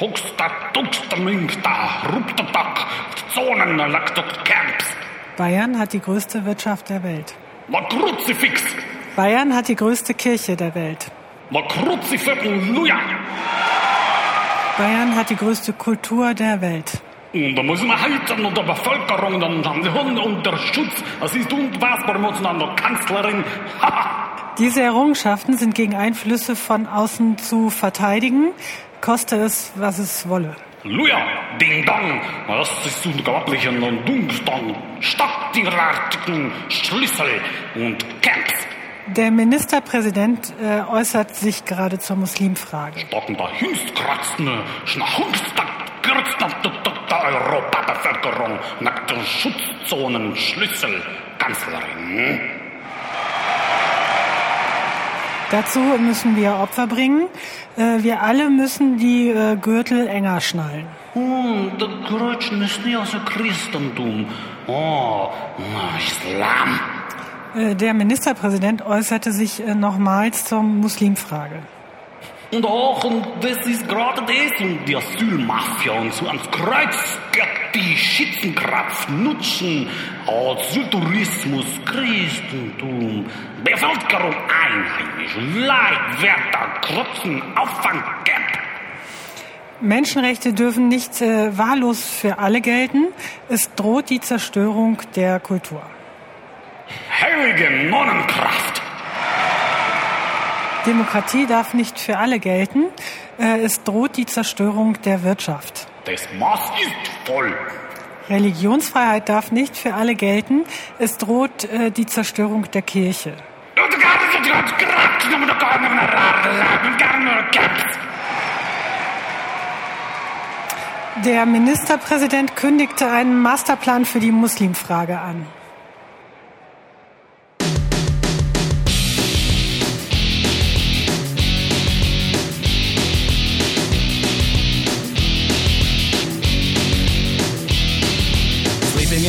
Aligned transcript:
Huxta, 0.00 0.46
duxta, 0.74 1.16
minkta, 1.16 1.74
ruptatak, 2.12 2.86
Zonen, 3.34 3.76
laktat, 3.76 4.44
camps. 4.44 4.86
Bayern 5.36 5.78
hat 5.78 5.92
die 5.92 6.00
größte 6.00 6.44
Wirtschaft 6.44 6.88
der 6.88 7.02
Welt. 7.02 7.34
Ma 7.68 7.80
Kruzifix, 7.82 8.62
Bayern 9.16 9.54
hat 9.54 9.68
die 9.68 9.74
größte 9.76 10.14
Kirche 10.14 10.56
der 10.56 10.74
Welt. 10.74 11.10
ma 11.50 11.62
Kruzifix. 11.62 12.26
Bayern 14.78 15.16
hat 15.16 15.30
die 15.30 15.36
größte 15.36 15.72
Kultur 15.72 16.34
der 16.34 16.60
Welt. 16.60 17.02
Und 17.34 17.56
da 17.56 17.62
müssen 17.62 17.88
wir 17.88 18.00
halten 18.00 18.44
und 18.46 18.56
der 18.56 18.62
Bevölkerung 18.62 19.40
dann 19.40 19.64
haben 19.64 19.82
die 19.82 19.90
Hunde 19.90 20.22
unter 20.22 20.56
Schutz. 20.56 20.94
Das 21.20 21.34
ist 21.34 21.52
unfassbar, 21.52 22.18
müssen 22.18 22.46
an 22.46 22.58
der 22.58 22.68
Kanzlerin. 22.76 23.44
Diese 24.58 24.82
Errungenschaften 24.82 25.56
sind 25.56 25.76
gegen 25.76 25.94
Einflüsse 25.94 26.56
von 26.56 26.88
außen 26.88 27.38
zu 27.38 27.70
verteidigen, 27.70 28.50
koste 29.00 29.36
es, 29.36 29.70
was 29.76 30.00
es 30.00 30.28
wolle. 30.28 30.56
Luja, 30.82 31.18
Ding 31.60 31.84
Dong, 31.84 32.20
das 32.48 32.68
ist 32.84 33.06
unglaublichen 33.06 33.80
und 33.80 34.04
Dungstong, 34.08 34.74
stadtdirartigen 34.98 36.50
Schlüssel 36.70 37.40
und 37.76 38.04
Camps. 38.20 38.54
Der 39.06 39.30
Ministerpräsident 39.30 40.52
äh, 40.60 40.80
äußert 40.90 41.36
sich 41.36 41.64
gerade 41.64 42.00
zur 42.00 42.16
Muslimfrage. 42.16 42.98
Stocken 42.98 43.36
da 43.36 43.48
Hünstkratzne, 43.52 44.64
Schnachungstag, 44.86 45.68
der 47.08 47.24
Europabevölkerung 47.24 48.58
nach 48.80 49.06
den 49.06 49.24
Schutzzonen 49.24 50.36
Schlüssel, 50.36 51.02
Kanzlerin. 51.38 52.57
Dazu 55.50 55.80
müssen 55.80 56.36
wir 56.36 56.56
Opfer 56.56 56.86
bringen. 56.86 57.26
Äh, 57.76 58.02
wir 58.02 58.22
alle 58.22 58.50
müssen 58.50 58.98
die 58.98 59.30
äh, 59.30 59.56
Gürtel 59.56 60.06
enger 60.06 60.42
schnallen. 60.42 60.86
Oh, 61.14 61.70
der 61.80 61.88
Grötschen 62.06 62.60
ist 62.60 62.84
nie 62.84 62.94
aus 62.96 63.12
dem 63.12 63.24
Christentum. 63.24 64.26
Oh, 64.66 65.28
Islam. 65.98 66.80
Äh, 67.54 67.74
der 67.74 67.94
Ministerpräsident 67.94 68.84
äußerte 68.84 69.32
sich 69.32 69.62
nochmals 69.74 70.44
zur 70.44 70.62
Muslimfrage. 70.62 71.62
Und 72.50 72.66
auch, 72.66 73.04
und 73.04 73.26
das 73.40 73.66
ist 73.66 73.88
gerade 73.88 74.22
das, 74.22 74.60
und 74.60 74.84
die 74.86 74.96
Asylmafia 74.96 75.92
und 75.92 76.12
so 76.12 76.26
ans 76.26 76.50
Kreuz 76.50 77.18
geht 77.32 77.44
die 77.74 77.96
Schützenkraft 77.96 79.10
nutzen, 79.10 79.86
Asyltourismus, 80.26 81.66
Christentum, 81.84 83.26
Bevölkerung 83.64 84.34
einheimisch, 84.34 85.36
Leitwärter, 85.54 86.80
Kreuzen, 86.80 87.42
Auffangcamp. 87.56 88.58
Menschenrechte 89.80 90.52
dürfen 90.52 90.88
nicht 90.88 91.20
äh, 91.20 91.56
wahllos 91.56 92.04
für 92.04 92.38
alle 92.38 92.60
gelten. 92.60 93.06
Es 93.48 93.74
droht 93.74 94.10
die 94.10 94.20
Zerstörung 94.20 94.98
der 95.16 95.40
Kultur. 95.40 95.82
Heilige 97.20 97.88
Nonnenkraft. 97.88 98.82
Demokratie 100.86 101.46
darf 101.46 101.74
nicht 101.74 101.98
für 101.98 102.18
alle 102.18 102.38
gelten. 102.38 102.84
Äh, 103.38 103.60
es 103.64 103.82
droht 103.82 104.16
die 104.16 104.26
Zerstörung 104.26 105.00
der 105.02 105.22
Wirtschaft. 105.22 105.86
Das 106.04 106.26
Maß 106.38 106.70
ist 106.80 107.26
voll. 107.26 107.54
Religionsfreiheit 108.28 109.28
darf 109.28 109.52
nicht 109.52 109.76
für 109.76 109.94
alle 109.94 110.14
gelten. 110.14 110.64
Es 110.98 111.18
droht 111.18 111.64
äh, 111.64 111.90
die 111.90 112.06
Zerstörung 112.06 112.70
der 112.70 112.82
Kirche. 112.82 113.34
Der 121.24 121.46
Ministerpräsident 121.46 122.54
kündigte 122.54 123.10
einen 123.10 123.40
Masterplan 123.40 124.04
für 124.04 124.20
die 124.20 124.30
Muslimfrage 124.30 125.18
an. 125.18 125.46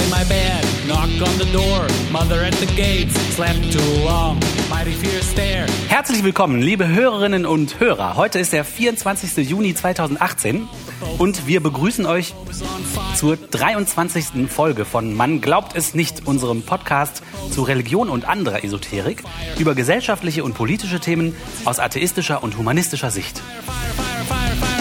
In 0.04 0.10
my 0.10 0.24
bed, 0.26 0.64
knock 0.88 1.10
on 1.28 1.38
the 1.38 1.52
door, 1.52 1.88
mother 2.12 2.44
at 2.44 2.54
the 2.56 2.66
gates, 2.76 3.14
slept 3.36 3.72
too 3.72 4.04
long, 4.04 4.40
mighty 4.70 4.92
fear 4.92 5.22
stare. 5.22 5.66
Herzlich 5.88 6.24
willkommen, 6.24 6.62
liebe 6.62 6.88
Hörerinnen 6.88 7.46
und 7.46 7.80
Hörer. 7.80 8.16
Heute 8.16 8.40
ist 8.40 8.54
der 8.54 8.64
24. 8.64 9.50
Juni 9.50 9.74
2018 9.74 10.68
und 11.18 11.48
wir 11.48 11.62
begrüßen 11.62 12.06
euch 12.06 12.34
zur 13.16 13.38
23. 13.38 14.50
Folge 14.50 14.86
von 14.86 15.14
Man 15.14 15.42
glaubt 15.42 15.76
es 15.76 15.94
nicht, 15.94 16.26
unserem 16.28 16.64
Podcast 16.64 17.22
zu 17.52 17.64
Religion 17.64 18.10
und 18.10 18.28
anderer 18.28 18.64
Esoterik 18.64 19.24
über 19.58 19.76
gesellschaftliche 19.76 20.44
und 20.44 20.54
politische 20.54 21.00
Themen 21.00 21.36
aus 21.66 21.80
atheistischer 21.80 22.44
und 22.44 22.58
humanistischer 22.58 23.12
Sicht. 23.12 23.40
Fire, 23.40 23.74
fire, 24.28 24.56
fire, 24.56 24.79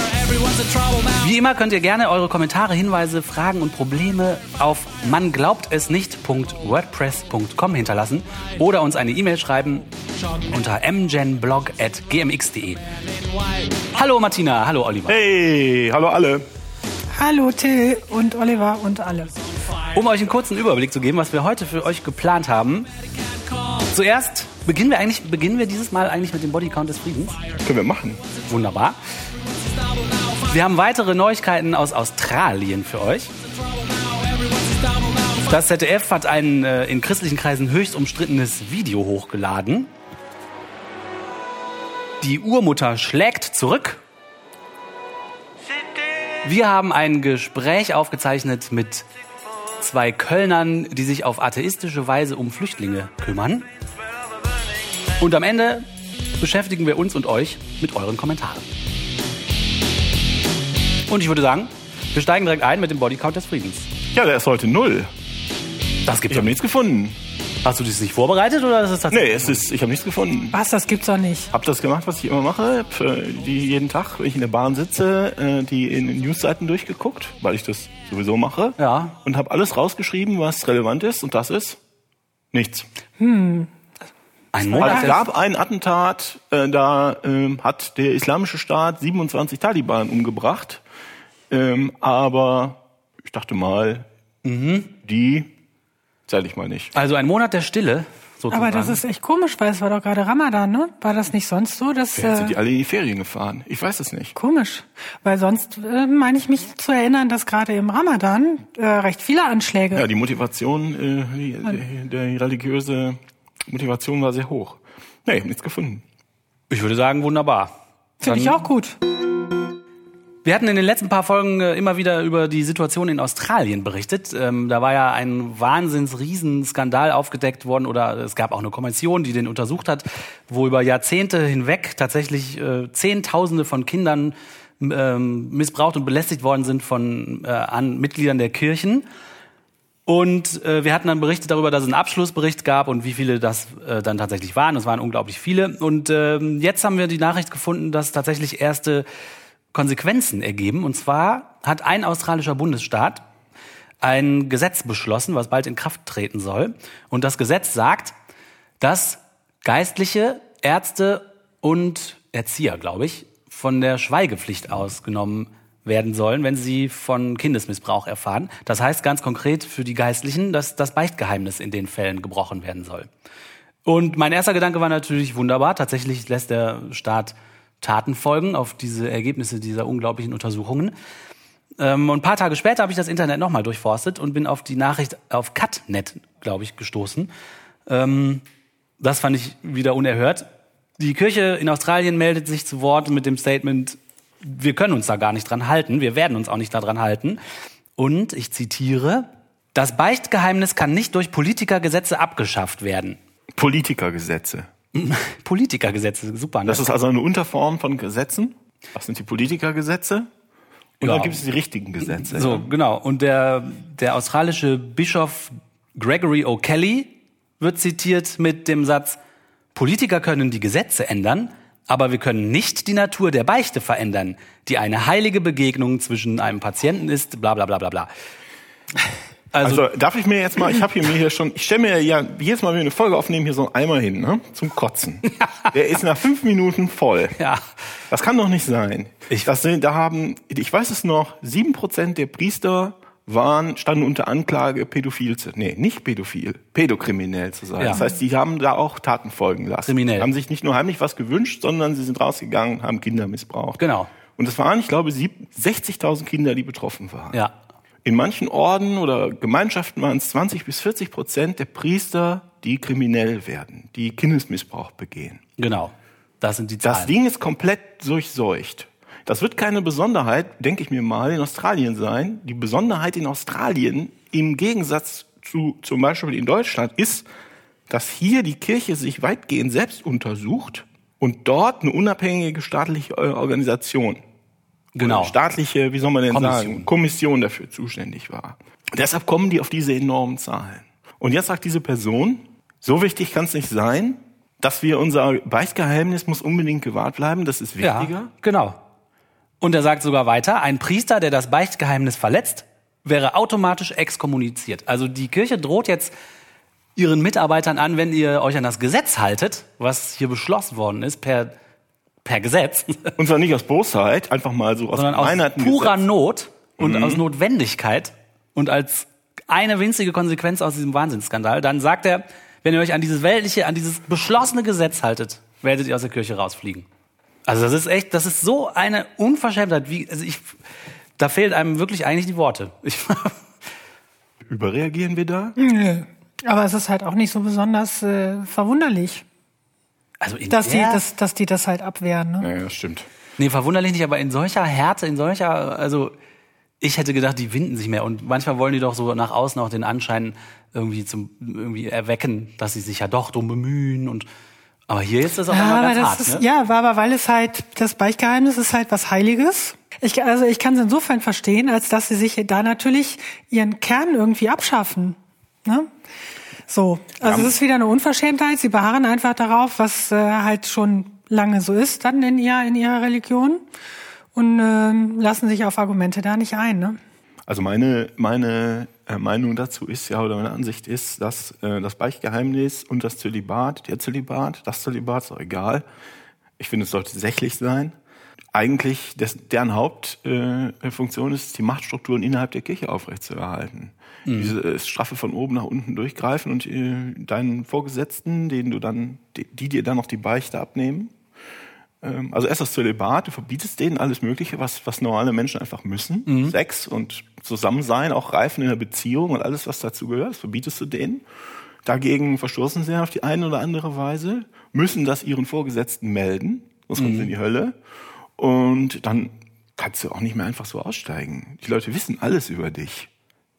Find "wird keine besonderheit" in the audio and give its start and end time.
269.42-270.46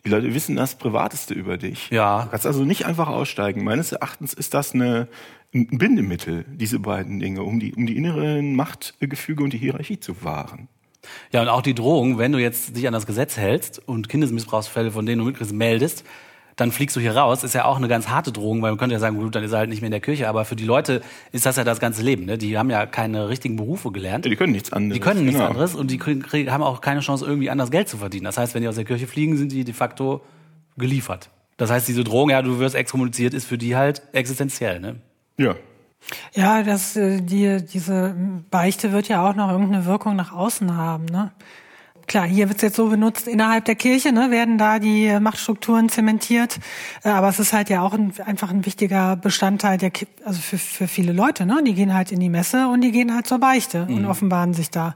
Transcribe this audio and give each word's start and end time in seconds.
Die 0.05 0.09
Leute 0.09 0.33
wissen 0.33 0.55
das 0.55 0.75
Privateste 0.75 1.33
über 1.33 1.57
dich. 1.57 1.89
Ja. 1.89 2.23
Du 2.23 2.29
kannst 2.29 2.45
also 2.45 2.63
nicht 2.63 2.85
einfach 2.85 3.09
aussteigen. 3.09 3.63
Meines 3.63 3.91
Erachtens 3.91 4.33
ist 4.33 4.53
das 4.53 4.73
eine, 4.73 5.07
ein 5.53 5.67
Bindemittel, 5.67 6.45
diese 6.47 6.79
beiden 6.79 7.19
Dinge, 7.19 7.43
um 7.43 7.59
die, 7.59 7.73
um 7.73 7.85
die 7.85 7.97
inneren 7.97 8.55
Machtgefüge 8.55 9.43
und 9.43 9.51
die 9.51 9.57
Hierarchie 9.57 9.99
zu 9.99 10.23
wahren. 10.23 10.69
Ja, 11.31 11.41
und 11.41 11.49
auch 11.49 11.61
die 11.61 11.75
Drohung, 11.75 12.17
wenn 12.17 12.31
du 12.31 12.39
jetzt 12.39 12.75
dich 12.75 12.87
an 12.87 12.93
das 12.93 13.05
Gesetz 13.05 13.37
hältst 13.37 13.79
und 13.87 14.09
Kindesmissbrauchsfälle, 14.09 14.91
von 14.91 15.05
denen 15.05 15.19
du 15.19 15.25
mitkriegst, 15.25 15.53
meldest, 15.53 16.03
dann 16.59 16.71
fliegst 16.71 16.95
du 16.95 16.99
hier 16.99 17.15
raus, 17.15 17.43
ist 17.43 17.55
ja 17.55 17.65
auch 17.65 17.77
eine 17.77 17.87
ganz 17.87 18.09
harte 18.09 18.31
Drohung, 18.31 18.61
weil 18.61 18.71
man 18.71 18.77
könnte 18.77 18.93
ja 18.93 18.99
sagen, 18.99 19.17
gut, 19.17 19.33
dann 19.35 19.43
ist 19.43 19.51
er 19.51 19.59
halt 19.59 19.69
nicht 19.69 19.81
mehr 19.81 19.87
in 19.87 19.91
der 19.91 19.99
Kirche, 19.99 20.27
aber 20.27 20.45
für 20.45 20.55
die 20.55 20.65
Leute 20.65 21.01
ist 21.31 21.45
das 21.45 21.55
ja 21.55 21.63
das 21.63 21.79
ganze 21.79 22.01
Leben. 22.01 22.25
Ne? 22.25 22.37
Die 22.37 22.57
haben 22.57 22.69
ja 22.69 22.85
keine 22.85 23.29
richtigen 23.29 23.55
Berufe 23.55 23.91
gelernt. 23.91 24.25
Ja, 24.25 24.29
die 24.29 24.35
können 24.35 24.51
nichts 24.51 24.73
anderes. 24.73 24.93
Die 24.93 24.99
können 24.99 25.25
nichts 25.25 25.39
genau. 25.39 25.49
anderes 25.49 25.75
und 25.75 25.91
die 25.91 25.97
kriegen, 25.97 26.51
haben 26.51 26.63
auch 26.63 26.81
keine 26.81 26.99
Chance, 26.99 27.25
irgendwie 27.25 27.49
anders 27.49 27.71
Geld 27.71 27.87
zu 27.87 27.97
verdienen. 27.97 28.25
Das 28.25 28.37
heißt, 28.37 28.53
wenn 28.55 28.61
die 28.61 28.67
aus 28.67 28.75
der 28.75 28.85
Kirche 28.85 29.07
fliegen, 29.07 29.37
sind 29.37 29.51
die 29.51 29.63
de 29.63 29.73
facto 29.73 30.21
geliefert. 30.77 31.29
Das 31.57 31.69
heißt, 31.69 31.87
diese 31.87 32.03
Drohung, 32.03 32.29
ja, 32.29 32.41
du 32.41 32.59
wirst 32.59 32.75
exkommuniziert, 32.75 33.33
ist 33.33 33.45
für 33.45 33.57
die 33.57 33.75
halt 33.75 34.01
existenziell. 34.13 34.79
Ne? 34.79 34.95
Ja. 35.37 35.55
Ja, 36.33 36.63
das, 36.63 36.95
äh, 36.95 37.21
die, 37.21 37.63
diese 37.65 38.15
Beichte 38.49 38.93
wird 38.93 39.09
ja 39.09 39.27
auch 39.27 39.35
noch 39.35 39.51
irgendeine 39.51 39.85
Wirkung 39.85 40.15
nach 40.15 40.31
außen 40.31 40.75
haben. 40.77 41.05
Ne? 41.05 41.31
Klar, 42.09 42.25
hier 42.27 42.47
wird 42.49 42.57
es 42.57 42.63
jetzt 42.63 42.75
so 42.75 42.89
benutzt, 42.89 43.27
innerhalb 43.27 43.65
der 43.65 43.75
Kirche 43.75 44.11
ne, 44.11 44.31
werden 44.31 44.57
da 44.57 44.79
die 44.79 45.15
Machtstrukturen 45.19 45.89
zementiert. 45.89 46.59
Äh, 47.03 47.09
Aber 47.09 47.29
es 47.29 47.37
ist 47.39 47.53
halt 47.53 47.69
ja 47.69 47.81
auch 47.83 47.93
ein, 47.93 48.11
einfach 48.25 48.49
ein 48.49 48.65
wichtiger 48.65 49.15
Bestandteil 49.15 49.77
der, 49.77 49.91
also 50.25 50.41
für, 50.41 50.57
für 50.57 50.87
viele 50.87 51.13
Leute. 51.13 51.45
Ne? 51.45 51.61
Die 51.65 51.75
gehen 51.75 51.93
halt 51.93 52.11
in 52.11 52.19
die 52.19 52.29
Messe 52.29 52.67
und 52.67 52.81
die 52.81 52.91
gehen 52.91 53.13
halt 53.13 53.27
zur 53.27 53.37
Beichte 53.37 53.83
und 53.85 54.05
offenbaren 54.05 54.55
sich 54.55 54.71
da. 54.71 54.95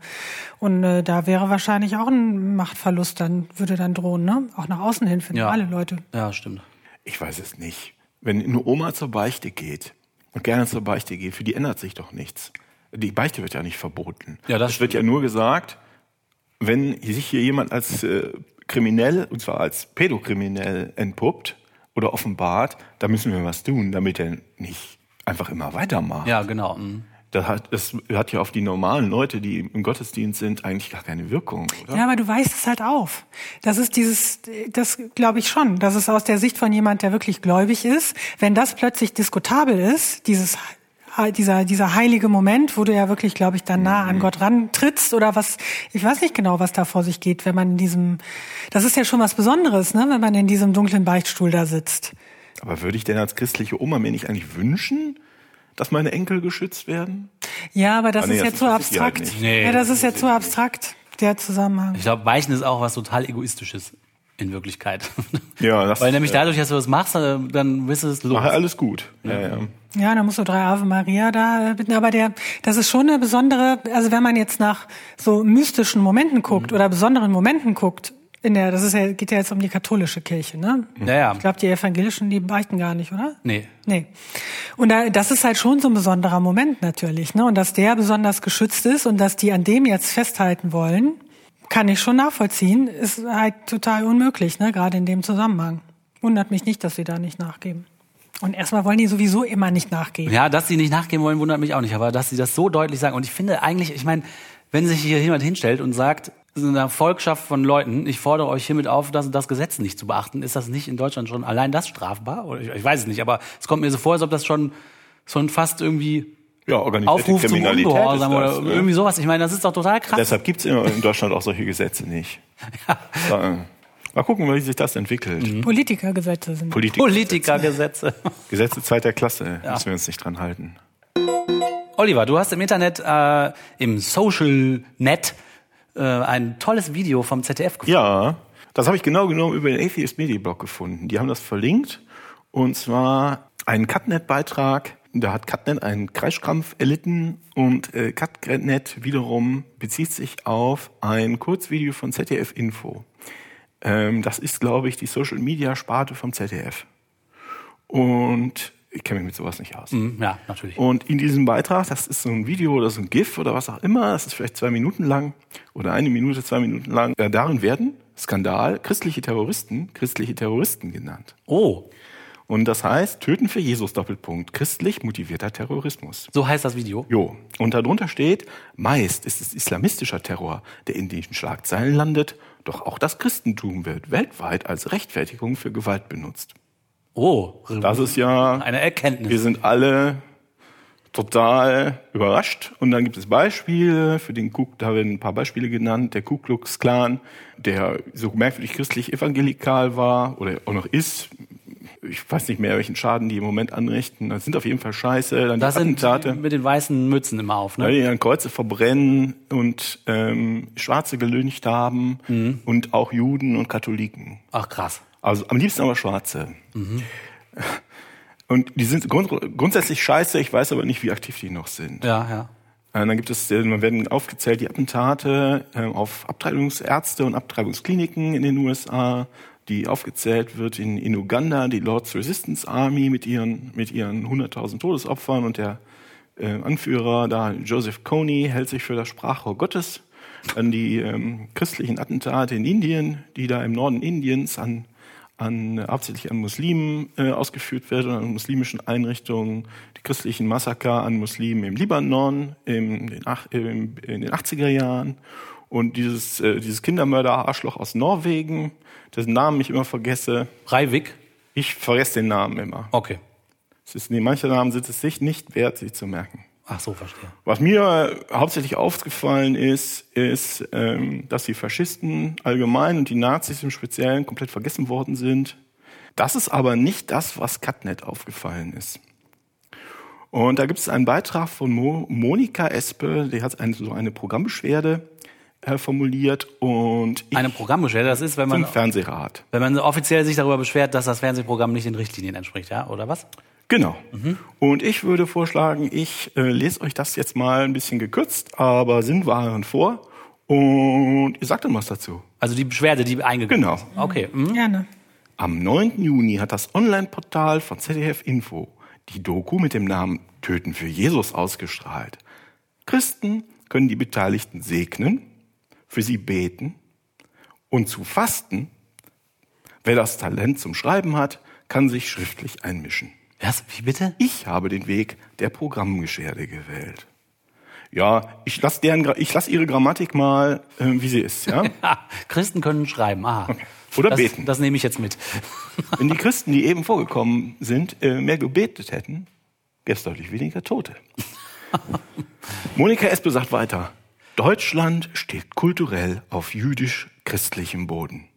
Und 0.58 0.84
äh, 0.84 1.04
da 1.04 1.28
wäre 1.28 1.50
wahrscheinlich 1.52 1.96
auch 1.98 2.08
ein 2.08 2.56
Machtverlust 2.56 3.20
dann, 3.20 3.48
würde 3.56 3.76
dann 3.76 3.94
drohen, 3.94 4.26
ne? 4.26 4.50
Auch 4.58 4.68
nach 4.68 4.80
außen 4.80 5.06
hin 5.06 5.22
für 5.22 5.36
Ja. 5.36 5.50
alle 5.50 5.66
Leute. 5.66 5.98
Ja, 6.16 6.34
stimmt. 6.34 6.62
Ich 7.04 7.22
weiß 7.22 7.38
es 7.40 7.60
nicht. 7.60 7.94
Wenn 8.22 8.42
eine 8.44 8.66
Oma 8.66 8.94
zur 8.94 9.10
Beichte 9.12 9.52
geht 9.52 9.94
und 10.32 10.44
gerne 10.44 10.66
zur 10.66 10.82
Beichte 10.82 11.16
geht, 11.18 11.36
für 11.36 11.44
die 11.44 11.54
ändert 11.54 11.78
sich 11.78 11.94
doch 11.94 12.12
nichts. 12.12 12.52
Die 12.92 13.12
Beichte 13.12 13.42
wird 13.44 13.54
ja 13.54 13.62
nicht 13.62 13.78
verboten. 13.78 14.40
Ja, 14.48 14.58
das 14.58 14.72
es 14.74 14.80
wird 14.80 14.94
ja 14.94 15.04
nur 15.04 15.22
gesagt, 15.22 15.78
wenn 16.68 17.02
sich 17.02 17.26
hier 17.26 17.42
jemand 17.42 17.72
als 17.72 18.04
äh, 18.04 18.32
kriminell, 18.68 19.28
und 19.30 19.42
zwar 19.42 19.60
als 19.60 19.86
pädokriminell 19.86 20.94
entpuppt 20.96 21.56
oder 21.96 22.14
offenbart, 22.14 22.78
da 23.00 23.08
müssen 23.08 23.32
wir 23.32 23.44
was 23.44 23.64
tun, 23.64 23.92
damit 23.92 24.20
er 24.20 24.38
nicht 24.58 25.00
einfach 25.26 25.50
immer 25.50 25.74
weitermacht. 25.74 26.28
Ja, 26.28 26.44
genau. 26.44 26.78
mhm. 26.78 27.04
Das 27.32 27.48
hat, 27.48 27.74
das 27.74 27.96
hat 28.14 28.32
ja 28.32 28.42
auf 28.42 28.52
die 28.52 28.62
normalen 28.62 29.10
Leute, 29.10 29.42
die 29.42 29.60
im 29.60 29.82
Gottesdienst 29.82 30.38
sind, 30.38 30.66
eigentlich 30.66 30.92
gar 30.92 31.02
keine 31.02 31.32
Wirkung, 31.32 31.66
oder? 31.82 31.98
Ja, 31.98 32.04
aber 32.04 32.16
du 32.16 32.28
weißt 32.28 32.54
es 32.54 32.68
halt 32.68 32.84
auf. 32.84 33.26
Das 33.64 33.80
ist 33.80 33.96
dieses, 33.96 34.42
das 34.70 35.00
glaube 35.16 35.40
ich 35.40 35.48
schon. 35.48 35.80
Das 35.80 35.96
ist 35.96 36.10
aus 36.10 36.24
der 36.24 36.38
Sicht 36.38 36.60
von 36.60 36.72
jemand, 36.72 37.02
der 37.02 37.12
wirklich 37.12 37.42
gläubig 37.42 37.86
ist. 37.86 38.16
Wenn 38.38 38.54
das 38.54 38.76
plötzlich 38.76 39.14
diskutabel 39.14 39.80
ist, 39.80 40.28
dieses, 40.28 40.60
dieser, 41.36 41.66
dieser 41.66 41.96
heilige 41.96 42.28
Moment, 42.30 42.78
wo 42.78 42.84
du 42.84 42.94
ja 42.94 43.10
wirklich, 43.10 43.34
glaube 43.34 43.56
ich, 43.58 43.64
dann 43.64 43.84
nah 43.84 44.04
an 44.06 44.20
Gott 44.20 44.42
rantrittst 44.42 45.14
oder 45.14 45.36
was, 45.36 45.58
ich 45.92 46.04
weiß 46.04 46.22
nicht 46.22 46.34
genau, 46.34 46.60
was 46.60 46.72
da 46.74 46.86
vor 46.86 47.04
sich 47.04 47.20
geht, 47.20 47.46
wenn 47.46 47.56
man 47.56 47.72
in 47.72 47.78
diesem, 47.78 48.18
das 48.72 48.84
ist 48.84 48.96
ja 48.96 49.06
schon 49.06 49.20
was 49.20 49.34
Besonderes, 49.36 49.94
ne, 49.94 50.06
wenn 50.10 50.22
man 50.22 50.34
in 50.36 50.48
diesem 50.48 50.74
dunklen 50.74 51.06
Beichtstuhl 51.06 51.52
da 51.52 51.66
sitzt. 51.66 52.14
Aber 52.62 52.82
würde 52.82 52.98
ich 52.98 53.04
denn 53.04 53.18
als 53.18 53.36
christliche 53.36 53.82
Oma 53.82 54.00
mir 54.00 54.12
nicht 54.12 54.30
eigentlich 54.30 54.56
wünschen, 54.56 55.20
dass 55.76 55.92
meine 55.92 56.12
Enkel 56.12 56.40
geschützt 56.42 56.88
werden? 56.88 57.30
Ja, 57.74 57.98
aber 58.00 58.12
das 58.12 58.26
Ah, 58.26 58.28
nee, 58.28 58.34
ist 58.36 58.44
ja 58.44 58.50
das 58.52 58.60
zu 58.60 58.66
halt 58.68 58.76
abstrakt. 58.76 59.20
nicht. 59.22 59.42
Nee, 59.42 59.64
ja, 59.64 59.72
das 59.72 59.90
ist 59.90 60.04
ja 60.04 60.14
zu 60.14 60.28
abstrakt, 60.32 60.96
der 61.20 61.38
Zusammenhang. 61.38 61.96
Ich 61.96 62.02
glaube, 62.04 62.26
Weichen 62.26 62.54
ist 62.54 62.64
auch 62.64 62.80
was 62.82 62.94
total 62.94 63.26
Egoistisches 63.26 63.94
in 64.38 64.52
Wirklichkeit. 64.52 65.10
Ja, 65.60 65.86
das- 65.86 66.02
Weil 66.02 66.12
nämlich 66.12 66.32
dadurch, 66.32 66.58
dass 66.58 66.70
du 66.70 66.76
das 66.76 66.88
machst, 66.88 67.16
äh, 67.16 67.38
dann 67.52 67.86
bist 67.88 68.04
du 68.04 68.08
es 68.08 68.24
los. 68.24 68.38
Ach, 68.42 68.52
alles 68.52 68.76
gut. 68.78 69.10
Ja, 69.24 69.40
ja. 69.40 69.58
Ja, 69.96 70.16
da 70.16 70.24
musst 70.24 70.40
du 70.40 70.44
drei 70.44 70.62
Ave 70.64 70.86
Maria 70.86 71.32
da 71.32 71.72
äh, 71.72 71.74
bitten. 71.76 71.94
Aber 71.94 72.10
der, 72.10 72.32
das 72.64 72.78
ist 72.78 72.90
schon 72.90 73.08
eine 73.08 73.20
besondere, 73.20 73.80
also 73.94 74.12
wenn 74.12 74.24
man 74.24 74.36
jetzt 74.36 74.60
nach 74.60 74.88
so 75.18 75.44
mystischen 75.44 76.02
Momenten 76.02 76.42
guckt 76.42 76.72
Mhm. 76.72 76.76
oder 76.76 76.90
besonderen 76.90 77.32
Momenten 77.32 77.76
guckt, 77.76 78.14
in 78.42 78.56
der, 78.56 78.72
das 78.72 78.82
ist 78.84 78.94
ja, 78.94 79.10
geht 79.14 79.32
ja 79.32 79.38
jetzt 79.38 79.52
um 79.54 79.60
die 79.60 79.70
katholische 79.70 80.20
Kirche, 80.20 80.58
ne? 80.58 80.84
Ja, 81.06 81.14
ja. 81.14 81.32
Ich 81.32 81.40
glaube, 81.40 81.58
die 81.60 81.68
Evangelischen, 81.68 82.30
die 82.30 82.42
beichten 82.42 82.78
gar 82.78 82.94
nicht, 82.94 83.14
oder? 83.14 83.36
Nee. 83.44 83.68
Nee. 83.86 84.08
Und 84.76 84.90
da, 84.90 85.08
das 85.10 85.32
ist 85.32 85.46
halt 85.46 85.58
schon 85.58 85.80
so 85.80 85.88
ein 85.88 85.94
besonderer 85.94 86.42
Moment 86.42 86.82
natürlich, 86.82 87.36
ne? 87.36 87.46
Und 87.46 87.56
dass 87.56 87.72
der 87.72 87.96
besonders 87.96 88.42
geschützt 88.42 88.86
ist 88.86 89.06
und 89.06 89.18
dass 89.18 89.38
die 89.38 89.54
an 89.54 89.64
dem 89.64 89.86
jetzt 89.86 90.12
festhalten 90.12 90.74
wollen, 90.74 91.14
kann 91.74 91.88
ich 91.88 92.00
schon 92.00 92.18
nachvollziehen, 92.18 92.88
ist 92.88 93.26
halt 93.26 93.56
total 93.66 94.04
unmöglich, 94.04 94.60
ne? 94.60 94.72
Gerade 94.72 94.96
in 94.96 95.08
dem 95.08 95.24
Zusammenhang. 95.24 95.82
Wundert 96.22 96.52
mich 96.52 96.66
nicht, 96.66 96.84
dass 96.84 96.96
sie 96.96 97.04
da 97.04 97.18
nicht 97.18 97.40
nachgeben. 97.40 97.88
Und 98.42 98.54
erstmal 98.54 98.86
wollen 98.86 99.00
die 99.00 99.08
sowieso 99.08 99.44
immer 99.44 99.72
nicht 99.72 99.90
nachgeben. 99.90 100.32
Ja, 100.32 100.50
dass 100.50 100.68
sie 100.68 100.78
nicht 100.78 100.92
nachgeben 100.92 101.24
wollen, 101.24 101.40
wundert 101.40 101.60
mich 101.60 101.74
auch 101.74 101.82
nicht. 101.82 101.96
Aber 101.96 102.12
dass 102.12 102.30
sie 102.30 102.38
das 102.38 102.54
so 102.54 102.70
deutlich 102.70 103.00
sagen. 103.00 103.16
Und 103.16 103.26
ich 103.26 103.32
finde 103.32 103.64
eigentlich, 103.64 103.92
ich 103.92 104.06
meine, 104.06 104.22
wenn 104.70 104.86
sich 104.86 105.02
hier 105.02 105.20
jemand 105.20 105.42
hinstellt 105.42 105.82
und 105.82 105.94
sagt, 105.94 106.32
so 106.54 106.68
eine 106.68 106.90
Volkschaft 106.90 107.44
von 107.44 107.64
Leuten, 107.64 108.06
ich 108.06 108.20
fordere 108.20 108.50
euch 108.50 108.68
hiermit 108.68 108.88
auf, 108.88 109.10
das, 109.10 109.32
das 109.32 109.48
Gesetz 109.48 109.80
nicht 109.80 109.98
zu 109.98 110.06
beachten, 110.06 110.44
ist 110.44 110.56
das 110.56 110.68
nicht 110.68 110.88
in 110.88 110.96
Deutschland 110.96 111.28
schon 111.28 111.44
allein 111.44 111.72
das 111.72 111.88
strafbar? 111.88 112.60
Ich, 112.62 112.68
ich 112.68 112.84
weiß 112.84 113.00
es 113.00 113.08
nicht, 113.08 113.20
aber 113.20 113.40
es 113.60 113.68
kommt 113.68 113.82
mir 113.82 113.90
so 113.90 113.98
vor, 113.98 114.14
als 114.14 114.22
ob 114.22 114.30
das 114.30 114.46
schon, 114.46 114.74
schon 115.26 115.50
fast 115.50 115.82
irgendwie 115.82 116.38
Ja, 116.66 116.78
organisierte 116.78 117.12
Aufruf 117.12 117.42
zum 117.42 117.50
Kriminalität 117.52 117.88
Ungehorsam 117.88 118.32
ist 118.32 118.38
oder 118.38 118.48
das, 118.48 118.62
ne? 118.62 118.72
irgendwie 118.72 118.94
sowas. 118.94 119.18
Ich 119.18 119.26
meine, 119.26 119.44
das 119.44 119.52
ist 119.52 119.66
doch 119.66 119.74
total 119.74 120.00
krass. 120.00 120.18
Deshalb 120.18 120.44
gibt's 120.44 120.66
in 120.66 121.02
Deutschland 121.02 121.34
auch 121.34 121.42
solche 121.42 121.66
Gesetze 121.66 122.08
nicht. 122.08 122.40
Ja. 123.30 123.66
Mal 124.16 124.24
gucken, 124.24 124.54
wie 124.54 124.60
sich 124.62 124.76
das 124.76 124.96
entwickelt. 124.96 125.42
Mhm. 125.42 125.62
Politikergesetze 125.62 126.56
sind. 126.56 126.70
Politik 126.70 127.00
Politikergesetze. 127.00 128.14
Gesetze 128.50 128.82
zweiter 128.84 129.12
Klasse, 129.12 129.60
müssen 129.68 129.86
wir 129.86 129.94
uns 129.94 130.06
nicht 130.06 130.24
dran 130.24 130.40
halten. 130.40 130.76
Oliver, 131.98 132.26
du 132.28 132.38
hast 132.38 132.54
im 132.54 132.62
Internet, 132.62 133.00
äh, 133.00 133.52
im 133.80 133.98
Social 133.98 134.84
Net, 135.00 135.34
äh, 135.96 136.02
ein 136.02 136.60
tolles 136.60 136.94
Video 136.94 137.24
vom 137.24 137.42
ZDF 137.42 137.80
gefunden. 137.80 137.92
Ja, 137.92 138.36
das 138.74 138.86
habe 138.88 138.98
ich 138.98 139.04
genau 139.04 139.28
genommen 139.28 139.56
über 139.56 139.70
den 139.70 139.84
Atheist 139.84 140.18
Media 140.18 140.40
Blog 140.40 140.60
gefunden. 140.60 141.08
Die 141.08 141.20
haben 141.20 141.28
das 141.28 141.40
verlinkt 141.40 142.02
und 142.52 142.76
zwar 142.76 143.50
einen 143.66 143.88
Cutnet-Beitrag. 143.88 144.96
Da 145.16 145.32
hat 145.32 145.46
Cutnet 145.46 145.84
einen 145.84 146.12
Kreischkrampf 146.12 146.76
erlitten 146.80 147.40
und 147.54 147.94
äh, 147.94 148.12
Cutnet 148.14 149.04
wiederum 149.04 149.64
bezieht 149.78 150.12
sich 150.12 150.48
auf 150.48 150.90
ein 151.02 151.38
Kurzvideo 151.38 151.94
von 151.94 152.12
ZDF 152.12 152.52
Info. 152.56 153.06
Ähm, 153.82 154.24
das 154.24 154.40
ist, 154.40 154.60
glaube 154.60 154.90
ich, 154.90 154.98
die 154.98 155.06
Social 155.06 155.38
Media 155.38 155.76
Sparte 155.76 156.16
vom 156.16 156.34
ZDF. 156.34 156.88
Und 157.88 158.74
ich 158.90 159.04
kenne 159.04 159.20
mich 159.20 159.28
mit 159.28 159.36
sowas 159.36 159.60
nicht 159.60 159.76
aus. 159.76 159.92
Hm, 159.92 160.18
Ja, 160.20 160.40
natürlich. 160.48 160.78
Und 160.78 161.10
in 161.10 161.18
diesem 161.20 161.46
Beitrag, 161.46 161.88
das 161.88 162.08
ist 162.08 162.24
so 162.24 162.30
ein 162.30 162.48
Video 162.48 162.74
oder 162.74 162.90
so 162.90 163.02
ein 163.02 163.10
GIF 163.10 163.38
oder 163.38 163.54
was 163.54 163.70
auch 163.70 163.82
immer, 163.84 164.12
das 164.14 164.26
ist 164.28 164.34
vielleicht 164.34 164.58
zwei 164.58 164.72
Minuten 164.72 165.04
lang 165.04 165.34
oder 165.74 165.94
eine 165.94 166.10
Minute, 166.10 166.44
zwei 166.44 166.60
Minuten 166.60 166.90
lang, 166.92 167.14
äh, 167.18 167.30
darin 167.30 167.62
werden, 167.62 167.96
Skandal, 168.18 168.80
christliche 168.80 169.22
Terroristen, 169.22 169.92
christliche 169.94 170.36
Terroristen 170.36 170.92
genannt. 170.92 171.36
Oh, 171.46 171.90
Und 172.54 172.66
das 172.66 172.84
heißt, 172.84 173.20
töten 173.20 173.50
für 173.50 173.60
Jesus 173.60 173.94
Doppelpunkt, 173.94 174.54
christlich 174.54 175.02
motivierter 175.02 175.52
Terrorismus. 175.52 176.28
so 176.32 176.48
heißt 176.48 176.64
das 176.64 176.76
Video. 176.76 177.04
Jo. 177.10 177.36
Und 177.58 177.74
darunter 177.74 178.08
steht, 178.08 178.46
meist 178.76 179.26
ist 179.26 179.42
es 179.42 179.56
islamistischer 179.56 180.22
Terror, 180.22 180.62
der 180.86 180.96
in 180.96 181.10
den 181.10 181.24
Schlagzeilen 181.24 181.96
landet, 181.96 182.36
doch 182.64 182.84
auch 182.86 183.00
das 183.00 183.18
Christentum 183.18 183.88
wird 183.88 184.12
weltweit 184.12 184.68
als 184.68 184.92
Rechtfertigung 184.92 185.56
für 185.56 185.72
Gewalt 185.72 186.10
benutzt. 186.10 186.54
Oh, 187.16 187.56
Das 187.82 187.98
ist 187.98 188.18
ja 188.18 188.60
eine 188.60 188.80
Erkenntnis. 188.80 189.32
Wir 189.32 189.40
sind 189.40 189.64
alle 189.66 190.22
total 191.12 192.02
überrascht. 192.14 192.74
Und 192.80 192.92
dann 192.92 193.04
gibt 193.04 193.18
es 193.18 193.26
Beispiele, 193.26 194.20
für 194.20 194.34
den 194.34 194.54
Ku, 194.54 194.68
da 194.78 194.94
werden 194.94 195.14
ein 195.14 195.20
paar 195.20 195.34
Beispiele 195.34 195.70
genannt. 195.70 196.14
Der 196.14 196.22
Ku 196.22 196.38
Klux 196.38 196.78
Klan, 196.78 197.20
der 197.58 198.00
so 198.14 198.32
merkwürdig 198.36 198.74
christlich 198.74 199.12
evangelikal 199.12 199.96
war 199.96 200.40
oder 200.40 200.62
auch 200.66 200.74
noch 200.74 200.86
ist. 200.86 201.30
Ich 202.10 202.30
weiß 202.30 202.48
nicht 202.50 202.60
mehr, 202.60 202.76
welchen 202.76 202.96
Schaden 202.96 203.30
die 203.30 203.38
im 203.38 203.44
Moment 203.44 203.72
anrichten. 203.74 204.30
Das 204.30 204.44
sind 204.46 204.56
auf 204.56 204.66
jeden 204.66 204.80
Fall 204.80 204.94
scheiße. 204.94 205.48
Dann 205.48 205.60
Das 205.60 205.76
die 205.76 205.80
sind 205.82 206.04
Attentate. 206.04 206.34
mit 206.40 206.52
den 206.52 206.64
weißen 206.64 207.08
Mützen 207.08 207.40
immer 207.40 207.56
auf, 207.56 207.78
Ja, 207.78 207.86
ne? 207.88 207.92
die 207.94 208.02
dann 208.04 208.20
Kreuze 208.20 208.50
verbrennen 208.50 209.36
und 209.50 210.00
ähm, 210.08 210.68
Schwarze 210.76 211.18
gelyncht 211.18 211.66
haben 211.66 212.20
Mhm. 212.28 212.60
und 212.66 212.94
auch 212.94 213.14
Juden 213.14 213.56
und 213.56 213.70
Katholiken. 213.70 214.40
Ach 214.52 214.68
krass. 214.70 215.02
Also 215.22 215.46
am 215.48 215.58
liebsten 215.58 215.82
aber 215.82 215.96
Schwarze. 215.96 216.50
Und 218.48 218.72
die 218.76 218.84
sind 218.84 219.08
grund 219.10 219.30
grundsätzlich 219.58 220.04
scheiße, 220.04 220.40
ich 220.40 220.52
weiß 220.52 220.74
aber 220.74 220.86
nicht, 220.86 221.02
wie 221.02 221.12
aktiv 221.12 221.40
die 221.40 221.50
noch 221.50 221.68
sind. 221.68 222.04
Ja, 222.04 222.28
ja. 222.30 222.50
Äh, 223.02 223.06
Dann 223.08 223.16
gibt 223.16 223.30
es, 223.30 223.48
dann 223.48 223.82
werden 223.82 224.08
aufgezählt 224.10 224.62
die 224.62 224.70
Attentate 224.70 225.66
äh, 225.74 225.86
auf 225.86 226.28
Abtreibungsärzte 226.30 227.26
und 227.26 227.36
Abtreibungskliniken 227.36 228.36
in 228.36 228.44
den 228.44 228.58
USA, 228.58 229.28
die 229.70 229.88
aufgezählt 229.88 230.58
wird 230.58 230.80
in, 230.80 230.98
in 230.98 231.16
Uganda, 231.16 231.68
die 231.68 231.80
Lord's 231.80 232.16
Resistance 232.16 232.68
Army 232.68 233.10
mit 233.10 233.26
ihren, 233.26 233.72
mit 233.76 233.92
ihren 233.92 234.28
100.000 234.28 234.80
Todesopfern 234.80 235.44
und 235.44 235.58
der 235.58 235.80
äh, 236.38 236.62
Anführer 236.62 237.28
da, 237.28 237.52
Joseph 237.52 238.04
Kony, 238.04 238.50
hält 238.52 238.70
sich 238.70 238.84
für 238.84 238.96
das 238.96 239.08
Sprachrohr 239.08 239.58
Gottes. 239.58 240.02
Dann 240.56 240.72
die 240.72 240.98
ähm, 240.98 241.48
christlichen 241.54 242.00
Attentate 242.00 242.56
in 242.56 242.66
Indien, 242.66 243.24
die 243.38 243.48
da 243.48 243.64
im 243.64 243.72
Norden 243.72 244.02
Indiens 244.02 244.60
an 244.60 244.86
an 245.38 245.78
äh, 245.78 245.86
hauptsächlich 245.90 246.32
an 246.32 246.38
Muslimen 246.38 247.10
äh, 247.18 247.32
ausgeführt 247.32 247.90
werden, 247.92 248.12
an 248.12 248.34
muslimischen 248.34 248.80
Einrichtungen, 248.88 249.68
die 249.98 250.02
christlichen 250.04 250.48
Massaker 250.48 251.04
an 251.04 251.18
Muslimen 251.18 251.64
im 251.64 251.76
Libanon 251.76 252.56
im, 252.66 253.08
den 253.08 253.22
ach, 253.26 253.48
im, 253.50 253.96
in 254.06 254.22
den 254.22 254.30
80er 254.30 254.68
Jahren 254.68 255.18
Und 255.70 255.98
dieses, 255.98 256.40
äh, 256.40 256.60
dieses 256.60 256.82
Kindermörder-Arschloch 256.82 257.78
aus 257.78 257.96
Norwegen, 257.96 258.72
dessen 259.16 259.34
Namen 259.34 259.60
ich 259.62 259.70
immer 259.70 259.86
vergesse, 259.86 260.48
Breivik? 260.66 261.14
ich 261.54 261.76
vergesse 261.76 262.16
den 262.16 262.28
Namen 262.28 262.58
immer. 262.58 262.88
Okay. 262.92 263.20
Es 263.86 263.96
ist, 263.96 264.12
nee, 264.12 264.20
manche 264.20 264.48
Namen 264.48 264.72
sind 264.72 264.88
es 264.88 265.02
sich 265.02 265.22
nicht 265.22 265.56
wert, 265.56 265.78
sich 265.78 265.94
zu 265.94 266.08
merken. 266.08 266.46
Ach 266.66 266.80
so, 266.80 266.94
verstehe. 266.94 267.30
Was 267.44 267.60
mir 267.60 268.18
äh, 268.32 268.34
hauptsächlich 268.34 268.78
aufgefallen 268.78 269.56
ist, 269.56 270.12
ist, 270.14 270.68
ähm, 270.72 271.28
dass 271.28 271.44
die 271.44 271.54
Faschisten 271.54 272.38
allgemein 272.44 272.98
und 272.98 273.10
die 273.10 273.16
Nazis 273.16 273.64
im 273.64 273.72
Speziellen 273.72 274.26
komplett 274.26 274.50
vergessen 274.50 274.88
worden 274.88 275.16
sind. 275.16 275.58
Das 276.16 276.36
ist 276.36 276.50
aber 276.50 276.76
nicht 276.76 277.12
das, 277.12 277.38
was 277.38 277.60
Katnet 277.60 278.04
aufgefallen 278.04 278.74
ist. 278.74 279.00
Und 280.32 280.58
da 280.58 280.66
gibt 280.66 280.80
es 280.80 280.90
einen 280.90 281.06
Beitrag 281.06 281.50
von 281.50 281.70
Mo 281.70 282.06
Monika 282.10 282.68
Espe, 282.68 283.30
die 283.32 283.44
hat 283.44 283.60
eine, 283.60 283.74
so 283.74 283.92
eine 283.92 284.12
Programmbeschwerde 284.12 285.08
formuliert 285.78 286.48
und 286.60 287.26
ich 287.30 287.38
Eine 287.38 287.50
Programmbeschwerde, 287.50 288.10
das 288.10 288.22
ist, 288.22 288.38
wenn 288.38 288.50
man, 288.50 288.64
zum 288.64 288.72
Fernsehrat. 288.72 289.44
wenn 289.52 289.62
man 289.62 289.78
offiziell 289.80 290.24
sich 290.26 290.36
darüber 290.36 290.58
beschwert, 290.58 290.94
dass 290.94 291.06
das 291.06 291.20
Fernsehprogramm 291.20 291.74
nicht 291.74 291.86
den 291.86 291.96
Richtlinien 291.96 292.36
entspricht, 292.36 292.70
ja, 292.70 292.88
oder 292.88 293.08
was? 293.08 293.28
Genau. 293.70 293.96
Und 294.60 294.84
ich 294.84 295.04
würde 295.04 295.26
vorschlagen, 295.26 295.90
ich 295.92 296.32
äh, 296.36 296.42
lese 296.42 296.82
euch 296.82 296.94
das 296.94 297.16
jetzt 297.16 297.36
mal 297.36 297.64
ein 297.64 297.74
bisschen 297.74 297.98
gekürzt, 297.98 298.60
aber 298.60 299.02
sinnwahrend 299.02 299.66
vor. 299.66 300.02
Und 300.48 301.36
ihr 301.40 301.48
sagt 301.48 301.66
dann 301.66 301.74
was 301.74 301.88
dazu. 301.88 302.22
Also 302.40 302.54
die 302.56 302.66
Beschwerde, 302.66 303.04
die 303.04 303.24
eingegangen 303.24 303.62
Genau. 303.62 303.76
ist. 303.76 303.86
Okay. 303.96 304.30
Mhm. 304.32 304.54
Gerne. 304.54 304.86
Am 305.38 305.60
9. 305.64 305.94
Juni 306.04 306.36
hat 306.36 306.52
das 306.52 306.76
Online-Portal 306.76 307.62
von 307.62 307.80
ZDF 307.80 308.22
Info 308.26 308.68
die 309.10 309.24
Doku 309.24 309.58
mit 309.60 309.74
dem 309.74 309.86
Namen 309.86 310.20
Töten 310.42 310.74
für 310.74 310.86
Jesus 310.88 311.34
ausgestrahlt. 311.34 312.18
Christen 312.86 313.44
können 313.70 313.88
die 313.88 313.96
Beteiligten 313.96 314.62
segnen, 314.62 315.22
für 315.94 316.02
sie 316.02 316.18
beten 316.18 316.74
und 317.70 317.88
zu 317.88 318.04
fasten. 318.04 318.70
Wer 319.84 319.96
das 319.96 320.18
Talent 320.18 320.60
zum 320.60 320.74
Schreiben 320.74 321.16
hat, 321.16 321.40
kann 321.68 321.88
sich 321.90 322.10
schriftlich 322.10 322.64
einmischen. 322.66 323.12
Was? 323.40 323.64
Wie 323.76 323.84
bitte? 323.84 324.16
Ich 324.18 324.48
habe 324.48 324.70
den 324.70 324.88
Weg 324.88 325.18
der 325.40 325.50
Programmgeschwerde 325.50 326.48
gewählt. 326.48 327.06
Ja, 327.92 328.42
ich 328.46 328.60
lasse 328.62 328.82
deren, 328.82 329.06
Gra- 329.06 329.18
ich 329.18 329.32
lass 329.34 329.48
ihre 329.48 329.68
Grammatik 329.68 330.16
mal, 330.16 330.64
äh, 330.80 330.86
wie 330.88 331.08
sie 331.10 331.20
ist, 331.20 331.46
ja. 331.46 331.64
Christen 332.28 332.60
können 332.62 332.88
schreiben. 332.88 333.24
Aha. 333.26 333.56
Oder 333.96 334.10
das, 334.10 334.18
beten. 334.18 334.46
Das 334.46 334.58
nehme 334.58 334.78
ich 334.78 334.82
jetzt 334.84 334.98
mit. 334.98 335.16
Wenn 336.00 336.10
die 336.10 336.16
Christen, 336.18 336.54
die 336.54 336.66
eben 336.66 336.84
vorgekommen 336.84 337.56
sind, 337.60 337.98
äh, 338.02 338.20
mehr 338.20 338.40
gebetet 338.40 338.92
hätten, 338.92 339.28
gäbe 339.86 339.96
es 339.98 340.04
deutlich 340.04 340.32
weniger 340.32 340.64
Tote. 340.64 340.96
Monika 342.78 343.06
Espe 343.08 343.30
sagt 343.30 343.52
weiter, 343.52 343.92
Deutschland 344.36 345.12
steht 345.14 345.54
kulturell 345.54 346.24
auf 346.32 346.56
jüdisch-christlichem 346.56 347.86
Boden. 347.86 348.30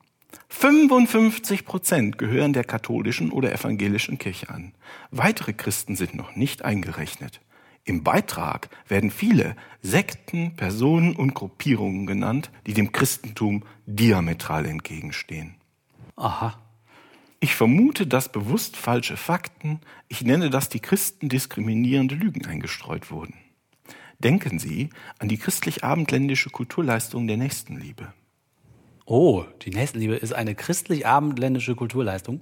55 0.50 1.65
Prozent 1.65 2.19
gehören 2.19 2.53
der 2.53 2.65
katholischen 2.65 3.33
oder 3.33 3.50
evangelischen 3.50 4.19
Kirche 4.19 4.50
an. 4.50 4.75
Weitere 5.11 5.55
Christen 5.55 5.97
sind 5.97 6.15
noch 6.15 6.37
nicht 6.37 6.67
eingerechnet. 6.67 7.41
Im 7.85 8.05
Beitrag 8.05 8.69
werden 8.88 9.11
viele 9.11 9.57
Sekten, 9.81 10.55
Personen 10.55 11.17
und 11.17 11.33
Gruppierungen 11.33 12.05
genannt, 12.05 12.50
die 12.67 12.75
dem 12.75 12.93
Christentum 12.93 13.65
diametral 13.87 14.67
entgegenstehen. 14.67 15.55
Aha. 16.17 16.61
Ich 17.41 17.55
vermute, 17.55 18.07
dass 18.07 18.31
bewusst 18.31 18.76
falsche 18.76 19.17
Fakten, 19.17 19.81
ich 20.09 20.21
nenne 20.21 20.50
das 20.50 20.69
die 20.69 20.81
Christen 20.81 21.31
diskriminierende 21.31 22.17
Lügen 22.17 22.45
eingestreut 22.45 23.11
wurden. 23.11 23.35
Denken 24.26 24.59
Sie 24.59 24.90
an 25.21 25.28
die 25.28 25.37
christlich-abendländische 25.37 26.50
Kulturleistung 26.50 27.28
der 27.28 27.37
Nächstenliebe. 27.37 28.12
Oh, 29.04 29.45
die 29.62 29.71
Nächstenliebe 29.71 30.16
ist 30.16 30.32
eine 30.32 30.56
christlich-abendländische 30.56 31.76
Kulturleistung. 31.76 32.41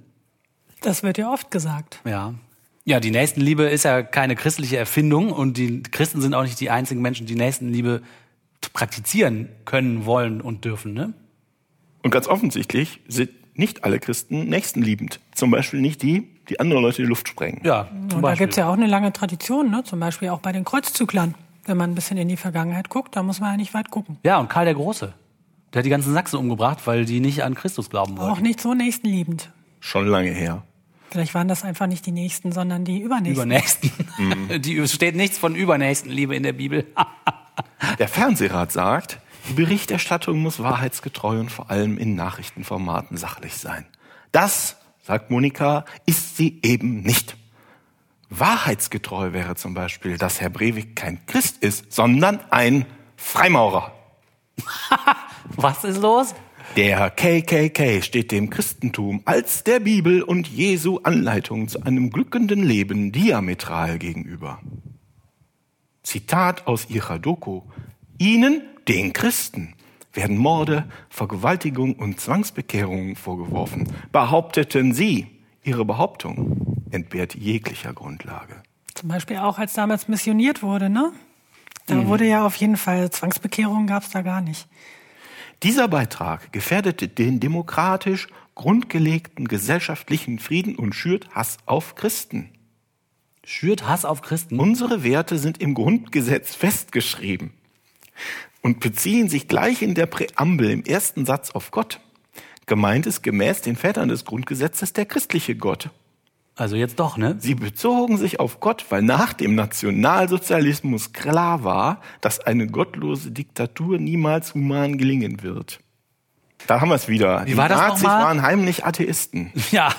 Das 0.81 1.03
wird 1.03 1.19
ja 1.19 1.31
oft 1.31 1.51
gesagt. 1.51 2.01
Ja. 2.03 2.33
Ja, 2.85 2.99
die 2.99 3.11
Nächstenliebe 3.11 3.65
ist 3.65 3.85
ja 3.85 4.01
keine 4.01 4.35
christliche 4.35 4.77
Erfindung 4.77 5.31
und 5.31 5.57
die 5.57 5.83
Christen 5.83 6.21
sind 6.21 6.33
auch 6.33 6.41
nicht 6.41 6.59
die 6.59 6.71
einzigen 6.71 7.03
Menschen, 7.03 7.27
die 7.27 7.35
Nächstenliebe 7.35 8.01
praktizieren 8.73 9.49
können, 9.65 10.07
wollen 10.07 10.41
und 10.41 10.65
dürfen, 10.65 10.95
ne? 10.95 11.13
Und 12.01 12.09
ganz 12.09 12.27
offensichtlich 12.27 12.99
sind 13.07 13.29
nicht 13.53 13.83
alle 13.83 13.99
Christen 13.99 14.49
nächstenliebend. 14.49 15.19
Zum 15.35 15.51
Beispiel 15.51 15.81
nicht 15.81 16.01
die, 16.01 16.27
die 16.49 16.59
andere 16.59 16.81
Leute 16.81 17.03
in 17.03 17.05
die 17.05 17.09
Luft 17.09 17.27
sprengen. 17.27 17.61
Ja, 17.63 17.87
zum 17.91 18.01
Und 18.01 18.11
da 18.11 18.21
Beispiel. 18.21 18.45
gibt's 18.47 18.57
ja 18.57 18.69
auch 18.69 18.73
eine 18.73 18.87
lange 18.87 19.13
Tradition, 19.13 19.69
ne? 19.69 19.83
zum 19.83 19.99
Beispiel 19.99 20.29
auch 20.29 20.39
bei 20.39 20.51
den 20.51 20.65
Kreuzzüglern. 20.65 21.35
Wenn 21.65 21.77
man 21.77 21.91
ein 21.91 21.95
bisschen 21.95 22.17
in 22.17 22.27
die 22.27 22.37
Vergangenheit 22.37 22.89
guckt, 22.89 23.15
da 23.15 23.23
muss 23.23 23.39
man 23.39 23.51
ja 23.51 23.57
nicht 23.57 23.73
weit 23.73 23.89
gucken. 23.89 24.17
Ja, 24.23 24.39
und 24.39 24.49
Karl 24.49 24.65
der 24.65 24.75
Große. 24.75 25.13
Der 25.73 25.79
hat 25.79 25.85
die 25.85 25.89
ganzen 25.89 26.13
Sachsen 26.13 26.37
umgebracht, 26.37 26.85
weil 26.85 27.05
die 27.05 27.19
nicht 27.19 27.43
an 27.43 27.55
Christus 27.55 27.89
glauben 27.89 28.17
Auch 28.17 28.29
wollten. 28.29 28.43
nicht 28.43 28.61
so 28.61 28.73
nächstenliebend. 28.73 29.51
Schon 29.79 30.07
lange 30.07 30.29
her. 30.31 30.63
Vielleicht 31.09 31.33
waren 31.33 31.47
das 31.47 31.63
einfach 31.63 31.87
nicht 31.87 32.05
die 32.05 32.11
Nächsten, 32.11 32.51
sondern 32.51 32.85
die 32.85 32.99
Übernächsten. 32.99 33.91
Übernächsten. 34.17 34.61
Die 34.61 34.77
es 34.77 34.93
steht 34.93 35.15
nichts 35.15 35.37
von 35.37 35.55
Übernächstenliebe 35.55 36.35
in 36.35 36.43
der 36.43 36.53
Bibel. 36.53 36.85
Der 37.99 38.07
Fernsehrat 38.07 38.71
sagt, 38.71 39.19
die 39.49 39.53
Berichterstattung 39.53 40.39
muss 40.39 40.61
wahrheitsgetreu 40.61 41.39
und 41.39 41.51
vor 41.51 41.69
allem 41.69 41.97
in 41.97 42.15
Nachrichtenformaten 42.15 43.15
sachlich 43.15 43.53
sein. 43.53 43.85
Das, 44.31 44.77
sagt 45.03 45.31
Monika, 45.31 45.85
ist 46.05 46.35
sie 46.35 46.59
eben 46.63 47.01
nicht. 47.01 47.37
Wahrheitsgetreu 48.29 49.33
wäre 49.33 49.55
zum 49.55 49.73
Beispiel, 49.73 50.17
dass 50.17 50.41
Herr 50.41 50.49
Breivik 50.49 50.95
kein 50.95 51.25
Christ 51.25 51.57
ist, 51.61 51.91
sondern 51.93 52.39
ein 52.49 52.85
Freimaurer. 53.15 53.93
Was 55.55 55.83
ist 55.83 56.01
los? 56.01 56.33
Der 56.75 57.09
KKK 57.09 58.01
steht 58.01 58.31
dem 58.31 58.49
Christentum 58.49 59.21
als 59.25 59.63
der 59.63 59.79
Bibel 59.79 60.21
und 60.21 60.47
Jesu 60.47 60.99
Anleitung 61.03 61.67
zu 61.67 61.83
einem 61.83 62.09
glückenden 62.09 62.63
Leben 62.63 63.11
diametral 63.11 63.97
gegenüber. 63.97 64.59
Zitat 66.03 66.67
aus 66.67 66.89
ihrer 66.89 67.19
Doku. 67.19 67.61
Ihnen, 68.17 68.61
den 68.87 69.13
Christen, 69.13 69.75
werden 70.13 70.37
Morde, 70.37 70.89
Vergewaltigung 71.09 71.95
und 71.95 72.19
Zwangsbekehrungen 72.19 73.15
vorgeworfen. 73.15 73.93
Behaupteten 74.11 74.93
sie, 74.93 75.27
ihre 75.63 75.85
Behauptung 75.85 76.74
entbehrt 76.95 77.35
jeglicher 77.35 77.93
Grundlage. 77.93 78.63
Zum 78.95 79.09
Beispiel 79.09 79.37
auch, 79.37 79.59
als 79.59 79.73
damals 79.73 80.07
missioniert 80.07 80.63
wurde, 80.63 80.89
ne? 80.89 81.11
Da 81.87 82.07
wurde 82.07 82.25
ja 82.25 82.45
auf 82.45 82.55
jeden 82.55 82.77
Fall, 82.77 83.11
Zwangsbekehrungen 83.11 83.85
gab's 83.85 84.09
da 84.09 84.23
gar 84.23 84.41
nicht. 84.41 84.67
Dieser 85.61 85.87
Beitrag 85.87 86.51
gefährdete 86.51 87.07
den 87.07 87.39
demokratisch 87.39 88.27
grundgelegten 88.55 89.47
gesellschaftlichen 89.47 90.39
Frieden 90.39 90.75
und 90.75 90.95
schürt 90.95 91.29
Hass 91.35 91.57
auf 91.65 91.95
Christen. 91.95 92.49
Schürt 93.43 93.87
Hass 93.87 94.05
auf 94.05 94.21
Christen? 94.21 94.59
Unsere 94.59 95.03
Werte 95.03 95.37
sind 95.37 95.61
im 95.61 95.75
Grundgesetz 95.75 96.55
festgeschrieben 96.55 97.51
und 98.61 98.79
beziehen 98.79 99.29
sich 99.29 99.47
gleich 99.47 99.83
in 99.83 99.93
der 99.93 100.07
Präambel 100.07 100.71
im 100.71 100.83
ersten 100.83 101.25
Satz 101.25 101.51
auf 101.51 101.69
Gott. 101.69 101.99
Gemeint 102.65 103.05
ist 103.05 103.21
gemäß 103.21 103.61
den 103.61 103.75
Vätern 103.75 104.09
des 104.09 104.25
Grundgesetzes 104.25 104.93
der 104.93 105.05
christliche 105.05 105.55
Gott. 105.55 105.91
Also 106.57 106.77
jetzt 106.77 106.99
doch, 106.99 107.17
ne? 107.17 107.35
Sie 107.39 107.53
bezogen 107.53 108.17
sich 108.17 108.39
auf 108.39 108.61
Gott, 108.61 108.85
weil 108.89 109.01
nach 109.01 109.33
dem 109.33 109.55
Nationalsozialismus 109.55 111.11
klar 111.11 111.65
war, 111.65 111.99
dass 112.21 112.39
eine 112.39 112.67
gottlose 112.67 113.31
Diktatur 113.31 113.97
niemals 113.97 114.53
human 114.53 114.97
gelingen 114.97 115.43
wird. 115.43 115.79
Da 116.67 116.79
haben 116.79 116.89
wir 116.89 116.95
es 116.95 117.09
wieder. 117.09 117.45
Wie 117.45 117.57
war 117.57 117.67
das 117.67 117.79
Die 117.79 117.87
Nazis 117.87 118.03
waren 118.05 118.41
heimlich 118.41 118.85
Atheisten. 118.85 119.51
Ja. 119.71 119.93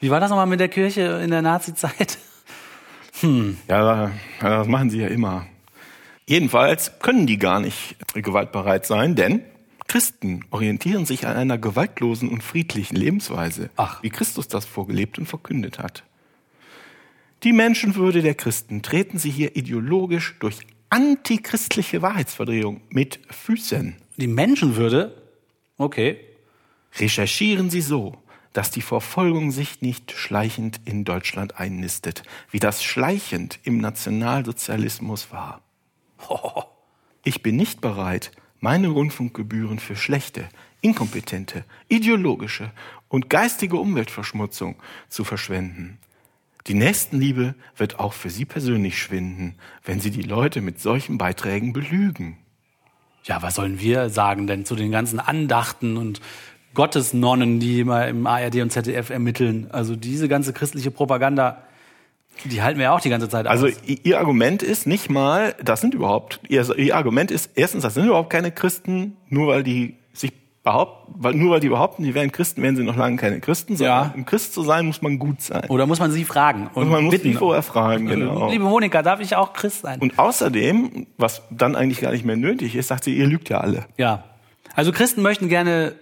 Wie 0.00 0.10
war 0.10 0.20
das 0.20 0.30
nochmal 0.30 0.46
mit 0.46 0.60
der 0.60 0.68
Kirche 0.68 1.20
in 1.22 1.30
der 1.30 1.42
Nazi-Zeit? 1.42 2.18
Ja, 3.66 4.12
das 4.40 4.68
machen 4.68 4.90
sie 4.90 5.00
ja 5.00 5.08
immer. 5.08 5.46
Jedenfalls 6.28 7.00
können 7.00 7.26
die 7.26 7.36
gar 7.36 7.58
nicht 7.58 7.96
gewaltbereit 8.14 8.86
sein, 8.86 9.16
denn 9.16 9.42
Christen 9.88 10.44
orientieren 10.50 11.06
sich 11.06 11.26
an 11.26 11.36
einer 11.36 11.58
gewaltlosen 11.58 12.28
und 12.28 12.42
friedlichen 12.42 12.94
Lebensweise, 12.94 13.70
Ach. 13.76 14.02
wie 14.02 14.10
Christus 14.10 14.46
das 14.46 14.66
vorgelebt 14.66 15.18
und 15.18 15.26
verkündet 15.26 15.78
hat. 15.78 16.04
Die 17.42 17.52
Menschenwürde 17.52 18.20
der 18.20 18.34
Christen 18.34 18.82
treten 18.82 19.18
sie 19.18 19.30
hier 19.30 19.56
ideologisch 19.56 20.36
durch 20.40 20.58
antichristliche 20.90 22.02
Wahrheitsverdrehung 22.02 22.82
mit 22.90 23.20
Füßen. 23.30 23.96
Die 24.16 24.26
Menschenwürde? 24.26 25.22
Okay. 25.78 26.20
Recherchieren 26.96 27.70
Sie 27.70 27.80
so, 27.80 28.16
dass 28.52 28.70
die 28.70 28.82
Verfolgung 28.82 29.52
sich 29.52 29.82
nicht 29.82 30.12
schleichend 30.12 30.80
in 30.84 31.04
Deutschland 31.04 31.60
einnistet, 31.60 32.24
wie 32.50 32.58
das 32.58 32.82
schleichend 32.82 33.60
im 33.62 33.78
Nationalsozialismus 33.78 35.32
war. 35.32 35.62
Ich 37.24 37.42
bin 37.42 37.56
nicht 37.56 37.82
bereit, 37.82 38.30
meine 38.60 38.88
Rundfunkgebühren 38.88 39.78
für 39.78 39.96
schlechte, 39.96 40.48
inkompetente, 40.80 41.64
ideologische 41.88 42.70
und 43.08 43.30
geistige 43.30 43.76
Umweltverschmutzung 43.76 44.76
zu 45.08 45.24
verschwenden. 45.24 45.98
Die 46.66 46.74
Nächstenliebe 46.74 47.54
wird 47.76 47.98
auch 47.98 48.12
für 48.12 48.30
Sie 48.30 48.44
persönlich 48.44 49.00
schwinden, 49.00 49.54
wenn 49.84 50.00
Sie 50.00 50.10
die 50.10 50.22
Leute 50.22 50.60
mit 50.60 50.80
solchen 50.80 51.16
Beiträgen 51.16 51.72
belügen. 51.72 52.36
ja, 53.24 53.42
was 53.42 53.54
sollen 53.54 53.80
wir 53.80 54.10
sagen 54.10 54.46
denn 54.46 54.64
zu 54.64 54.74
den 54.74 54.90
ganzen 54.90 55.20
Andachten 55.20 55.96
und 55.96 56.20
Gottesnonnen, 56.74 57.60
die 57.60 57.80
immer 57.80 58.06
im 58.06 58.26
ARD 58.26 58.56
und 58.56 58.70
ZDF 58.70 59.10
ermitteln? 59.10 59.68
Also 59.70 59.96
diese 59.96 60.28
ganze 60.28 60.52
christliche 60.52 60.90
Propaganda, 60.90 61.62
die 62.44 62.62
halten 62.62 62.78
wir 62.78 62.84
ja 62.84 62.92
auch 62.94 63.00
die 63.00 63.10
ganze 63.10 63.28
Zeit 63.28 63.46
Also 63.46 63.66
aus. 63.66 63.72
i- 63.86 64.00
ihr 64.04 64.18
Argument 64.18 64.62
ist 64.62 64.86
nicht 64.86 65.10
mal, 65.10 65.54
das 65.62 65.80
sind 65.80 65.94
überhaupt, 65.94 66.40
ihr, 66.48 66.66
ihr 66.78 66.96
Argument 66.96 67.30
ist 67.30 67.50
erstens, 67.54 67.82
das 67.82 67.94
sind 67.94 68.06
überhaupt 68.06 68.30
keine 68.30 68.50
Christen, 68.52 69.16
nur 69.28 69.48
weil 69.48 69.62
die 69.62 69.96
sich 70.12 70.32
behaupten, 70.62 71.14
weil, 71.16 71.34
nur 71.34 71.52
weil 71.52 71.60
die 71.60 71.68
behaupten, 71.68 72.02
die 72.04 72.14
wären 72.14 72.30
Christen, 72.32 72.62
wären 72.62 72.76
sie 72.76 72.82
noch 72.82 72.96
lange 72.96 73.16
keine 73.16 73.40
Christen, 73.40 73.76
sondern 73.76 74.08
Ja. 74.08 74.14
um 74.14 74.24
Christ 74.26 74.52
zu 74.52 74.62
sein, 74.62 74.84
muss 74.86 75.00
man 75.00 75.18
gut 75.18 75.40
sein. 75.40 75.64
Oder 75.68 75.86
muss 75.86 75.98
man 76.00 76.10
sie 76.10 76.24
fragen? 76.24 76.68
Und, 76.74 76.82
Und 76.84 76.88
man 76.90 77.04
muss 77.04 77.12
bitten. 77.12 77.28
die 77.28 77.34
vorher 77.34 77.62
fragen, 77.62 78.06
genau. 78.06 78.50
Liebe 78.50 78.64
Monika, 78.64 79.02
darf 79.02 79.20
ich 79.20 79.34
auch 79.36 79.52
Christ 79.54 79.82
sein? 79.82 79.98
Und 80.00 80.18
außerdem, 80.18 81.06
was 81.16 81.42
dann 81.50 81.74
eigentlich 81.76 82.00
gar 82.00 82.12
nicht 82.12 82.24
mehr 82.24 82.36
nötig 82.36 82.74
ist, 82.76 82.88
sagt 82.88 83.04
sie, 83.04 83.16
ihr 83.16 83.26
lügt 83.26 83.48
ja 83.48 83.60
alle. 83.60 83.86
Ja. 83.96 84.24
Also 84.74 84.92
Christen 84.92 85.22
möchten 85.22 85.48
gerne 85.48 85.94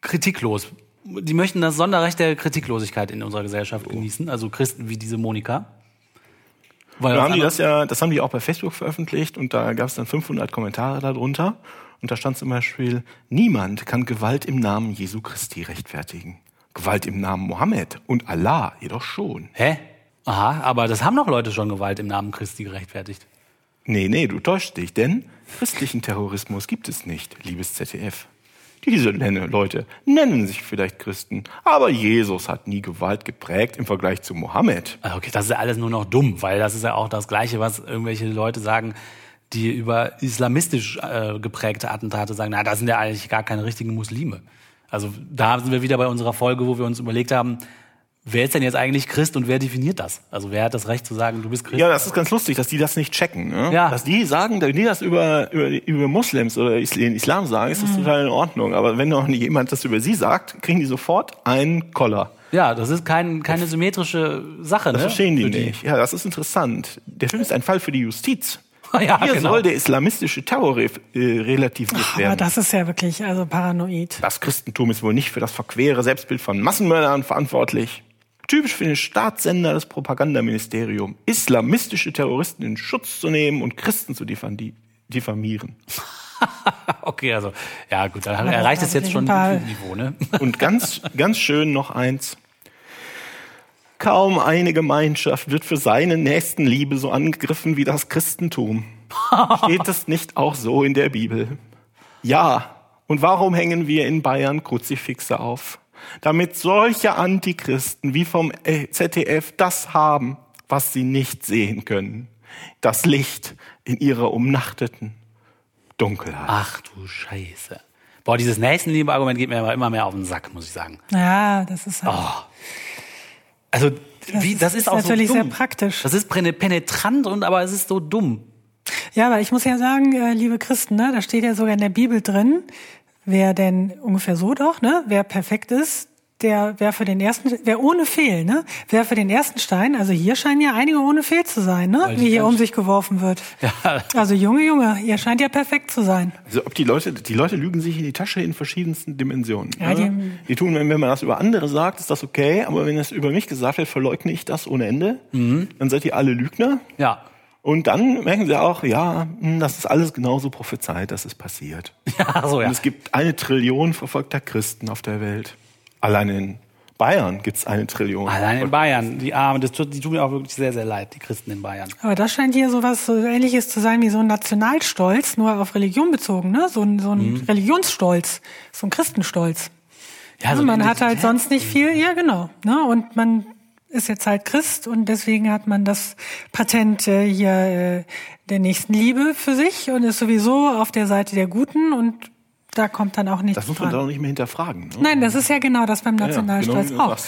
kritiklos. 0.00 0.68
Die 1.04 1.34
möchten 1.34 1.60
das 1.60 1.76
Sonderrecht 1.76 2.18
der 2.20 2.36
Kritiklosigkeit 2.36 3.10
in 3.10 3.22
unserer 3.24 3.42
Gesellschaft 3.42 3.88
genießen. 3.88 4.28
Also 4.28 4.50
Christen 4.50 4.88
wie 4.88 4.96
diese 4.96 5.18
Monika. 5.18 5.66
Weil 6.98 7.16
Da 7.16 7.22
haben 7.22 7.34
die 7.34 7.40
das 7.40 7.58
ja, 7.58 7.86
das 7.86 8.02
haben 8.02 8.10
die 8.10 8.20
auch 8.20 8.30
bei 8.30 8.40
Facebook 8.40 8.72
veröffentlicht 8.72 9.38
und 9.38 9.54
da 9.54 9.72
gab 9.72 9.88
es 9.88 9.94
dann 9.94 10.06
500 10.06 10.52
Kommentare 10.52 11.00
darunter 11.00 11.56
und 12.00 12.10
da 12.10 12.16
stand 12.16 12.36
zum 12.36 12.50
Beispiel, 12.50 13.04
niemand 13.28 13.86
kann 13.86 14.04
Gewalt 14.04 14.44
im 14.44 14.56
Namen 14.56 14.92
Jesu 14.92 15.20
Christi 15.20 15.62
rechtfertigen. 15.62 16.38
Gewalt 16.74 17.06
im 17.06 17.20
Namen 17.20 17.46
Mohammed 17.46 18.00
und 18.06 18.28
Allah 18.28 18.72
jedoch 18.80 19.02
schon. 19.02 19.48
Hä? 19.52 19.78
Aha, 20.24 20.60
aber 20.62 20.88
das 20.88 21.02
haben 21.02 21.16
doch 21.16 21.26
Leute 21.26 21.52
schon 21.52 21.68
Gewalt 21.68 21.98
im 21.98 22.06
Namen 22.06 22.30
Christi 22.30 22.64
gerechtfertigt. 22.64 23.26
Nee, 23.84 24.08
nee, 24.08 24.26
du 24.26 24.38
täuschst 24.38 24.76
dich, 24.76 24.94
denn 24.94 25.24
christlichen 25.58 26.02
Terrorismus 26.02 26.68
gibt 26.68 26.88
es 26.88 27.04
nicht, 27.04 27.44
liebes 27.44 27.74
ZDF. 27.74 28.26
Diese 28.84 29.10
Leute 29.10 29.86
nennen 30.04 30.46
sich 30.46 30.62
vielleicht 30.62 30.98
Christen, 30.98 31.44
aber 31.64 31.88
Jesus 31.88 32.48
hat 32.48 32.66
nie 32.66 32.82
Gewalt 32.82 33.24
geprägt 33.24 33.76
im 33.76 33.86
Vergleich 33.86 34.22
zu 34.22 34.34
Mohammed. 34.34 34.98
Ah, 35.02 35.16
Okay, 35.16 35.30
das 35.32 35.44
ist 35.44 35.50
ja 35.50 35.58
alles 35.58 35.76
nur 35.76 35.90
noch 35.90 36.04
dumm, 36.04 36.42
weil 36.42 36.58
das 36.58 36.74
ist 36.74 36.82
ja 36.82 36.94
auch 36.94 37.08
das 37.08 37.28
Gleiche, 37.28 37.60
was 37.60 37.78
irgendwelche 37.78 38.26
Leute 38.26 38.58
sagen, 38.60 38.94
die 39.52 39.70
über 39.70 40.20
islamistisch 40.22 40.98
äh, 40.98 41.38
geprägte 41.38 41.90
Attentate 41.90 42.34
sagen, 42.34 42.50
na, 42.50 42.62
das 42.64 42.78
sind 42.78 42.88
ja 42.88 42.98
eigentlich 42.98 43.28
gar 43.28 43.42
keine 43.42 43.64
richtigen 43.64 43.94
Muslime. 43.94 44.40
Also 44.88 45.12
da 45.30 45.58
sind 45.58 45.70
wir 45.72 45.82
wieder 45.82 45.96
bei 45.98 46.06
unserer 46.06 46.32
Folge, 46.32 46.66
wo 46.66 46.78
wir 46.78 46.84
uns 46.84 46.98
überlegt 46.98 47.32
haben, 47.32 47.58
wer 48.24 48.44
ist 48.44 48.54
denn 48.54 48.62
jetzt 48.62 48.76
eigentlich 48.76 49.08
Christ 49.08 49.36
und 49.36 49.48
wer 49.48 49.58
definiert 49.58 50.00
das? 50.00 50.20
Also 50.30 50.50
wer 50.50 50.64
hat 50.64 50.74
das 50.74 50.88
Recht 50.88 51.06
zu 51.06 51.14
sagen, 51.14 51.42
du 51.42 51.50
bist 51.50 51.64
Christ? 51.64 51.80
Ja, 51.80 51.88
das 51.88 52.06
ist 52.06 52.14
ganz 52.14 52.30
lustig, 52.30 52.56
dass 52.56 52.68
die 52.68 52.78
das 52.78 52.96
nicht 52.96 53.12
checken. 53.12 53.48
Ne? 53.48 53.72
Ja. 53.72 53.90
Dass 53.90 54.04
die 54.04 54.24
sagen, 54.24 54.60
wenn 54.60 54.74
die 54.74 54.84
das 54.84 55.02
über, 55.02 55.52
über, 55.52 55.68
über 55.68 56.08
Muslims 56.08 56.56
oder 56.56 56.78
Islam 56.78 57.46
sagen, 57.46 57.72
ist 57.72 57.82
das 57.82 57.96
total 57.96 58.22
in 58.22 58.28
Ordnung. 58.28 58.74
Aber 58.74 58.98
wenn 58.98 59.08
noch 59.08 59.26
nicht 59.26 59.40
jemand 59.40 59.72
das 59.72 59.84
über 59.84 60.00
sie 60.00 60.14
sagt, 60.14 60.62
kriegen 60.62 60.80
die 60.80 60.86
sofort 60.86 61.32
einen 61.44 61.92
Koller. 61.92 62.30
Ja, 62.52 62.74
das 62.74 62.90
ist 62.90 63.04
kein, 63.04 63.42
keine 63.42 63.66
symmetrische 63.66 64.44
Sache. 64.60 64.92
Das 64.92 65.00
ne? 65.00 65.08
verstehen 65.08 65.36
die 65.36 65.44
Für 65.44 65.48
nicht. 65.48 65.82
Ja, 65.82 65.96
das 65.96 66.12
ist 66.12 66.26
interessant. 66.26 67.00
Der 67.06 67.28
Film 67.28 67.40
ist 67.40 67.50
ein 67.50 67.62
Fall 67.62 67.80
für 67.80 67.92
die 67.92 68.00
Justiz. 68.00 68.60
Ja, 69.00 69.22
Hier 69.22 69.32
genau. 69.32 69.52
soll 69.52 69.62
der 69.62 69.72
islamistische 69.72 70.44
Terror 70.44 70.76
re 70.76 70.90
äh, 71.14 71.18
relativiert 71.18 72.04
Aber 72.12 72.18
werden. 72.18 72.36
das 72.36 72.58
ist 72.58 72.72
ja 72.72 72.86
wirklich 72.86 73.24
also 73.24 73.46
paranoid. 73.46 74.18
Das 74.20 74.38
Christentum 74.40 74.90
ist 74.90 75.02
wohl 75.02 75.14
nicht 75.14 75.30
für 75.30 75.40
das 75.40 75.50
verquere 75.50 76.02
Selbstbild 76.02 76.42
von 76.42 76.60
Massenmördern 76.60 77.22
verantwortlich. 77.22 78.02
Typisch 78.52 78.74
für 78.74 78.84
den 78.84 78.96
Staatssender 78.96 79.72
des 79.72 79.86
Propagandaministeriums, 79.86 81.16
islamistische 81.24 82.12
Terroristen 82.12 82.62
in 82.64 82.76
Schutz 82.76 83.18
zu 83.18 83.30
nehmen 83.30 83.62
und 83.62 83.78
Christen 83.78 84.14
zu 84.14 84.24
diffami- 84.24 84.74
diffamieren. 85.08 85.76
Okay, 87.02 87.32
also 87.32 87.52
ja 87.88 88.08
gut, 88.08 88.26
dann 88.26 88.48
erreicht 88.48 88.82
es 88.82 88.92
jetzt 88.92 89.12
schon 89.12 89.30
ein 89.30 89.58
ein 89.60 89.64
Niveau, 89.64 89.94
ne? 89.94 90.14
Und 90.40 90.58
ganz, 90.58 91.00
ganz 91.16 91.38
schön 91.38 91.72
noch 91.72 91.92
eins. 91.92 92.36
Kaum 93.98 94.40
eine 94.40 94.72
Gemeinschaft 94.72 95.50
wird 95.50 95.64
für 95.64 95.76
seine 95.76 96.16
Nächstenliebe 96.16 96.98
so 96.98 97.12
angegriffen 97.12 97.76
wie 97.76 97.84
das 97.84 98.08
Christentum. 98.08 98.84
Steht 99.64 99.86
es 99.86 100.08
nicht 100.08 100.36
auch 100.36 100.56
so 100.56 100.82
in 100.82 100.94
der 100.94 101.10
Bibel? 101.10 101.56
Ja. 102.22 102.74
Und 103.06 103.22
warum 103.22 103.54
hängen 103.54 103.86
wir 103.86 104.06
in 104.08 104.20
Bayern 104.20 104.64
Kruzifixe 104.64 105.38
auf? 105.38 105.78
Damit 106.20 106.56
solche 106.56 107.14
Antichristen 107.14 108.14
wie 108.14 108.24
vom 108.24 108.52
ZDF 108.90 109.52
das 109.56 109.94
haben, 109.94 110.36
was 110.68 110.92
sie 110.92 111.02
nicht 111.04 111.44
sehen 111.46 111.84
können. 111.84 112.28
Das 112.80 113.06
Licht 113.06 113.54
in 113.84 113.98
ihrer 113.98 114.32
umnachteten 114.32 115.14
Dunkelheit. 115.98 116.44
Ach 116.46 116.80
du 116.80 117.06
Scheiße. 117.06 117.80
Boah, 118.24 118.36
dieses 118.36 118.58
Nächstenliebe-Argument 118.58 119.38
geht 119.38 119.48
mir 119.48 119.58
aber 119.58 119.74
immer 119.74 119.90
mehr 119.90 120.06
auf 120.06 120.14
den 120.14 120.24
Sack, 120.24 120.54
muss 120.54 120.66
ich 120.66 120.72
sagen. 120.72 120.98
Ja, 121.10 121.64
das 121.64 121.86
ist 121.86 122.02
halt, 122.04 122.14
Also, 123.70 123.90
wie, 124.26 124.54
das 124.54 124.74
ist, 124.74 124.82
ist 124.82 124.88
auch 124.88 124.96
natürlich 124.96 125.28
so 125.28 125.34
sehr 125.34 125.42
dumm. 125.42 125.50
praktisch. 125.50 126.02
Das 126.02 126.14
ist 126.14 126.28
penetrant 126.28 127.26
und 127.26 127.42
aber 127.42 127.62
es 127.62 127.72
ist 127.72 127.88
so 127.88 127.98
dumm. 127.98 128.44
Ja, 129.14 129.26
aber 129.26 129.40
ich 129.40 129.50
muss 129.52 129.64
ja 129.64 129.76
sagen, 129.78 130.12
äh, 130.12 130.32
liebe 130.34 130.58
Christen, 130.58 130.96
ne, 130.96 131.10
da 131.14 131.20
steht 131.22 131.44
ja 131.44 131.54
sogar 131.54 131.72
in 131.72 131.80
der 131.80 131.88
Bibel 131.88 132.20
drin, 132.20 132.62
wer 133.24 133.54
denn 133.54 133.92
ungefähr 134.02 134.36
so 134.36 134.54
doch, 134.54 134.82
ne, 134.82 135.04
wer 135.06 135.22
perfekt 135.24 135.70
ist, 135.72 136.08
der 136.40 136.74
wer 136.78 136.92
für 136.92 137.04
den 137.04 137.20
ersten, 137.20 137.52
wer 137.62 137.80
ohne 137.80 138.04
Fehl, 138.04 138.44
ne, 138.44 138.64
wer 138.88 139.04
für 139.04 139.14
den 139.14 139.30
ersten 139.30 139.60
Stein, 139.60 139.94
also 139.94 140.12
hier 140.12 140.34
scheinen 140.34 140.60
ja 140.60 140.74
einige 140.74 140.98
ohne 140.98 141.22
Fehl 141.22 141.44
zu 141.44 141.60
sein, 141.60 141.92
ne, 141.92 142.00
Weil 142.04 142.16
wie 142.16 142.24
die 142.24 142.30
hier 142.30 142.44
um 142.44 142.56
sich 142.56 142.72
geworfen 142.72 143.20
wird. 143.20 143.40
Ja. 143.60 144.02
Also 144.16 144.34
Junge, 144.34 144.62
Junge, 144.66 144.98
ihr 145.04 145.18
scheint 145.18 145.40
ja 145.40 145.48
perfekt 145.48 145.92
zu 145.92 146.02
sein. 146.02 146.32
Also 146.46 146.66
ob 146.66 146.74
die 146.74 146.82
Leute, 146.82 147.12
die 147.12 147.34
Leute 147.34 147.54
lügen 147.54 147.80
sich 147.80 147.96
in 147.96 148.02
die 148.02 148.12
Tasche 148.12 148.40
in 148.42 148.54
verschiedensten 148.54 149.16
Dimensionen. 149.16 149.70
Ja, 149.78 149.94
ne? 149.94 150.10
die- 150.10 150.48
die 150.48 150.56
tun, 150.56 150.74
wenn, 150.74 150.88
wenn 150.88 150.98
man 150.98 151.10
das 151.10 151.22
über 151.22 151.38
andere 151.38 151.68
sagt, 151.68 152.00
ist 152.00 152.10
das 152.10 152.24
okay, 152.24 152.64
aber 152.64 152.86
wenn 152.86 152.98
es 152.98 153.12
über 153.12 153.30
mich 153.30 153.46
gesagt 153.46 153.78
wird, 153.78 153.86
verleugne 153.86 154.32
ich 154.32 154.44
das 154.44 154.66
ohne 154.66 154.86
Ende. 154.88 155.20
Dann 155.32 155.90
seid 155.90 156.04
ihr 156.04 156.16
alle 156.16 156.32
Lügner. 156.32 156.80
Ja. 156.98 157.22
Und 157.62 157.86
dann 157.86 158.24
merken 158.24 158.46
sie 158.46 158.60
auch, 158.60 158.82
ja, 158.82 159.28
hm, 159.40 159.60
das 159.60 159.78
ist 159.78 159.86
alles 159.86 160.12
genauso 160.12 160.50
prophezeit, 160.50 161.12
dass 161.12 161.24
es 161.24 161.34
passiert. 161.34 161.92
Ja, 162.18 162.46
so 162.46 162.60
ja. 162.60 162.66
Und 162.66 162.72
es 162.72 162.82
gibt 162.82 163.14
eine 163.14 163.34
Trillion 163.36 163.94
verfolgter 163.94 164.40
Christen 164.40 164.88
auf 164.88 165.00
der 165.00 165.20
Welt. 165.20 165.56
Allein 166.00 166.28
in 166.28 166.58
Bayern 166.98 167.42
gibt 167.42 167.56
es 167.56 167.66
eine 167.66 167.86
Trillion. 167.86 168.28
Allein 168.28 168.62
in 168.62 168.70
Bayern, 168.70 169.18
die 169.18 169.32
Armen, 169.32 169.60
das 169.60 169.72
tut, 169.72 169.94
die 169.94 170.00
tun 170.00 170.12
mir 170.12 170.22
auch 170.22 170.30
wirklich 170.30 170.54
sehr, 170.54 170.72
sehr 170.72 170.84
leid, 170.84 171.14
die 171.14 171.20
Christen 171.20 171.50
in 171.52 171.62
Bayern. 171.62 171.88
Aber 172.02 172.14
das 172.14 172.32
scheint 172.32 172.54
hier 172.54 172.68
sowas 172.70 173.06
so 173.06 173.16
ähnliches 173.16 173.68
zu 173.68 173.80
sein 173.80 174.02
wie 174.02 174.08
so 174.08 174.18
ein 174.18 174.26
Nationalstolz, 174.26 175.36
nur 175.36 175.56
auf 175.58 175.74
Religion 175.74 176.10
bezogen, 176.10 176.50
ne? 176.50 176.68
So 176.68 176.82
ein, 176.82 176.98
so 176.98 177.12
ein 177.12 177.44
Religionsstolz, 177.48 178.40
so 178.72 178.86
ein 178.86 178.90
Christenstolz. 178.90 179.70
Ja, 180.42 180.50
Ja, 180.50 180.56
so 180.56 180.64
man 180.64 180.84
hat 180.84 181.00
halt 181.00 181.20
sonst 181.20 181.50
nicht 181.50 181.64
viel, 181.66 181.92
ja 181.96 182.12
genau. 182.12 182.50
Ne? 182.64 182.84
Und 182.84 183.16
man 183.16 183.46
ist 183.92 184.08
jetzt 184.08 184.26
halt 184.26 184.44
Christ 184.44 184.86
und 184.86 185.04
deswegen 185.04 185.50
hat 185.50 185.66
man 185.66 185.84
das 185.84 186.16
Patent 186.50 187.06
äh, 187.06 187.26
hier 187.28 187.50
äh, 187.50 188.04
der 188.48 188.58
Nächstenliebe 188.58 189.34
für 189.34 189.54
sich 189.54 189.90
und 189.90 190.02
ist 190.02 190.18
sowieso 190.18 190.68
auf 190.68 190.90
der 190.92 191.06
Seite 191.06 191.34
der 191.34 191.46
Guten 191.46 191.92
und 191.92 192.14
da 192.74 192.88
kommt 192.88 193.18
dann 193.18 193.28
auch 193.28 193.42
nichts 193.42 193.56
Das 193.56 193.68
muss 193.68 193.78
man 193.78 193.90
dran. 193.90 194.00
doch 194.00 194.06
nicht 194.06 194.18
mehr 194.18 194.28
hinterfragen. 194.28 194.88
Ne? 194.88 194.96
Nein, 195.00 195.20
das 195.20 195.34
ist 195.34 195.48
ja 195.50 195.58
genau 195.58 195.84
das 195.84 196.02
beim 196.02 196.16
ja, 196.16 196.26
Nationalstolz 196.26 196.88
genau 196.88 197.04
wie 197.04 197.06
du 197.06 197.12
auch. 197.12 197.18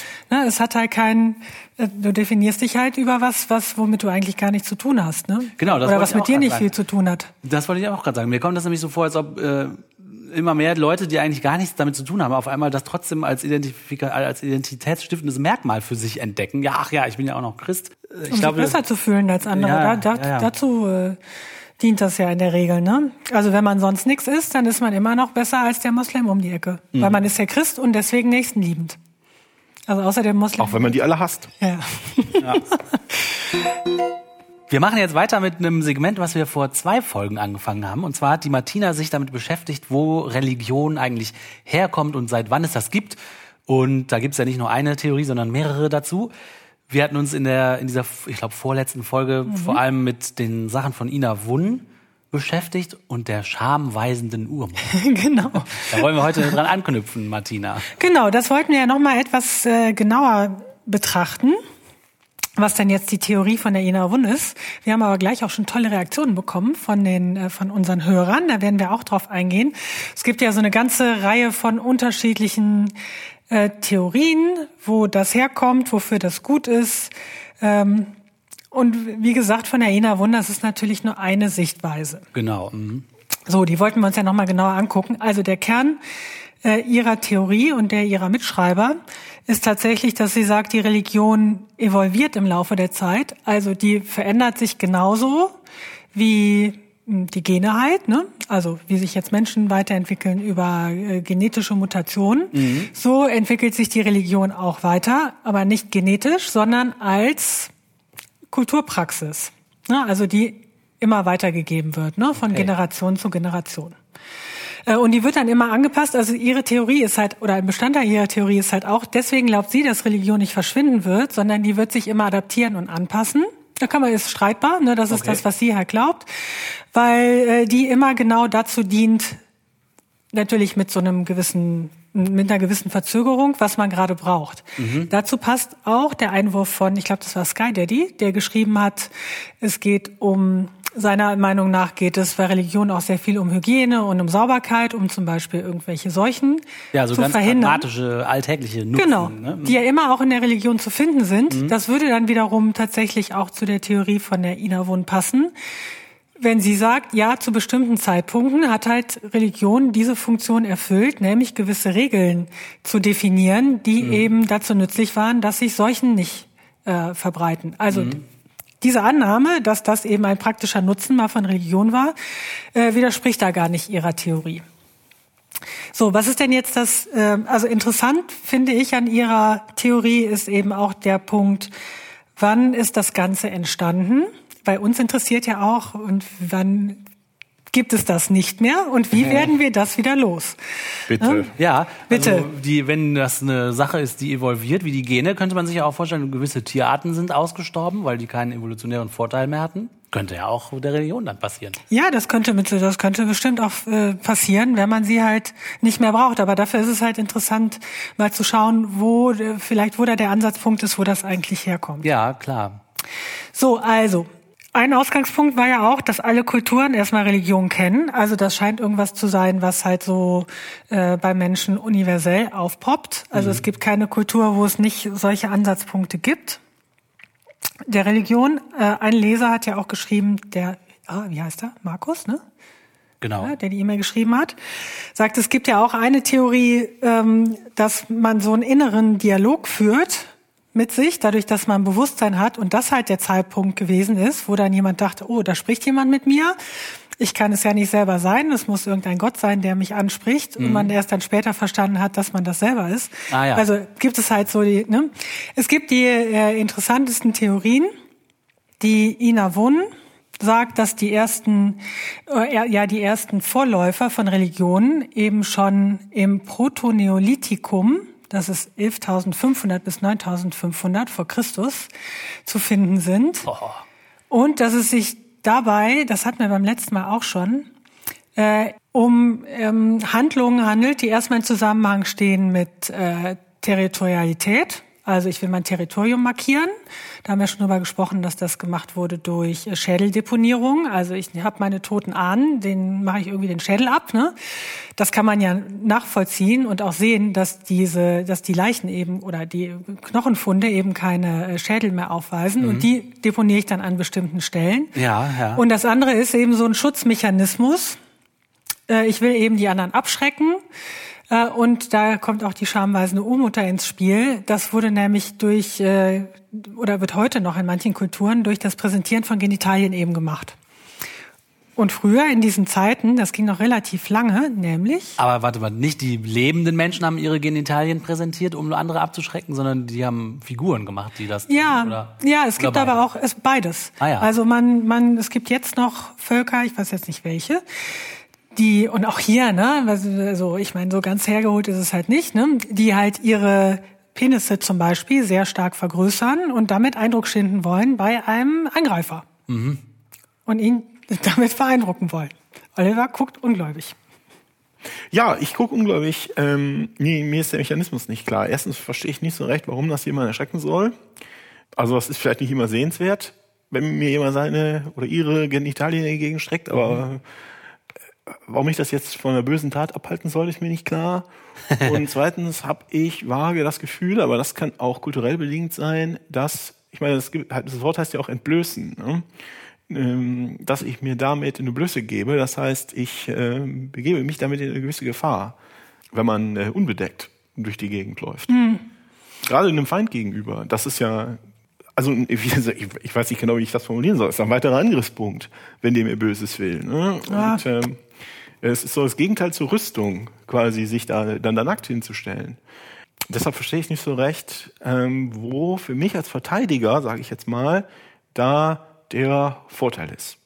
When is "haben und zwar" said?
37.88-38.32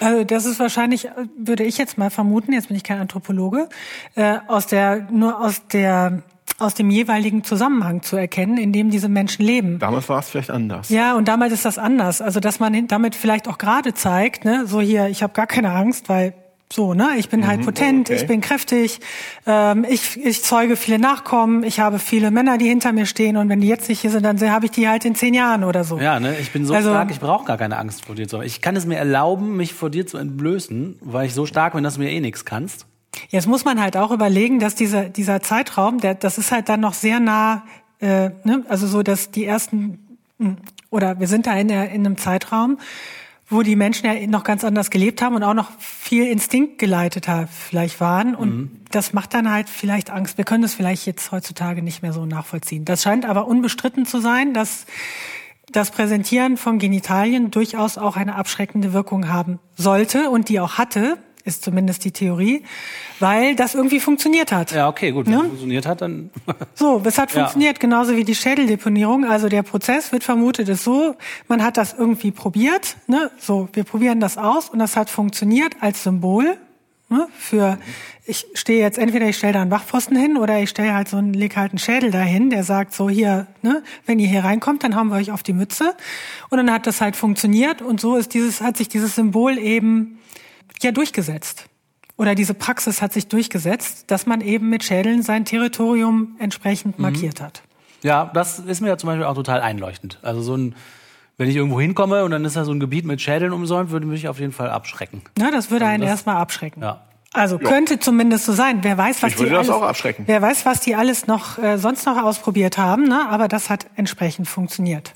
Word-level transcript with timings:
Also 0.00 0.24
das 0.24 0.46
ist 0.46 0.58
wahrscheinlich, 0.58 1.06
äh, 1.06 1.10
würde 1.36 1.64
ich 1.64 1.78
jetzt 1.78 1.98
mal 1.98 2.10
vermuten, 2.10 2.52
jetzt 2.52 2.68
bin 2.68 2.76
ich 2.76 2.84
kein 2.84 2.98
Anthropologe, 2.98 3.68
äh, 4.14 4.38
aus 4.48 4.66
der 4.66 5.08
nur 5.10 5.40
aus 5.40 5.66
der 5.68 6.22
aus 6.58 6.74
dem 6.74 6.90
jeweiligen 6.90 7.44
Zusammenhang 7.44 8.02
zu 8.02 8.16
erkennen, 8.16 8.56
in 8.56 8.72
dem 8.72 8.90
diese 8.90 9.08
Menschen 9.08 9.44
leben. 9.44 9.78
Damals 9.78 10.08
war 10.08 10.20
es 10.20 10.30
vielleicht 10.30 10.50
anders. 10.50 10.90
Ja, 10.90 11.16
und 11.16 11.28
damals 11.28 11.52
ist 11.52 11.64
das 11.64 11.76
anders. 11.76 12.22
Also 12.22 12.40
dass 12.40 12.60
man 12.60 12.86
damit 12.88 13.14
vielleicht 13.14 13.48
auch 13.48 13.58
gerade 13.58 13.94
zeigt, 13.94 14.44
ne, 14.44 14.66
so 14.66 14.80
hier, 14.80 15.08
ich 15.08 15.22
habe 15.22 15.32
gar 15.32 15.46
keine 15.46 15.72
Angst, 15.72 16.08
weil 16.08 16.34
so, 16.72 16.94
ne, 16.94 17.10
ich 17.18 17.28
bin 17.28 17.46
halt 17.46 17.62
potent, 17.64 18.08
okay. 18.08 18.18
ich 18.18 18.26
bin 18.26 18.40
kräftig, 18.40 19.00
ähm, 19.46 19.84
ich, 19.88 20.18
ich 20.24 20.42
zeuge 20.42 20.76
viele 20.76 20.98
Nachkommen, 20.98 21.64
ich 21.64 21.80
habe 21.80 21.98
viele 21.98 22.30
Männer, 22.30 22.56
die 22.56 22.66
hinter 22.66 22.92
mir 22.92 23.04
stehen 23.06 23.36
und 23.36 23.48
wenn 23.50 23.60
die 23.60 23.68
jetzt 23.68 23.88
nicht 23.90 24.00
hier 24.00 24.10
sind, 24.10 24.24
dann 24.24 24.40
habe 24.50 24.64
ich 24.64 24.70
die 24.70 24.88
halt 24.88 25.04
in 25.04 25.14
zehn 25.14 25.34
Jahren 25.34 25.64
oder 25.64 25.84
so. 25.84 25.98
Ja, 25.98 26.18
ne? 26.18 26.34
Ich 26.40 26.50
bin 26.50 26.64
so 26.64 26.72
Also- 26.74 26.88
stark, 26.90 27.10
ich 27.10 27.20
brauche 27.20 27.44
gar 27.44 27.58
keine 27.58 27.76
Angst 27.76 28.06
vor 28.06 28.14
dir 28.14 28.26
zu 28.26 28.38
haben. 28.38 28.46
Ich 28.46 28.62
kann 28.62 28.74
es 28.74 28.86
mir 28.86 28.96
erlauben, 28.96 29.56
mich 29.56 29.74
vor 29.74 29.90
dir 29.90 30.06
zu 30.06 30.16
entblößen, 30.16 30.96
weil 31.02 31.26
ich 31.26 31.34
so 31.34 31.44
stark 31.44 31.74
bin, 31.74 31.84
dass 31.84 31.94
du 31.94 32.00
mir 32.00 32.10
eh 32.10 32.20
nichts 32.20 32.44
kannst. 32.44 32.86
Jetzt 33.28 33.46
muss 33.46 33.64
man 33.66 33.80
halt 33.80 33.96
auch 33.98 34.10
überlegen, 34.10 34.58
dass 34.58 34.74
dieser, 34.74 35.04
dieser 35.10 35.42
Zeitraum, 35.42 35.98
der, 36.00 36.14
das 36.14 36.38
ist 36.38 36.50
halt 36.52 36.70
dann 36.70 36.80
noch 36.80 36.94
sehr 36.94 37.20
nah, 37.20 37.64
äh, 38.00 38.30
ne? 38.44 38.64
also 38.68 38.86
so, 38.86 39.02
dass 39.02 39.30
die 39.30 39.44
ersten, 39.44 39.98
mh, 40.38 40.56
oder 40.88 41.20
wir 41.20 41.26
sind 41.26 41.46
da 41.46 41.54
in, 41.54 41.68
der, 41.68 41.90
in 41.90 42.06
einem 42.06 42.16
Zeitraum, 42.16 42.78
wo 43.52 43.62
die 43.62 43.76
Menschen 43.76 44.06
ja 44.06 44.26
noch 44.26 44.44
ganz 44.44 44.64
anders 44.64 44.90
gelebt 44.90 45.22
haben 45.22 45.36
und 45.36 45.42
auch 45.42 45.54
noch 45.54 45.70
viel 45.78 46.26
Instinkt 46.26 46.78
geleitet 46.78 47.28
haben, 47.28 47.48
vielleicht 47.48 48.00
waren. 48.00 48.34
Und 48.34 48.80
das 48.90 49.12
macht 49.12 49.34
dann 49.34 49.50
halt 49.50 49.68
vielleicht 49.68 50.10
Angst. 50.10 50.38
Wir 50.38 50.44
können 50.44 50.62
das 50.62 50.74
vielleicht 50.74 51.06
jetzt 51.06 51.30
heutzutage 51.32 51.82
nicht 51.82 52.02
mehr 52.02 52.12
so 52.12 52.26
nachvollziehen. 52.26 52.84
Das 52.84 53.02
scheint 53.02 53.24
aber 53.24 53.46
unbestritten 53.46 54.06
zu 54.06 54.20
sein, 54.20 54.54
dass 54.54 54.86
das 55.70 55.90
Präsentieren 55.90 56.56
von 56.56 56.78
Genitalien 56.78 57.50
durchaus 57.50 57.98
auch 57.98 58.16
eine 58.16 58.34
abschreckende 58.34 58.92
Wirkung 58.92 59.28
haben 59.28 59.58
sollte 59.76 60.30
und 60.30 60.48
die 60.48 60.60
auch 60.60 60.78
hatte, 60.78 61.18
ist 61.44 61.64
zumindest 61.64 62.04
die 62.04 62.12
Theorie, 62.12 62.62
weil 63.20 63.56
das 63.56 63.74
irgendwie 63.74 64.00
funktioniert 64.00 64.52
hat. 64.52 64.72
Ja, 64.72 64.88
okay, 64.88 65.10
gut. 65.10 65.26
Wenn 65.26 65.32
Ne? 65.32 65.38
es 65.40 65.46
funktioniert 65.46 65.86
hat, 65.86 66.00
dann. 66.00 66.30
So, 66.74 67.00
es 67.04 67.18
hat 67.18 67.32
Ja. 67.32 67.40
funktioniert, 67.40 67.80
genauso 67.80 68.16
wie 68.16 68.24
die 68.24 68.34
Schädeldeponierung. 68.34 69.24
Also 69.24 69.48
der 69.48 69.62
Prozess 69.62 70.12
wird 70.12 70.24
vermutet 70.24 70.68
ist 70.68 70.84
so, 70.84 71.16
man 71.48 71.62
hat 71.62 71.76
das 71.76 71.94
irgendwie 71.98 72.30
probiert, 72.30 72.96
ne? 73.06 73.30
so, 73.38 73.68
wir 73.72 73.84
probieren 73.84 74.20
das 74.20 74.38
aus 74.38 74.68
und 74.70 74.78
das 74.78 74.96
hat 74.96 75.10
funktioniert 75.10 75.74
als 75.80 76.02
Symbol 76.04 76.56
ne? 77.08 77.26
für, 77.38 77.78
ich 78.24 78.46
stehe 78.54 78.80
jetzt, 78.80 78.98
entweder 78.98 79.26
ich 79.28 79.36
stelle 79.36 79.54
da 79.54 79.62
einen 79.62 79.70
Wachpfosten 79.72 80.16
hin 80.16 80.36
oder 80.36 80.60
ich 80.60 80.70
stelle 80.70 80.94
halt 80.94 81.08
so 81.08 81.16
einen, 81.16 81.34
leg 81.34 81.56
halt 81.56 81.72
einen 81.72 81.78
Schädel 81.78 82.10
dahin, 82.12 82.50
der 82.50 82.62
sagt 82.64 82.94
so 82.94 83.08
hier, 83.10 83.48
ne? 83.62 83.82
wenn 84.06 84.18
ihr 84.20 84.28
hier 84.28 84.44
reinkommt, 84.44 84.84
dann 84.84 84.94
haben 84.94 85.08
wir 85.08 85.16
euch 85.16 85.32
auf 85.32 85.42
die 85.42 85.52
Mütze. 85.52 85.94
Und 86.50 86.58
dann 86.58 86.70
hat 86.72 86.86
das 86.86 87.00
halt 87.00 87.16
funktioniert 87.16 87.82
und 87.82 88.00
so 88.00 88.16
ist 88.16 88.32
dieses, 88.34 88.60
hat 88.60 88.76
sich 88.76 88.88
dieses 88.88 89.14
Symbol 89.16 89.58
eben 89.58 90.18
ja 90.82 90.92
durchgesetzt. 90.92 91.66
Oder 92.16 92.34
diese 92.34 92.54
Praxis 92.54 93.00
hat 93.02 93.12
sich 93.12 93.26
durchgesetzt, 93.28 94.10
dass 94.10 94.26
man 94.26 94.40
eben 94.42 94.68
mit 94.68 94.84
Schädeln 94.84 95.22
sein 95.22 95.44
Territorium 95.44 96.36
entsprechend 96.38 96.98
markiert 96.98 97.40
hat. 97.40 97.62
Ja, 98.02 98.30
das 98.34 98.58
ist 98.58 98.80
mir 98.80 98.88
ja 98.88 98.98
zum 98.98 99.08
Beispiel 99.08 99.24
auch 99.24 99.34
total 99.34 99.60
einleuchtend. 99.60 100.18
Also 100.22 100.42
so 100.42 100.56
ein, 100.56 100.74
wenn 101.38 101.48
ich 101.48 101.56
irgendwo 101.56 101.80
hinkomme 101.80 102.24
und 102.24 102.30
dann 102.32 102.44
ist 102.44 102.54
da 102.56 102.64
so 102.64 102.72
ein 102.72 102.80
Gebiet 102.80 103.06
mit 103.06 103.20
Schädeln 103.20 103.52
umsäumt, 103.52 103.90
würde 103.90 104.06
mich 104.06 104.28
auf 104.28 104.38
jeden 104.40 104.52
Fall 104.52 104.70
abschrecken. 104.70 105.22
Na, 105.38 105.50
das 105.50 105.70
würde 105.70 105.86
einen 105.86 106.02
das- 106.02 106.10
erstmal 106.10 106.36
abschrecken. 106.36 106.82
Ja. 106.82 107.02
Also 107.34 107.58
könnte 107.58 107.98
zumindest 107.98 108.44
so 108.44 108.52
sein. 108.52 108.80
Wer 108.82 108.98
weiß, 108.98 109.22
was 109.22 109.30
Ich 109.30 109.36
die 109.36 109.44
würde 109.44 109.56
das 109.56 109.70
alles, 109.70 109.82
auch 109.82 109.86
abschrecken. 109.86 110.24
Wer 110.26 110.42
weiß, 110.42 110.66
was 110.66 110.80
die 110.80 110.94
alles 110.94 111.26
noch 111.26 111.58
äh, 111.58 111.78
sonst 111.78 112.04
noch 112.04 112.22
ausprobiert 112.22 112.76
haben, 112.76 113.04
ne? 113.04 113.26
aber 113.28 113.48
das 113.48 113.70
hat 113.70 113.86
entsprechend 113.96 114.48
funktioniert. 114.48 115.14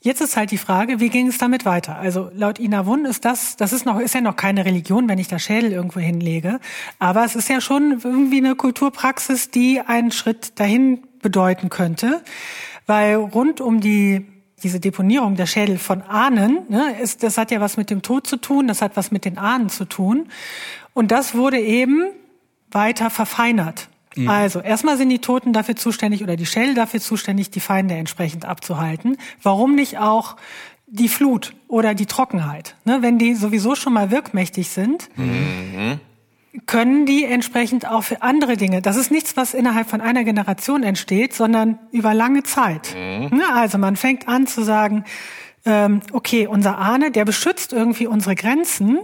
Jetzt 0.00 0.20
ist 0.20 0.36
halt 0.36 0.52
die 0.52 0.58
Frage, 0.58 1.00
wie 1.00 1.08
ging 1.08 1.26
es 1.26 1.38
damit 1.38 1.64
weiter? 1.64 1.96
Also 1.96 2.30
laut 2.32 2.60
Ina 2.60 2.86
Wun 2.86 3.04
ist 3.04 3.24
das, 3.24 3.56
das 3.56 3.72
ist 3.72 3.86
noch 3.86 3.98
ist 3.98 4.14
ja 4.14 4.20
noch 4.20 4.36
keine 4.36 4.64
Religion, 4.64 5.08
wenn 5.08 5.18
ich 5.18 5.26
da 5.26 5.40
Schädel 5.40 5.72
irgendwo 5.72 5.98
hinlege, 5.98 6.60
aber 7.00 7.24
es 7.24 7.34
ist 7.34 7.48
ja 7.48 7.60
schon 7.60 8.00
irgendwie 8.04 8.38
eine 8.38 8.54
Kulturpraxis, 8.54 9.50
die 9.50 9.80
einen 9.80 10.12
Schritt 10.12 10.60
dahin 10.60 11.02
bedeuten 11.22 11.70
könnte, 11.70 12.22
weil 12.86 13.16
rund 13.16 13.60
um 13.60 13.80
die 13.80 14.26
diese 14.62 14.80
Deponierung 14.80 15.36
der 15.36 15.46
Schädel 15.46 15.78
von 15.78 16.02
Ahnen, 16.02 16.60
ne, 16.68 16.96
ist, 17.00 17.22
das 17.22 17.38
hat 17.38 17.50
ja 17.50 17.60
was 17.60 17.76
mit 17.76 17.90
dem 17.90 18.02
Tod 18.02 18.26
zu 18.26 18.36
tun, 18.36 18.66
das 18.66 18.82
hat 18.82 18.96
was 18.96 19.10
mit 19.10 19.24
den 19.24 19.38
Ahnen 19.38 19.68
zu 19.68 19.84
tun. 19.84 20.28
Und 20.98 21.12
das 21.12 21.36
wurde 21.36 21.60
eben 21.60 22.06
weiter 22.72 23.08
verfeinert. 23.10 23.88
Also 24.26 24.58
erstmal 24.58 24.96
sind 24.96 25.10
die 25.10 25.20
Toten 25.20 25.52
dafür 25.52 25.76
zuständig 25.76 26.24
oder 26.24 26.34
die 26.34 26.44
Schädel 26.44 26.74
dafür 26.74 26.98
zuständig, 26.98 27.50
die 27.52 27.60
Feinde 27.60 27.94
entsprechend 27.94 28.44
abzuhalten. 28.44 29.16
Warum 29.40 29.76
nicht 29.76 29.98
auch 29.98 30.34
die 30.88 31.08
Flut 31.08 31.52
oder 31.68 31.94
die 31.94 32.06
Trockenheit? 32.06 32.74
Ne, 32.84 32.98
wenn 33.00 33.16
die 33.16 33.36
sowieso 33.36 33.76
schon 33.76 33.92
mal 33.92 34.10
wirkmächtig 34.10 34.70
sind, 34.70 35.08
können 36.66 37.06
die 37.06 37.22
entsprechend 37.24 37.86
auch 37.88 38.02
für 38.02 38.22
andere 38.22 38.56
Dinge. 38.56 38.82
Das 38.82 38.96
ist 38.96 39.12
nichts, 39.12 39.36
was 39.36 39.54
innerhalb 39.54 39.88
von 39.88 40.00
einer 40.00 40.24
Generation 40.24 40.82
entsteht, 40.82 41.32
sondern 41.32 41.78
über 41.92 42.12
lange 42.12 42.42
Zeit. 42.42 42.96
Ne, 42.96 43.44
Also 43.54 43.78
man 43.78 43.94
fängt 43.94 44.26
an 44.26 44.48
zu 44.48 44.64
sagen, 44.64 45.04
ähm, 45.64 46.00
okay, 46.12 46.48
unser 46.48 46.76
Ahne, 46.78 47.12
der 47.12 47.24
beschützt 47.24 47.72
irgendwie 47.72 48.08
unsere 48.08 48.34
Grenzen. 48.34 48.98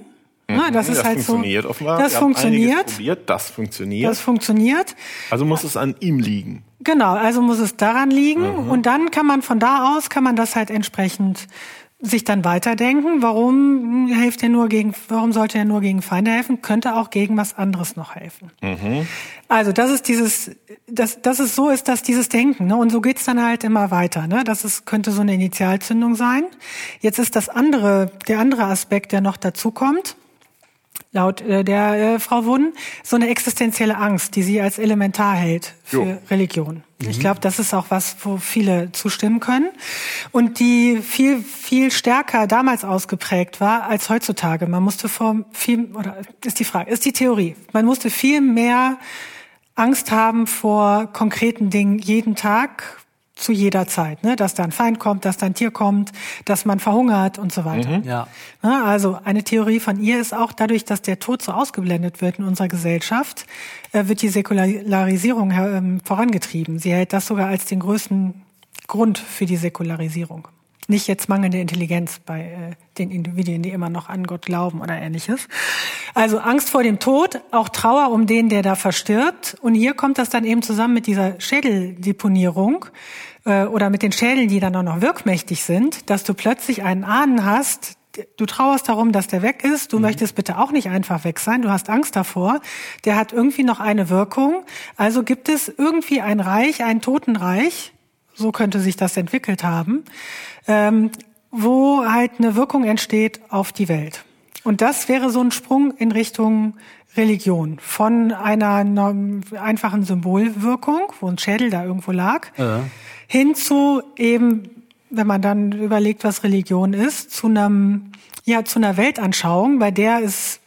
Ne, 0.48 0.70
das 0.72 0.88
ist 0.88 0.98
das 0.98 1.04
halt 1.04 1.20
so. 1.20 1.32
funktioniert 1.32 1.66
offenbar. 1.66 1.98
Das 1.98 2.16
funktioniert. 2.16 2.86
Probiert, 2.86 3.30
das 3.30 3.50
funktioniert. 3.50 4.10
Das 4.10 4.20
funktioniert. 4.20 4.94
also 5.30 5.44
muss 5.44 5.64
es 5.64 5.76
an 5.76 5.94
ihm 6.00 6.18
liegen. 6.18 6.64
Genau, 6.80 7.14
also 7.14 7.40
muss 7.40 7.60
es 7.60 7.76
daran 7.76 8.10
liegen 8.10 8.44
und 8.44 8.84
dann 8.84 9.10
kann 9.10 9.24
man 9.26 9.40
von 9.40 9.58
da 9.58 9.96
aus 9.96 10.10
kann 10.10 10.22
man 10.22 10.36
das 10.36 10.54
halt 10.54 10.70
entsprechend 10.70 11.48
sich 12.06 12.24
dann 12.24 12.44
weiterdenken. 12.44 13.22
Warum 13.22 14.08
hilft 14.08 14.42
er 14.42 14.50
nur 14.50 14.68
gegen? 14.68 14.94
Warum 15.08 15.32
sollte 15.32 15.56
er 15.56 15.64
nur 15.64 15.80
gegen 15.80 16.02
Feinde 16.02 16.30
helfen? 16.30 16.60
Könnte 16.60 16.96
auch 16.96 17.08
gegen 17.08 17.36
was 17.38 17.56
anderes 17.56 17.96
noch 17.96 18.14
helfen. 18.14 18.50
Also 19.48 19.72
das 19.72 19.90
ist 19.90 20.08
dieses, 20.08 20.50
das, 20.86 21.22
das 21.22 21.40
ist 21.40 21.54
so 21.54 21.70
ist 21.70 21.88
das 21.88 22.02
dieses 22.02 22.28
Denken, 22.28 22.66
ne? 22.66 22.76
Und 22.76 22.90
so 22.90 23.00
geht's 23.00 23.24
dann 23.24 23.42
halt 23.42 23.64
immer 23.64 23.90
weiter, 23.90 24.26
ne? 24.26 24.44
Das 24.44 24.64
ist, 24.64 24.84
könnte 24.84 25.12
so 25.12 25.22
eine 25.22 25.34
Initialzündung 25.34 26.14
sein. 26.14 26.44
Jetzt 27.00 27.18
ist 27.18 27.36
das 27.36 27.48
andere, 27.48 28.10
der 28.28 28.40
andere 28.40 28.64
Aspekt, 28.64 29.12
der 29.12 29.22
noch 29.22 29.38
dazu 29.38 29.70
kommt 29.70 30.16
laut 31.14 31.40
äh, 31.40 31.64
der 31.64 31.94
äh, 31.94 32.18
Frau 32.18 32.44
Wunn, 32.44 32.74
so 33.02 33.16
eine 33.16 33.28
existenzielle 33.28 33.96
Angst, 33.96 34.36
die 34.36 34.42
sie 34.42 34.60
als 34.60 34.78
elementar 34.78 35.34
hält 35.34 35.74
für 35.84 36.02
Jo. 36.02 36.18
Religion. 36.30 36.82
Ich 37.06 37.20
glaube, 37.20 37.38
das 37.40 37.58
ist 37.58 37.74
auch 37.74 37.86
was, 37.90 38.16
wo 38.22 38.38
viele 38.38 38.90
zustimmen 38.92 39.38
können 39.38 39.68
und 40.32 40.58
die 40.58 40.98
viel 41.02 41.42
viel 41.42 41.90
stärker 41.90 42.46
damals 42.46 42.82
ausgeprägt 42.82 43.60
war 43.60 43.84
als 43.84 44.08
heutzutage. 44.08 44.66
Man 44.66 44.82
musste 44.82 45.08
vor 45.10 45.44
viel 45.52 45.90
oder 45.94 46.16
ist 46.44 46.60
die 46.60 46.64
Frage, 46.64 46.90
ist 46.90 47.04
die 47.04 47.12
Theorie. 47.12 47.56
Man 47.72 47.84
musste 47.84 48.08
viel 48.08 48.40
mehr 48.40 48.98
Angst 49.74 50.12
haben 50.12 50.46
vor 50.46 51.12
konkreten 51.12 51.68
Dingen 51.68 51.98
jeden 51.98 52.36
Tag 52.36 53.03
zu 53.36 53.52
jeder 53.52 53.86
Zeit, 53.86 54.22
ne? 54.22 54.36
dass 54.36 54.54
da 54.54 54.62
ein 54.62 54.72
Feind 54.72 54.98
kommt, 54.98 55.24
dass 55.24 55.36
da 55.36 55.46
ein 55.46 55.54
Tier 55.54 55.70
kommt, 55.70 56.12
dass 56.44 56.64
man 56.64 56.78
verhungert 56.78 57.38
und 57.38 57.52
so 57.52 57.64
weiter. 57.64 58.00
Ja. 58.04 58.28
Ja, 58.62 58.84
also 58.84 59.18
eine 59.24 59.42
Theorie 59.42 59.80
von 59.80 60.00
ihr 60.00 60.20
ist 60.20 60.32
auch 60.32 60.52
dadurch, 60.52 60.84
dass 60.84 61.02
der 61.02 61.18
Tod 61.18 61.42
so 61.42 61.52
ausgeblendet 61.52 62.20
wird 62.20 62.38
in 62.38 62.44
unserer 62.44 62.68
Gesellschaft, 62.68 63.46
äh, 63.92 64.06
wird 64.06 64.22
die 64.22 64.28
Säkularisierung 64.28 65.50
ähm, 65.50 66.00
vorangetrieben. 66.04 66.78
Sie 66.78 66.92
hält 66.92 67.12
das 67.12 67.26
sogar 67.26 67.48
als 67.48 67.66
den 67.66 67.80
größten 67.80 68.42
Grund 68.86 69.18
für 69.18 69.46
die 69.46 69.56
Säkularisierung. 69.56 70.48
Nicht 70.86 71.08
jetzt 71.08 71.28
mangelnde 71.28 71.58
Intelligenz 71.58 72.20
bei 72.24 72.40
äh, 72.40 72.74
den 72.98 73.10
Individuen, 73.10 73.62
die 73.62 73.70
immer 73.70 73.88
noch 73.88 74.08
an 74.08 74.24
Gott 74.26 74.42
glauben 74.42 74.80
oder 74.80 74.94
ähnliches. 74.94 75.48
Also 76.14 76.38
Angst 76.38 76.68
vor 76.68 76.82
dem 76.82 76.98
Tod, 76.98 77.40
auch 77.52 77.70
Trauer 77.70 78.10
um 78.10 78.26
den, 78.26 78.50
der 78.50 78.62
da 78.62 78.74
verstirbt. 78.74 79.56
Und 79.62 79.74
hier 79.74 79.94
kommt 79.94 80.18
das 80.18 80.28
dann 80.28 80.44
eben 80.44 80.62
zusammen 80.62 80.94
mit 80.94 81.06
dieser 81.06 81.40
Schädeldeponierung 81.40 82.86
äh, 83.46 83.64
oder 83.64 83.88
mit 83.88 84.02
den 84.02 84.12
Schädeln, 84.12 84.48
die 84.48 84.60
dann 84.60 84.76
auch 84.76 84.82
noch 84.82 85.00
wirkmächtig 85.00 85.64
sind, 85.64 86.10
dass 86.10 86.24
du 86.24 86.34
plötzlich 86.34 86.82
einen 86.82 87.04
Ahnen 87.04 87.44
hast, 87.44 87.96
du 88.36 88.46
trauerst 88.46 88.88
darum, 88.88 89.12
dass 89.12 89.26
der 89.26 89.42
weg 89.42 89.64
ist, 89.64 89.92
du 89.92 89.96
mhm. 89.96 90.02
möchtest 90.02 90.34
bitte 90.34 90.58
auch 90.58 90.70
nicht 90.70 90.88
einfach 90.88 91.24
weg 91.24 91.40
sein, 91.40 91.62
du 91.62 91.70
hast 91.70 91.90
Angst 91.90 92.16
davor, 92.16 92.60
der 93.04 93.16
hat 93.16 93.32
irgendwie 93.32 93.64
noch 93.64 93.80
eine 93.80 94.08
Wirkung. 94.08 94.64
Also 94.96 95.22
gibt 95.22 95.48
es 95.48 95.68
irgendwie 95.68 96.20
ein 96.20 96.40
Reich, 96.40 96.84
ein 96.84 97.00
Totenreich, 97.00 97.92
so 98.34 98.52
könnte 98.52 98.80
sich 98.80 98.96
das 98.96 99.16
entwickelt 99.16 99.62
haben, 99.62 100.04
ähm, 100.66 101.10
wo 101.50 102.04
halt 102.04 102.32
eine 102.38 102.56
Wirkung 102.56 102.84
entsteht 102.84 103.40
auf 103.48 103.72
die 103.72 103.88
Welt. 103.88 104.24
Und 104.64 104.80
das 104.80 105.08
wäre 105.08 105.30
so 105.30 105.40
ein 105.40 105.50
Sprung 105.50 105.92
in 105.96 106.10
Richtung 106.10 106.74
Religion 107.16 107.78
von 107.78 108.32
einer 108.32 109.14
einfachen 109.60 110.04
Symbolwirkung, 110.04 111.12
wo 111.20 111.28
ein 111.28 111.38
Schädel 111.38 111.70
da 111.70 111.84
irgendwo 111.84 112.10
lag, 112.10 112.48
ja. 112.56 112.80
hin 113.28 113.54
zu 113.54 114.02
eben, 114.16 114.82
wenn 115.10 115.26
man 115.26 115.40
dann 115.40 115.72
überlegt, 115.72 116.24
was 116.24 116.42
Religion 116.42 116.92
ist, 116.92 117.30
zu 117.30 117.46
einem 117.46 118.12
ja 118.44 118.64
zu 118.64 118.78
einer 118.78 118.96
Weltanschauung, 118.96 119.78
bei 119.78 119.90
der 119.90 120.22
es 120.22 120.60